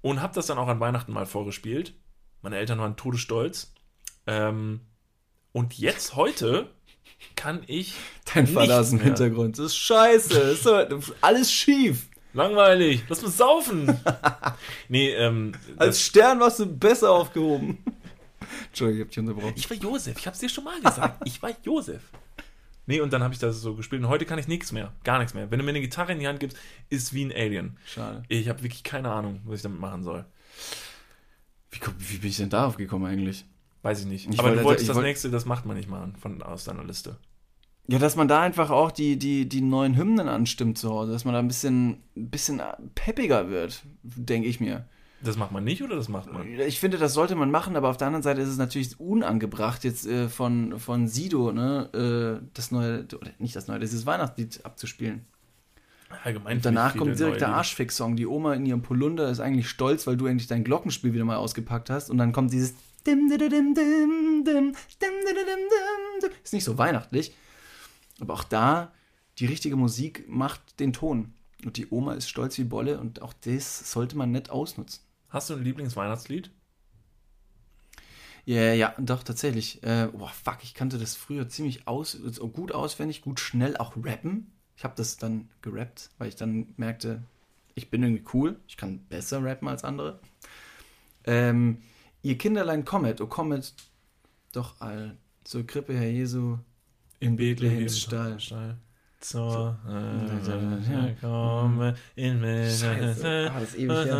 [0.00, 1.94] Und habe das dann auch an Weihnachten mal vorgespielt.
[2.40, 3.72] Meine Eltern waren todesstolz.
[4.26, 4.80] Ähm,
[5.52, 6.70] und jetzt, heute,
[7.36, 7.94] kann ich.
[8.34, 9.00] Dein Vater aus dem.
[9.00, 9.58] Hintergrund.
[9.58, 10.56] Das ist scheiße.
[10.64, 12.08] Das ist alles schief.
[12.34, 13.94] Langweilig, lass uns saufen.
[14.88, 15.52] nee, ähm.
[15.76, 17.78] Als Stern warst du besser aufgehoben.
[18.68, 19.52] Entschuldigung, ich hab dich unterbrochen.
[19.56, 21.20] Ich war Josef, ich hab's dir schon mal gesagt.
[21.26, 22.02] Ich war Josef.
[22.86, 24.02] Nee, und dann habe ich das so gespielt.
[24.02, 24.92] Und heute kann ich nichts mehr.
[25.04, 25.50] Gar nichts mehr.
[25.50, 26.56] Wenn du mir eine Gitarre in die Hand gibst,
[26.88, 27.76] ist es wie ein Alien.
[27.86, 28.22] Schade.
[28.28, 30.24] Ich habe wirklich keine Ahnung, was ich damit machen soll.
[31.70, 33.44] Wie, wie bin ich denn darauf gekommen eigentlich?
[33.82, 34.28] Weiß ich nicht.
[34.28, 36.42] Ich Aber wollte- du wolltest ich das wollte- nächste, das macht man nicht mal von,
[36.42, 37.16] aus deiner Liste.
[37.88, 41.24] Ja, dass man da einfach auch die, die, die neuen Hymnen anstimmt zu Hause, dass
[41.24, 42.62] man da ein bisschen, ein bisschen
[42.94, 44.86] peppiger wird, denke ich mir.
[45.22, 46.58] Das macht man nicht oder das macht man?
[46.60, 49.84] Ich finde, das sollte man machen, aber auf der anderen Seite ist es natürlich unangebracht,
[49.84, 54.64] jetzt äh, von, von Sido, ne, äh, das neue, oder nicht das neue, dieses Weihnachtslied
[54.64, 55.24] abzuspielen.
[56.24, 56.56] Allgemein.
[56.56, 58.16] Und danach kommt direkt der Arschfix-Song.
[58.16, 61.36] Die Oma in ihrem Polunder ist eigentlich stolz, weil du endlich dein Glockenspiel wieder mal
[61.36, 62.10] ausgepackt hast.
[62.10, 62.74] Und dann kommt dieses
[63.06, 66.30] dim, dim, dim, dim, dim, dim, dim, dim, dim, dim.
[66.44, 67.34] Ist nicht so weihnachtlich.
[68.22, 68.92] Aber auch da,
[69.38, 71.34] die richtige Musik macht den Ton.
[71.64, 75.02] Und die Oma ist stolz wie Bolle und auch das sollte man nicht ausnutzen.
[75.28, 76.52] Hast du ein Lieblingsweihnachtslied?
[78.44, 79.82] Ja, ja, doch, tatsächlich.
[79.82, 82.16] Äh, boah, fuck, ich kannte das früher ziemlich aus,
[82.52, 84.52] gut auswendig, gut schnell auch rappen.
[84.76, 87.24] Ich habe das dann gerappt, weil ich dann merkte,
[87.74, 90.20] ich bin irgendwie cool, ich kann besser rappen als andere.
[91.24, 91.82] Ähm,
[92.22, 93.74] ihr Kinderlein kommet, o kommet
[94.52, 96.58] doch all zur Krippe, Herr Jesu,
[97.22, 98.38] in Bethlehems Stall.
[98.40, 98.76] Stall.
[99.20, 103.50] Zur äh, komme in Scheiße.
[103.54, 104.12] Ah, das ist ewig.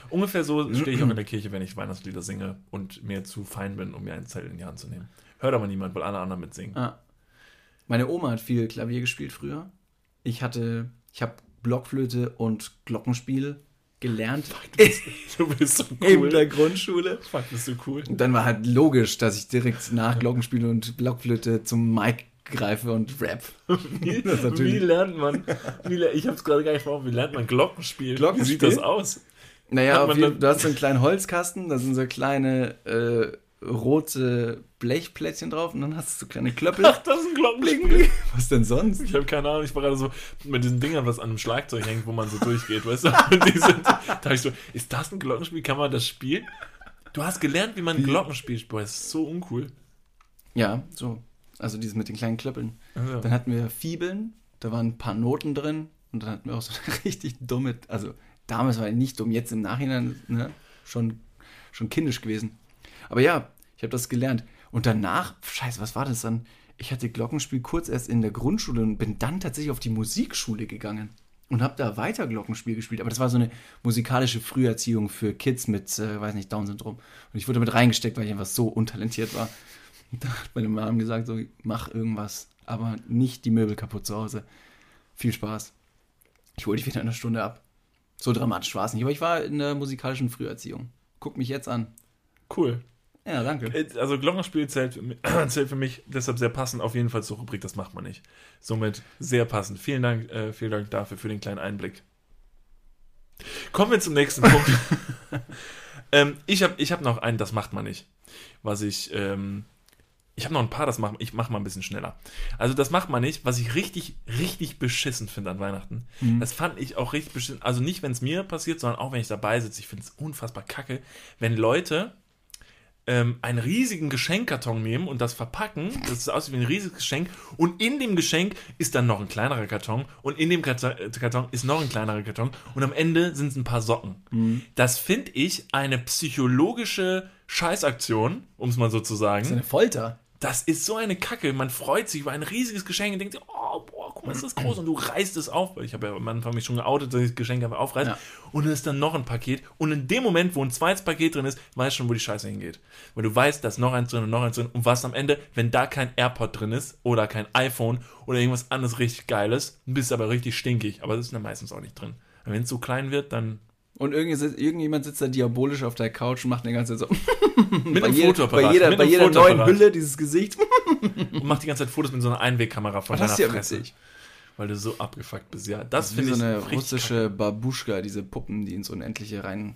[0.10, 3.42] Ungefähr so stehe ich auch in der Kirche, wenn ich Weihnachtslieder singe und mir zu
[3.42, 5.08] fein bin, um mir einen Zettel in die Hand zu nehmen.
[5.38, 6.76] Hört aber niemand, weil alle anderen mitsingen.
[6.76, 7.00] Ah.
[7.88, 9.70] Meine Oma hat viel Klavier gespielt früher.
[10.22, 13.60] Ich hatte, ich habe Blockflöte und Glockenspiel
[14.00, 14.44] gelernt
[15.38, 16.28] Du bist so in cool.
[16.30, 17.18] der Grundschule.
[17.30, 18.02] Fuck, bist du cool.
[18.08, 22.92] Und dann war halt logisch, dass ich direkt nach Glockenspiel und Blockflöte zum Mic greife
[22.92, 23.42] und rap.
[23.68, 25.44] Wie, wie lernt man,
[25.84, 28.14] wie, ich habe es gerade gar nicht vor, wie lernt man Glockenspiel?
[28.14, 28.60] Glockenspiel?
[28.60, 29.20] Wie sieht das aus?
[29.68, 33.36] Naja, dann- du hast so einen kleinen Holzkasten, da sind so kleine äh,
[33.68, 36.84] rote Blechplättchen drauf und dann hast du so kleine Klöppel.
[36.86, 38.08] Ach, das ist ein Glockenspiel.
[38.34, 39.00] Was denn sonst?
[39.02, 40.10] Ich habe keine Ahnung, ich war gerade so
[40.44, 43.08] mit diesen Dingern, was an einem Schlagzeug hängt, wo man so durchgeht, weißt du?
[43.54, 45.62] Sind, da hab ich so, ist das ein Glockenspiel?
[45.62, 46.46] Kann man das spielen?
[47.12, 48.68] Du hast gelernt, wie man ein Glockenspiel spielt.
[48.68, 49.68] Boah, Das ist so uncool.
[50.54, 51.22] Ja, so.
[51.58, 52.78] Also dieses mit den kleinen Klöppeln.
[52.94, 56.56] Also, Dann hatten wir Fibeln, da waren ein paar Noten drin und dann hatten wir
[56.56, 58.14] auch so eine richtig dumme, also
[58.46, 60.50] damals war ich nicht dumm, jetzt im Nachhinein ne,
[60.84, 61.20] schon,
[61.72, 62.58] schon kindisch gewesen.
[63.08, 64.44] Aber ja, ich habe das gelernt.
[64.70, 66.46] Und danach, scheiße, was war das dann?
[66.78, 70.66] Ich hatte Glockenspiel kurz erst in der Grundschule und bin dann tatsächlich auf die Musikschule
[70.66, 71.10] gegangen
[71.48, 73.00] und habe da weiter Glockenspiel gespielt.
[73.00, 73.50] Aber das war so eine
[73.82, 76.96] musikalische Früherziehung für Kids mit, äh, weiß nicht, Down-Syndrom.
[76.96, 79.48] Und ich wurde mit reingesteckt, weil ich einfach so untalentiert war.
[80.12, 84.16] Und da hat meine Mom gesagt, so, mach irgendwas, aber nicht die Möbel kaputt zu
[84.16, 84.44] Hause.
[85.14, 85.72] Viel Spaß.
[86.56, 87.62] Ich hole dich wieder in einer Stunde ab.
[88.16, 90.90] So dramatisch war es nicht, aber ich war in der musikalischen Früherziehung.
[91.20, 91.88] Guck mich jetzt an.
[92.56, 92.82] cool.
[93.26, 93.72] Ja, danke.
[93.98, 95.18] Also Glockenspiel zählt für, mich,
[95.48, 98.22] zählt für mich deshalb sehr passend, auf jeden Fall zur Rubrik, das macht man nicht.
[98.60, 99.80] Somit sehr passend.
[99.80, 102.02] Vielen Dank, äh, vielen Dank dafür, für den kleinen Einblick.
[103.72, 104.70] Kommen wir zum nächsten Punkt.
[106.12, 108.06] ähm, ich habe ich hab noch einen, das macht man nicht.
[108.62, 109.64] Was ich, ähm,
[110.36, 112.16] ich habe noch ein paar, das macht ich mache mal ein bisschen schneller.
[112.58, 116.06] Also das macht man nicht, was ich richtig, richtig beschissen finde an Weihnachten.
[116.38, 117.62] Das fand ich auch richtig beschissen.
[117.62, 119.80] Also nicht, wenn es mir passiert, sondern auch wenn ich dabei sitze.
[119.80, 121.00] Ich finde es unfassbar kacke,
[121.38, 122.12] wenn Leute
[123.06, 127.30] ähm, einen riesigen Geschenkkarton nehmen und das verpacken, das sieht aus wie ein riesiges Geschenk
[127.56, 130.92] und in dem Geschenk ist dann noch ein kleinerer Karton und in dem Karton,
[131.52, 134.66] ist noch ein kleinerer Karton und am Ende sind es ein paar Socken.
[134.74, 139.46] Das finde ich eine psychologische Scheißaktion, um es mal so zu Das ist sagen.
[139.52, 140.18] eine Folter.
[140.40, 141.52] Das ist so eine Kacke.
[141.54, 143.95] Man freut sich über ein riesiges Geschenk und denkt sich, oh, boah,
[144.26, 144.78] guck mal, ist das groß.
[144.78, 145.76] Und du reißt es auf.
[145.76, 148.10] Weil ich habe ja am Anfang mich schon geoutet, dass ich das Geschenk einfach aufreiße.
[148.10, 148.18] Ja.
[148.52, 149.62] Und dann ist dann noch ein Paket.
[149.78, 152.20] Und in dem Moment, wo ein zweites Paket drin ist, weißt du schon, wo die
[152.20, 152.80] Scheiße hingeht.
[153.14, 154.68] Weil du weißt, da ist noch eins drin und noch eins drin.
[154.72, 158.70] Und was am Ende, wenn da kein AirPod drin ist oder kein iPhone oder irgendwas
[158.70, 161.02] anderes richtig Geiles, bist aber richtig stinkig.
[161.02, 162.14] Aber das ist dann meistens auch nicht drin.
[162.44, 163.58] Und wenn es so klein wird, dann
[163.98, 167.14] Und irgend- irgendjemand sitzt da diabolisch auf der Couch und macht eine ganze Zeit so.
[167.84, 168.64] mit bei, einem jeder, Fotoapparat.
[168.66, 169.64] bei jeder, bei jeder neuen.
[169.66, 170.58] Hülle dieses Gesicht.
[171.32, 173.78] Und macht die ganze Zeit Fotos mit so einer Einwegkamera von ist deiner ja Fresse.
[173.78, 173.94] witzig.
[174.58, 175.66] Weil du so abgefuckt bist.
[175.66, 179.74] Ja, das finde so ich eine richtig russische Babuschka, diese Puppen, die ins Unendliche rein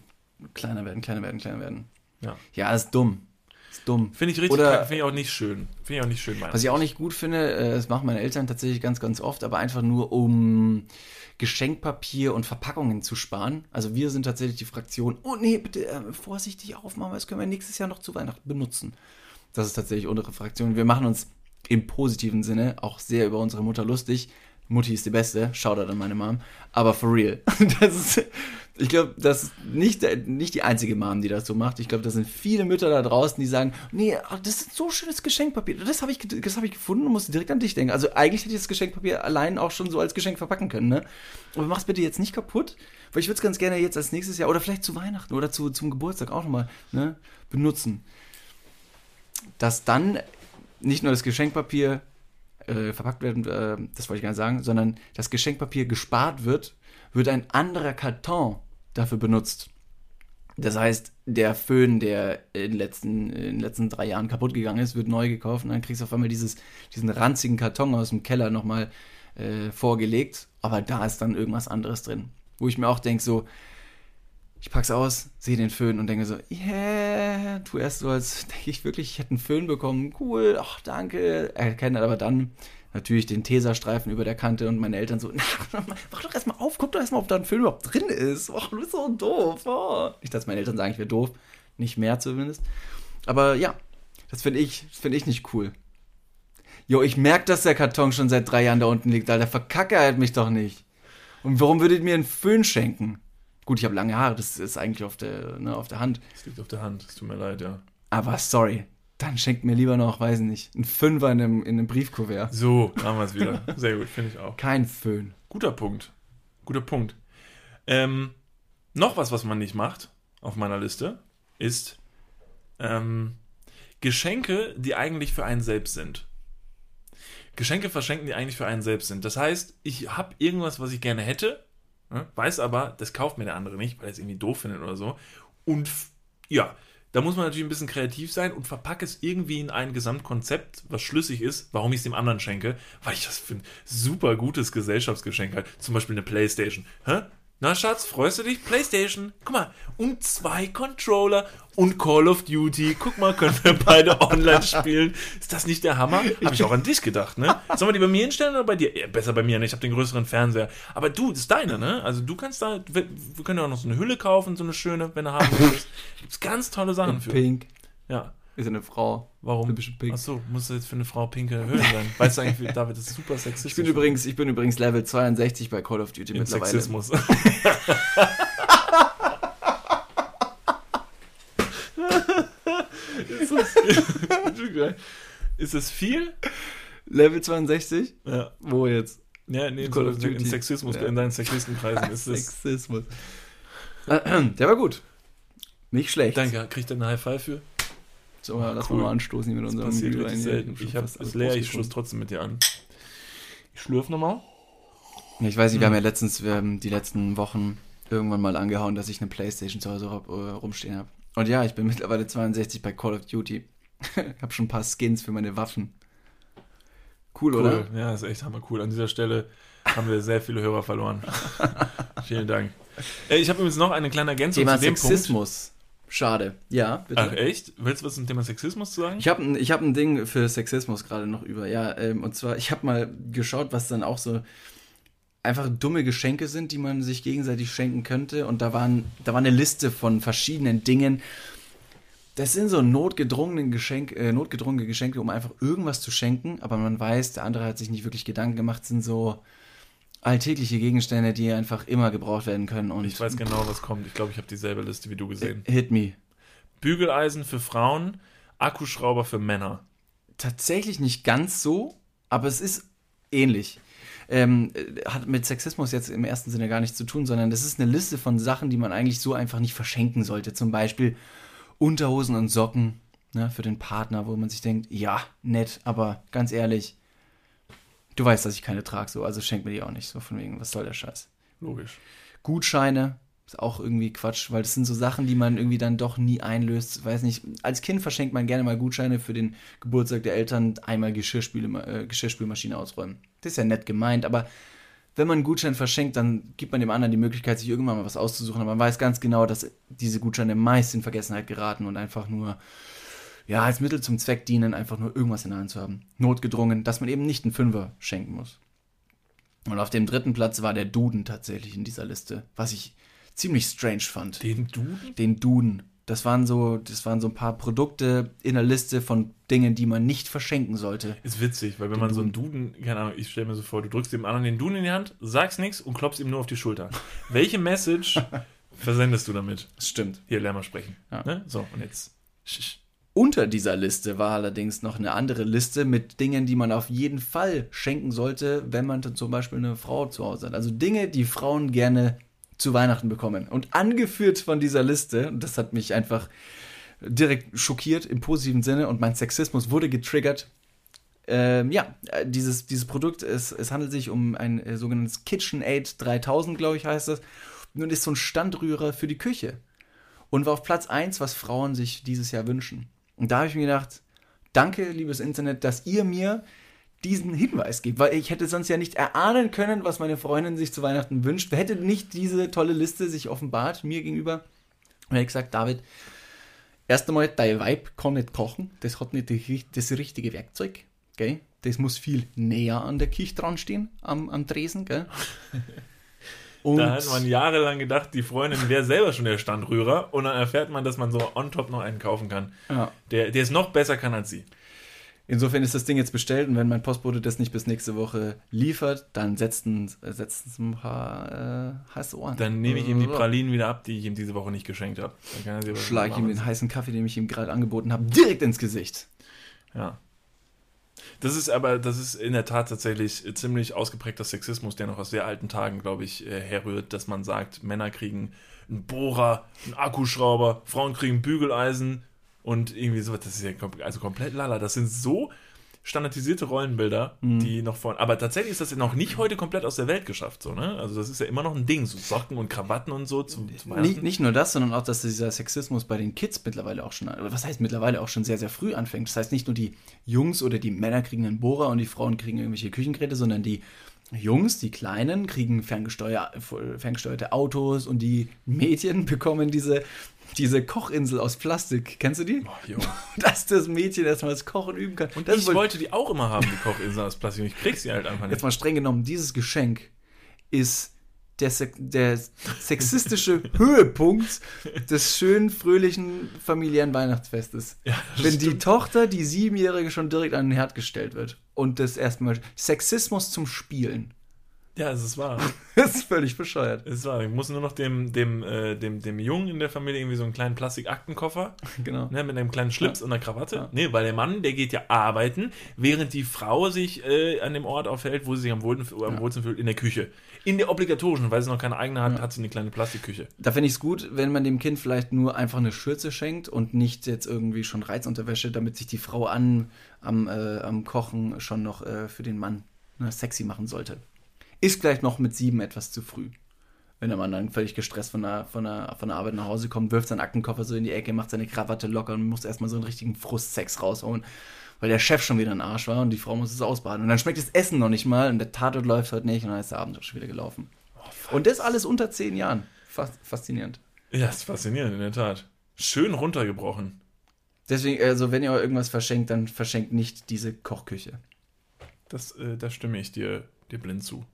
[0.55, 1.85] kleiner werden, kleiner werden, kleiner werden.
[2.23, 2.37] Ja.
[2.55, 3.21] Ja, ist dumm.
[3.71, 4.13] Ist dumm.
[4.13, 5.69] Finde ich richtig Oder- finde ich auch nicht schön.
[5.85, 8.21] Finde ich auch nicht schön, Was ich auch nicht gut finde, äh, das machen meine
[8.21, 10.85] Eltern tatsächlich ganz, ganz oft, aber einfach nur um
[11.39, 13.65] Geschenkpapier und Verpackungen zu sparen.
[13.73, 17.41] Also wir sind tatsächlich die Fraktion, oh nee, bitte äh, vorsichtig aufmachen, weil das können
[17.41, 18.93] wir nächstes Jahr noch zu Weihnachten benutzen.
[19.53, 20.77] Das ist tatsächlich unsere Fraktion.
[20.77, 21.29] Wir machen uns
[21.69, 24.29] im positiven Sinne auch sehr über unsere Mutter lustig.
[24.69, 26.41] Mutti ist die Beste, Shoutout an meine Mom.
[26.73, 27.41] Aber for real.
[27.81, 28.25] Das ist,
[28.81, 31.81] ich glaube, das ist nicht, nicht die einzige Mom, die das so macht.
[31.81, 35.23] Ich glaube, da sind viele Mütter da draußen, die sagen, nee, das ist so schönes
[35.23, 35.77] Geschenkpapier.
[35.85, 37.93] Das habe ich, hab ich gefunden und musste direkt an dich denken.
[37.93, 41.05] Also eigentlich hätte ich das Geschenkpapier allein auch schon so als Geschenk verpacken können, ne?
[41.57, 42.77] Aber mach's bitte jetzt nicht kaputt,
[43.13, 45.51] weil ich würde es ganz gerne jetzt als nächstes Jahr oder vielleicht zu Weihnachten oder
[45.51, 47.17] zu, zum Geburtstag auch nochmal ne,
[47.51, 48.05] benutzen.
[49.59, 50.21] Dass dann
[50.81, 52.01] nicht nur das Geschenkpapier
[52.67, 56.75] äh, verpackt werden, äh, das wollte ich gar nicht sagen, sondern das Geschenkpapier gespart wird,
[57.13, 58.57] wird ein anderer Karton
[58.95, 59.71] dafür benutzt.
[60.57, 64.81] Das heißt, der Föhn, der in den letzten, in den letzten drei Jahren kaputt gegangen
[64.81, 66.57] ist, wird neu gekauft und dann kriegst du auf einmal dieses,
[66.95, 68.91] diesen ranzigen Karton aus dem Keller nochmal
[69.37, 72.31] äh, vorgelegt, aber da ist dann irgendwas anderes drin.
[72.59, 73.47] Wo ich mir auch denke, so,
[74.61, 78.71] ich pack's aus, sehe den Föhn und denke so, yeah, tu erst so, als denke
[78.71, 82.51] ich wirklich, ich hätte einen Föhn bekommen, cool, ach danke, erkenne aber dann
[82.93, 85.33] natürlich den Tesastreifen über der Kante und meine Eltern so,
[85.73, 88.51] na, mach doch erstmal auf, guck doch erstmal, ob da ein Föhn überhaupt drin ist,
[88.51, 90.11] oh, du bist so doof, oh.
[90.21, 91.31] Nicht, dass meine Eltern sagen, ich wäre doof,
[91.77, 92.63] nicht mehr zumindest,
[93.27, 93.75] aber ja,
[94.31, 95.73] das finde ich, das finde ich nicht cool.
[96.87, 99.99] Jo, ich merke, dass der Karton schon seit drei Jahren da unten liegt, Alter, verkacke
[99.99, 100.85] halt mich doch nicht.
[101.43, 103.21] Und warum würdet ihr mir einen Föhn schenken?
[103.65, 106.21] Gut, ich habe lange Haare, das ist eigentlich auf der, ne, auf der Hand.
[106.33, 107.81] Das liegt auf der Hand, es tut mir leid, ja.
[108.11, 108.85] Aber sorry,
[109.23, 112.55] dann schenkt mir lieber noch, weiß nicht, ein Fünfer in einem, in einem Briefkuvert.
[112.55, 113.63] So, haben wir es wieder.
[113.77, 114.57] Sehr gut, finde ich auch.
[114.57, 115.35] Kein Föhn.
[115.49, 116.13] Guter Punkt.
[116.65, 117.17] Guter Punkt.
[117.87, 118.35] Ähm,
[118.95, 120.11] noch was, was man nicht macht
[120.41, 121.19] auf meiner Liste,
[121.59, 121.99] ist
[122.79, 123.37] ähm,
[124.01, 126.27] Geschenke, die eigentlich für einen selbst sind.
[127.57, 129.25] Geschenke verschenken, die eigentlich für einen selbst sind.
[129.25, 131.65] Das heißt, ich habe irgendwas, was ich gerne hätte
[132.11, 132.27] Ne?
[132.35, 134.97] Weiß aber, das kauft mir der andere nicht, weil er es irgendwie doof findet oder
[134.97, 135.19] so.
[135.65, 135.89] Und
[136.49, 136.75] ja,
[137.13, 140.85] da muss man natürlich ein bisschen kreativ sein und verpacke es irgendwie in ein Gesamtkonzept,
[140.89, 144.37] was schlüssig ist, warum ich es dem anderen schenke, weil ich das für ein super
[144.37, 145.67] gutes Gesellschaftsgeschenk halt.
[145.79, 146.87] Zum Beispiel eine Playstation.
[147.05, 147.23] Hä?
[147.63, 148.65] Na, Schatz, freust du dich?
[148.65, 149.35] PlayStation.
[149.45, 151.47] Guck mal, und zwei Controller
[151.77, 152.97] und Call of Duty.
[152.99, 155.15] Guck mal, können wir beide online spielen.
[155.39, 156.23] Ist das nicht der Hammer?
[156.43, 157.61] Habe ich auch an dich gedacht, ne?
[157.77, 158.97] Sollen wir die bei mir hinstellen oder bei dir?
[158.97, 159.67] Ja, besser bei mir, ne?
[159.67, 160.71] Ich habe den größeren Fernseher.
[160.95, 162.03] Aber du, das ist deine, ne?
[162.03, 164.65] Also du kannst da, wir, wir können ja auch noch so eine Hülle kaufen, so
[164.65, 165.87] eine schöne, wenn du haben willst.
[166.19, 167.29] Gibt's ganz tolle Sachen für.
[167.29, 167.67] Pink.
[168.09, 168.33] Ja.
[168.57, 169.31] Ist eine Frau.
[169.43, 169.75] Warum?
[170.13, 172.07] Achso, muss jetzt für eine Frau pinke Hüllen sein.
[172.19, 173.73] Weißt du eigentlich, David das ist super sexistisch.
[173.73, 176.71] Ich bin übrigens, ich bin übrigens Level 62 bei Call of Duty in mittlerweile.
[176.71, 177.11] Sexismus.
[183.41, 183.77] ist, das,
[185.57, 186.33] ist das viel?
[187.07, 188.15] Level 62?
[188.25, 188.53] Ja.
[188.61, 189.21] Wo jetzt?
[189.47, 190.35] Ja, nee, Call so of Duty.
[190.37, 191.03] in Sexismus, Ja.
[191.07, 192.47] in deinen Sexistenkreisen ist das.
[192.47, 193.05] Sexismus.
[194.07, 195.03] Der war gut.
[195.91, 196.37] Nicht schlecht.
[196.37, 197.63] Danke, kriegt er eine High Five für?
[198.43, 199.03] So, lass Cool.
[199.03, 200.77] mal anstoßen hier mit unserem Passiert Glühwein selten.
[200.81, 201.85] Ich hab fast alles es leer, ich rausgetrunken.
[201.85, 202.59] stoß trotzdem mit dir an.
[203.75, 204.41] Ich schlürf nochmal.
[205.41, 205.95] Ja, Ich weiß nicht, wir Hm.
[205.95, 207.79] haben ja letztens, wir haben die letzten Wochen
[208.11, 211.09] irgendwann mal angehauen, dass ich eine Playstation zu Hause hab, äh, rumstehen habe.
[211.37, 213.65] Und ja, ich bin mittlerweile 62 bei Call of Duty.
[214.17, 215.93] ich habe schon ein paar Skins für meine Waffen.
[217.41, 217.61] Cool, Cool.
[217.61, 217.87] oder?
[217.95, 218.81] Ja, ist echt hammer cool.
[218.83, 219.49] An dieser Stelle
[219.85, 221.23] haben wir sehr viele Hörer verloren.
[222.25, 222.71] Vielen Dank.
[223.29, 225.71] Äh, Ich habe übrigens noch eine kleine Ergänzung Thema zu dem Punkt.
[226.13, 226.57] Schade.
[226.71, 227.21] Ja, bitte.
[227.21, 227.73] Ach echt?
[227.77, 229.21] Willst du was zum Thema Sexismus zu sagen?
[229.21, 231.69] Ich habe ein, ich hab ein Ding für Sexismus gerade noch über.
[231.69, 234.43] Ja, ähm, und zwar, ich habe mal geschaut, was dann auch so
[235.45, 238.49] einfach dumme Geschenke sind, die man sich gegenseitig schenken könnte.
[238.49, 241.23] Und da, waren, da war eine Liste von verschiedenen Dingen.
[242.35, 246.59] Das sind so notgedrungene Geschenke, äh, notgedrungene Geschenke, um einfach irgendwas zu schenken.
[246.61, 249.45] Aber man weiß, der andere hat sich nicht wirklich Gedanken gemacht, sind so
[250.21, 252.91] alltägliche Gegenstände, die einfach immer gebraucht werden können.
[252.91, 254.07] Und ich weiß genau, was kommt.
[254.07, 255.63] Ich glaube, ich habe dieselbe Liste wie du gesehen.
[255.67, 256.15] Hit me.
[256.81, 258.21] Bügeleisen für Frauen,
[258.59, 259.85] Akkuschrauber für Männer.
[260.39, 262.01] tatsächlich nicht ganz so,
[262.31, 262.89] aber es ist
[263.31, 263.81] ähnlich.
[264.29, 267.65] Ähm, äh, hat mit Sexismus jetzt im ersten Sinne gar nichts zu tun, sondern das
[267.65, 270.53] ist eine Liste von Sachen, die man eigentlich so einfach nicht verschenken sollte.
[270.55, 271.17] Zum Beispiel
[271.79, 273.01] Unterhosen und Socken
[273.33, 276.97] ne, für den Partner, wo man sich denkt, ja, nett, aber ganz ehrlich,
[278.17, 280.09] du weißt, dass ich keine trage, so, also schenk mir die auch nicht.
[280.09, 281.29] So von wegen, was soll der Scheiß?
[281.61, 281.99] Logisch.
[282.43, 286.19] Gutscheine ist auch irgendwie Quatsch, weil das sind so Sachen, die man irgendwie dann doch
[286.19, 287.05] nie einlöst.
[287.05, 291.13] Weiß nicht, als Kind verschenkt man gerne mal Gutscheine für den Geburtstag der Eltern, einmal
[291.13, 293.19] Geschirrspüle, äh, Geschirrspülmaschine ausräumen.
[293.41, 294.47] Das ist ja nett gemeint, aber
[295.17, 298.05] wenn man einen Gutschein verschenkt, dann gibt man dem anderen die Möglichkeit, sich irgendwann mal
[298.05, 298.61] was auszusuchen.
[298.61, 302.59] Aber man weiß ganz genau, dass diese Gutscheine meist in Vergessenheit geraten und einfach nur,
[303.51, 306.03] ja, als Mittel zum Zweck dienen, einfach nur irgendwas in der Hand zu haben.
[306.19, 308.61] Notgedrungen, dass man eben nicht einen Fünfer schenken muss.
[309.69, 312.95] Und auf dem dritten Platz war der Duden tatsächlich in dieser Liste, was ich
[313.35, 314.43] ziemlich strange fand.
[314.43, 315.15] Den Duden?
[315.19, 315.83] Den Duden.
[316.07, 319.87] Das waren so, das waren so ein paar Produkte in der Liste von Dingen, die
[319.87, 321.17] man nicht verschenken sollte.
[321.25, 323.83] Ist witzig, weil wenn man so einen Duden, keine Ahnung, ich stelle mir so vor,
[323.83, 326.41] du drückst dem anderen den Duden in die Hand, sagst nichts und klopfst ihm nur
[326.41, 326.91] auf die Schulter.
[327.29, 328.21] Welche Message
[328.73, 329.69] versendest du damit?
[329.77, 330.23] Das stimmt.
[330.27, 330.97] Hier, lern mal sprechen.
[331.11, 331.23] Ja.
[331.25, 331.45] Ne?
[331.47, 332.15] So, und jetzt.
[332.47, 332.77] Sch-
[333.13, 337.19] Unter dieser Liste war allerdings noch eine andere Liste mit Dingen, die man auf jeden
[337.19, 340.55] Fall schenken sollte, wenn man zum Beispiel eine Frau zu Hause hat.
[340.55, 342.19] Also Dinge, die Frauen gerne
[342.57, 343.49] zu Weihnachten bekommen.
[343.49, 346.29] Und angeführt von dieser Liste, und das hat mich einfach
[347.01, 350.49] direkt schockiert im positiven Sinne und mein Sexismus wurde getriggert.
[351.27, 351.95] Ähm, ja,
[352.25, 356.87] dieses, dieses Produkt, es, es handelt sich um ein äh, sogenanntes KitchenAid 3000, glaube ich,
[356.87, 357.21] heißt das.
[357.75, 359.55] Und ist so ein Standrührer für die Küche.
[360.29, 362.89] Und war auf Platz 1, was Frauen sich dieses Jahr wünschen.
[363.21, 364.01] Und da habe ich mir gedacht,
[364.55, 366.43] danke, liebes Internet, dass ihr mir
[367.05, 370.73] diesen Hinweis gebt, weil ich hätte sonst ja nicht erahnen können, was meine Freundin sich
[370.73, 371.53] zu Weihnachten wünscht.
[371.53, 374.43] Hätte nicht diese tolle Liste sich offenbart mir gegenüber.
[375.11, 375.83] Und hätte gesagt, David,
[376.89, 379.31] erst einmal, dein Weib kann nicht kochen, das hat nicht
[379.77, 380.81] das richtige Werkzeug,
[381.17, 381.41] gell?
[381.63, 385.07] Das muss viel näher an der Küche dran stehen, am, am Tresen, gell?
[386.63, 390.37] Und Da hat man jahrelang gedacht, die Freundin wäre selber schon der Standrührer und dann
[390.37, 392.91] erfährt man, dass man so on top noch einen kaufen kann, ja.
[393.11, 394.45] der, der es noch besser kann als sie.
[395.27, 398.35] Insofern ist das Ding jetzt bestellt und wenn mein Postbote das nicht bis nächste Woche
[398.51, 402.37] liefert, dann setzen setzen ein paar äh, heiße Ohren.
[402.37, 404.99] Dann nehme ich ihm die Pralinen wieder ab, die ich ihm diese Woche nicht geschenkt
[404.99, 405.15] habe.
[405.45, 409.07] Dann ich ihm den heißen Kaffee, den ich ihm gerade angeboten habe, direkt ins Gesicht.
[409.73, 409.99] Ja.
[411.21, 415.11] Das ist aber, das ist in der Tat tatsächlich ziemlich ausgeprägter Sexismus, der noch aus
[415.11, 418.33] sehr alten Tagen, glaube ich, äh, herrührt, dass man sagt, Männer kriegen
[418.69, 422.05] einen Bohrer, einen Akkuschrauber, Frauen kriegen Bügeleisen
[422.43, 423.21] und irgendwie sowas.
[423.21, 424.59] Das ist ja kom also komplett lala.
[424.59, 425.31] Das sind so
[425.91, 427.41] standardisierte Rollenbilder, Mhm.
[427.41, 428.01] die noch vor.
[428.01, 430.77] Aber tatsächlich ist das ja noch nicht heute komplett aus der Welt geschafft, so, ne?
[430.79, 433.47] Also, das ist ja immer noch ein Ding, so Socken und Krawatten und so zu,
[433.47, 433.69] zu.
[433.81, 437.11] Nicht, nicht nur das, sondern auch, dass dieser Sexismus bei den Kids mittlerweile auch schon,
[437.19, 439.09] was heißt mittlerweile auch schon sehr, sehr früh anfängt.
[439.09, 439.73] Das heißt, nicht nur die
[440.07, 443.61] Jungs oder die Männer kriegen einen Bohrer und die Frauen kriegen irgendwelche Küchengeräte, sondern die
[444.13, 446.33] Jungs, die Kleinen, kriegen ferngesteuer,
[446.79, 449.83] ferngesteuerte Autos und die Mädchen bekommen diese,
[450.39, 451.99] diese Kochinsel aus Plastik.
[452.01, 452.45] Kennst du die?
[452.67, 452.79] Jo.
[453.17, 455.09] Dass das Mädchen erstmal das Kochen üben kann.
[455.15, 457.43] Und das Ich wohl- wollte die auch immer haben, die Kochinsel aus Plastik.
[457.43, 458.43] und Ich krieg sie halt einfach jetzt nicht.
[458.43, 459.91] mal streng genommen, dieses Geschenk
[460.51, 460.95] ist
[461.41, 462.19] der, Sex der
[462.61, 464.41] sexistische Höhepunkt
[464.91, 467.79] des schönen, fröhlichen, familiären Weihnachtsfestes.
[467.85, 468.63] Ja, Wenn die stimmt.
[468.63, 471.39] Tochter, die Siebenjährige, schon direkt an den Herd gestellt wird.
[471.55, 474.13] Und das erstmal Sexismus zum Spielen.
[474.81, 475.39] Ja, es ist wahr.
[475.77, 476.87] Das ist völlig bescheuert.
[476.87, 477.23] Es ist wahr.
[477.23, 480.25] Ich muss nur noch dem, dem, äh, dem, dem Jungen in der Familie irgendwie so
[480.25, 481.55] einen kleinen Plastikaktenkoffer
[481.85, 482.09] Genau.
[482.11, 483.57] Ne, mit einem kleinen Schlips und einer Krawatte.
[483.57, 483.69] Ja.
[483.73, 487.67] Nee, weil der Mann, der geht ja arbeiten, während die Frau sich äh, an dem
[487.67, 490.11] Ort aufhält, wo sie sich am wohlsten, am wohlsten fühlt, in der Küche.
[490.45, 493.29] In der obligatorischen, weil sie noch keine eigene hat, hat sie eine kleine Plastikküche.
[493.39, 496.49] Da finde ich es gut, wenn man dem Kind vielleicht nur einfach eine Schürze schenkt
[496.49, 499.71] und nicht jetzt irgendwie schon Reizunterwäsche, damit sich die Frau an,
[500.01, 502.65] am, äh, am Kochen schon noch äh, für den Mann
[502.99, 503.99] ne, sexy machen sollte.
[504.61, 506.31] Ist vielleicht noch mit sieben etwas zu früh.
[506.99, 509.71] Wenn der Mann dann völlig gestresst von der, von, der, von der Arbeit nach Hause
[509.71, 512.69] kommt, wirft seinen Aktenkoffer so in die Ecke, macht seine Krawatte locker und muss erstmal
[512.69, 514.23] so einen richtigen Frustsex rausholen,
[514.81, 517.03] weil der Chef schon wieder ein Arsch war und die Frau muss es ausbaden.
[517.03, 519.51] Und dann schmeckt das Essen noch nicht mal und der Tatort läuft heute nicht und
[519.51, 520.69] dann ist der Abend auch schon wieder gelaufen.
[521.31, 522.65] Und das alles unter zehn Jahren.
[522.87, 523.81] Fas faszinierend.
[524.11, 525.49] Ja, ist faszinierend, in der Tat.
[525.77, 527.01] Schön runtergebrochen.
[527.71, 531.19] Deswegen, also wenn ihr euch irgendwas verschenkt, dann verschenkt nicht diese Kochküche.
[532.09, 534.27] Das, äh, da stimme ich dir, dir blind zu.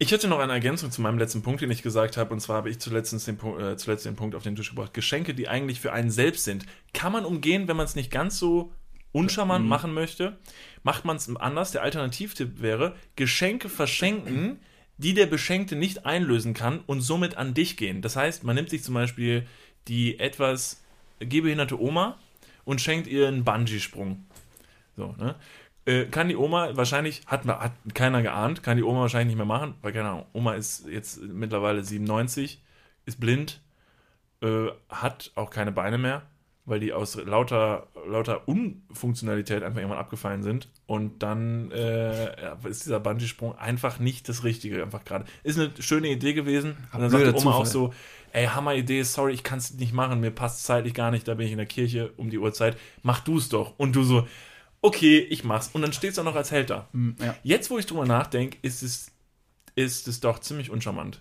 [0.00, 2.56] Ich hätte noch eine Ergänzung zu meinem letzten Punkt, den ich gesagt habe, und zwar
[2.56, 4.94] habe ich zuletzt den, äh, zuletzt den Punkt auf den Tisch gebracht.
[4.94, 8.38] Geschenke, die eigentlich für einen selbst sind, kann man umgehen, wenn man es nicht ganz
[8.38, 8.72] so
[9.10, 9.68] uncharmant Mhm.
[9.68, 10.38] machen möchte.
[10.84, 11.72] Macht man es anders.
[11.72, 14.60] Der Alternativtipp wäre, Geschenke verschenken,
[14.98, 18.00] die der Beschenkte nicht einlösen kann und somit an dich gehen.
[18.00, 19.46] Das heißt, man nimmt sich zum Beispiel
[19.88, 20.80] die etwas
[21.18, 22.18] gehbehinderte Oma
[22.64, 24.24] und schenkt ihr einen Bungee-Sprung.
[24.96, 25.34] So, ne?
[25.88, 29.46] Äh, kann die Oma wahrscheinlich, hat, hat keiner geahnt, kann die Oma wahrscheinlich nicht mehr
[29.46, 32.62] machen, weil keine Ahnung, Oma ist jetzt mittlerweile 97,
[33.06, 33.62] ist blind,
[34.42, 36.24] äh, hat auch keine Beine mehr,
[36.66, 40.68] weil die aus lauter, lauter Unfunktionalität einfach irgendwann abgefallen sind.
[40.84, 45.24] Und dann äh, ja, ist dieser Bungee-Sprung einfach nicht das Richtige, einfach gerade.
[45.42, 46.76] Ist eine schöne Idee gewesen.
[46.92, 47.66] Und dann sagt die Oma auch Zufall.
[47.66, 47.94] so,
[48.32, 51.46] ey, Hammer-Idee, sorry, ich kann es nicht machen, mir passt zeitlich gar nicht, da bin
[51.46, 53.72] ich in der Kirche um die Uhrzeit, mach du es doch.
[53.78, 54.26] Und du so,
[54.82, 55.68] okay, ich mach's.
[55.72, 56.88] Und dann steht es auch noch als Held da.
[56.92, 57.34] Hm, Ja.
[57.42, 59.10] Jetzt, wo ich drüber nachdenke, ist es,
[59.74, 61.20] ist es doch ziemlich uncharmant.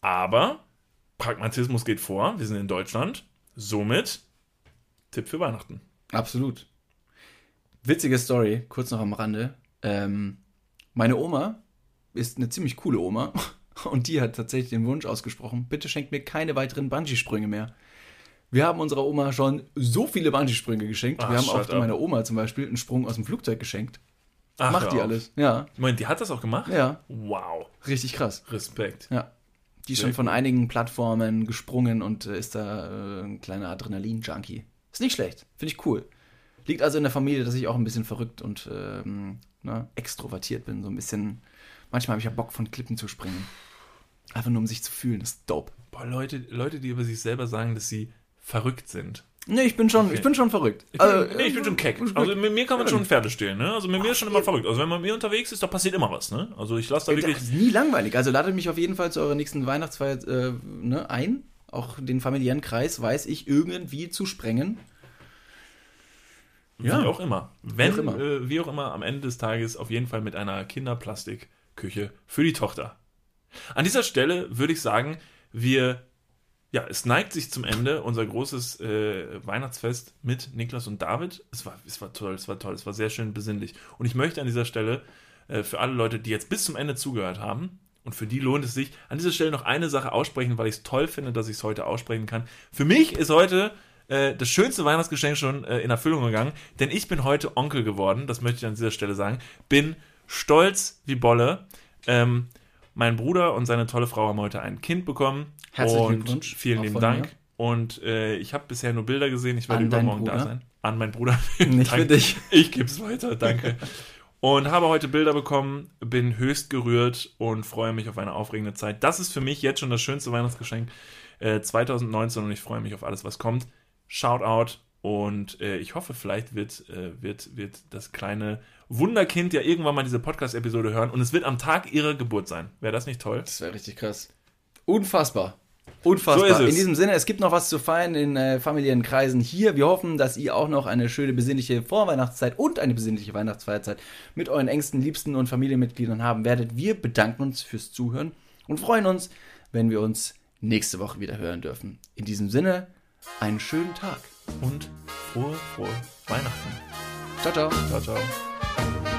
[0.00, 0.64] Aber
[1.18, 3.24] Pragmatismus geht vor, wir sind in Deutschland,
[3.56, 4.20] somit
[5.10, 5.80] Tipp für Weihnachten.
[6.12, 6.66] Absolut.
[7.82, 9.54] Witzige Story, kurz noch am Rande.
[9.82, 10.38] Ähm,
[10.94, 11.62] meine Oma
[12.14, 13.32] ist eine ziemlich coole Oma
[13.90, 17.74] und die hat tatsächlich den Wunsch ausgesprochen, bitte schenkt mir keine weiteren Bungee-Sprünge mehr.
[18.50, 21.22] Wir haben unserer Oma schon so viele Bungee-Sprünge geschenkt.
[21.22, 24.00] Ach, Wir haben auch meiner Oma zum Beispiel einen Sprung aus dem Flugzeug geschenkt.
[24.58, 25.02] Ach, Macht die auf.
[25.02, 25.32] alles.
[25.36, 26.72] Ja, Moment, die hat das auch gemacht?
[26.72, 28.42] ja, Wow, richtig krass.
[28.50, 29.08] Respekt.
[29.10, 29.30] Ja.
[29.86, 33.68] Die ist Sehr schon von einigen Plattformen gesprungen und äh, ist da äh, ein kleiner
[33.68, 34.64] Adrenalin-Junkie.
[34.92, 35.46] Ist nicht schlecht.
[35.56, 36.06] Finde ich cool.
[36.66, 40.64] Liegt also in der Familie, dass ich auch ein bisschen verrückt und ähm, ne, extrovertiert
[40.66, 40.82] bin.
[40.82, 41.40] So ein bisschen.
[41.90, 43.46] Manchmal habe ich ja Bock, von Klippen zu springen.
[44.34, 45.20] Einfach nur, um sich zu fühlen.
[45.20, 45.72] Das ist dope.
[45.90, 48.12] Boah, Leute, Leute, die über sich selber sagen, dass sie
[48.48, 49.24] verrückt sind.
[49.46, 50.14] Nee, ich bin schon, Okay.
[50.14, 50.84] ich bin schon verrückt.
[50.92, 52.00] Ich bin, Also, nee, ich bin schon keck.
[52.14, 53.72] Also mit mir kann man schon Pferde stehlen, ne?
[53.74, 54.66] Also mit mir ist schon immer verrückt.
[54.66, 56.52] Also wenn man mit mir unterwegs ist, da passiert immer was, ne?
[56.56, 57.36] Also ich lasse da Das wirklich.
[57.42, 58.16] ist nie langweilig.
[58.16, 61.44] Also ladet mich auf jeden Fall zu eurer nächsten Weihnachtsfeier äh, ne, ein.
[61.70, 64.78] Auch den familiären Kreis weiß ich irgendwie zu sprengen.
[66.80, 67.02] Ja.
[67.02, 67.52] Wie auch immer.
[67.62, 68.18] Wenn, Wie auch immer.
[68.20, 72.44] Äh, wie auch immer, am Ende des Tages auf jeden Fall mit einer Kinderplastikküche für
[72.44, 72.96] die Tochter.
[73.74, 75.18] An dieser Stelle würde ich sagen,
[75.52, 76.02] wir,
[76.70, 81.44] ja, es neigt sich zum Ende unser großes äh, Weihnachtsfest mit Niklas und David.
[81.50, 83.74] Es war, es war toll, es war toll, es war sehr schön besinnlich.
[83.96, 85.02] Und ich möchte an dieser Stelle
[85.48, 88.64] äh, für alle Leute, die jetzt bis zum Ende zugehört haben, und für die lohnt
[88.64, 91.48] es sich, an dieser Stelle noch eine Sache aussprechen, weil ich es toll finde, dass
[91.48, 92.44] ich es heute aussprechen kann.
[92.72, 93.72] Für mich ist heute
[94.08, 98.26] äh, das schönste Weihnachtsgeschenk schon äh, in Erfüllung gegangen, denn ich bin heute Onkel geworden,
[98.26, 99.38] das möchte ich an dieser Stelle sagen.
[99.68, 99.96] Bin
[100.26, 101.66] stolz wie Bolle.
[102.06, 102.48] Ähm,
[102.94, 105.52] mein Bruder und seine tolle Frau haben heute ein Kind bekommen.
[105.72, 107.26] Herzlichen und Glückwunsch, Vielen lieben Dank.
[107.26, 107.30] mir.
[107.56, 109.58] Und äh, ich habe bisher nur Bilder gesehen.
[109.58, 110.64] Ich werde übermorgen da sein.
[110.82, 111.38] An meinen Bruder.
[111.58, 112.36] Nicht für dich.
[112.50, 113.76] Ich gebe es weiter, danke.
[114.40, 119.02] Und habe heute Bilder bekommen, bin höchst gerührt und freue mich auf eine aufregende Zeit.
[119.02, 120.88] Das ist für mich jetzt schon das schönste Weihnachtsgeschenk
[121.40, 123.66] äh, 2019 und ich freue mich auf alles, was kommt.
[124.06, 129.96] Shoutout Und äh, ich hoffe, vielleicht wird, äh, wird, wird das kleine Wunderkind ja irgendwann
[129.96, 132.70] mal diese Podcast-Episode hören und es wird am Tag ihrer Geburt sein.
[132.80, 133.40] Wäre das nicht toll?
[133.40, 134.32] Das wäre richtig krass.
[134.88, 135.58] Unfassbar.
[136.02, 136.54] Unfassbar.
[136.54, 136.64] So.
[136.64, 139.76] In diesem Sinne, es gibt noch was zu feiern in äh, familiären Kreisen hier.
[139.76, 143.98] Wir hoffen, dass ihr auch noch eine schöne besinnliche Vorweihnachtszeit und eine besinnliche Weihnachtsfeierzeit
[144.34, 146.74] mit euren engsten, liebsten und Familienmitgliedern haben werdet.
[146.78, 148.32] Wir bedanken uns fürs Zuhören
[148.66, 149.28] und freuen uns,
[149.72, 150.32] wenn wir uns
[150.62, 151.98] nächste Woche wieder hören dürfen.
[152.14, 152.86] In diesem Sinne,
[153.40, 154.20] einen schönen Tag.
[154.62, 154.88] Und
[155.34, 155.88] frohe, frohe
[156.28, 156.72] Weihnachten.
[157.42, 157.70] Ciao, ciao.
[157.90, 159.17] Ciao, ciao.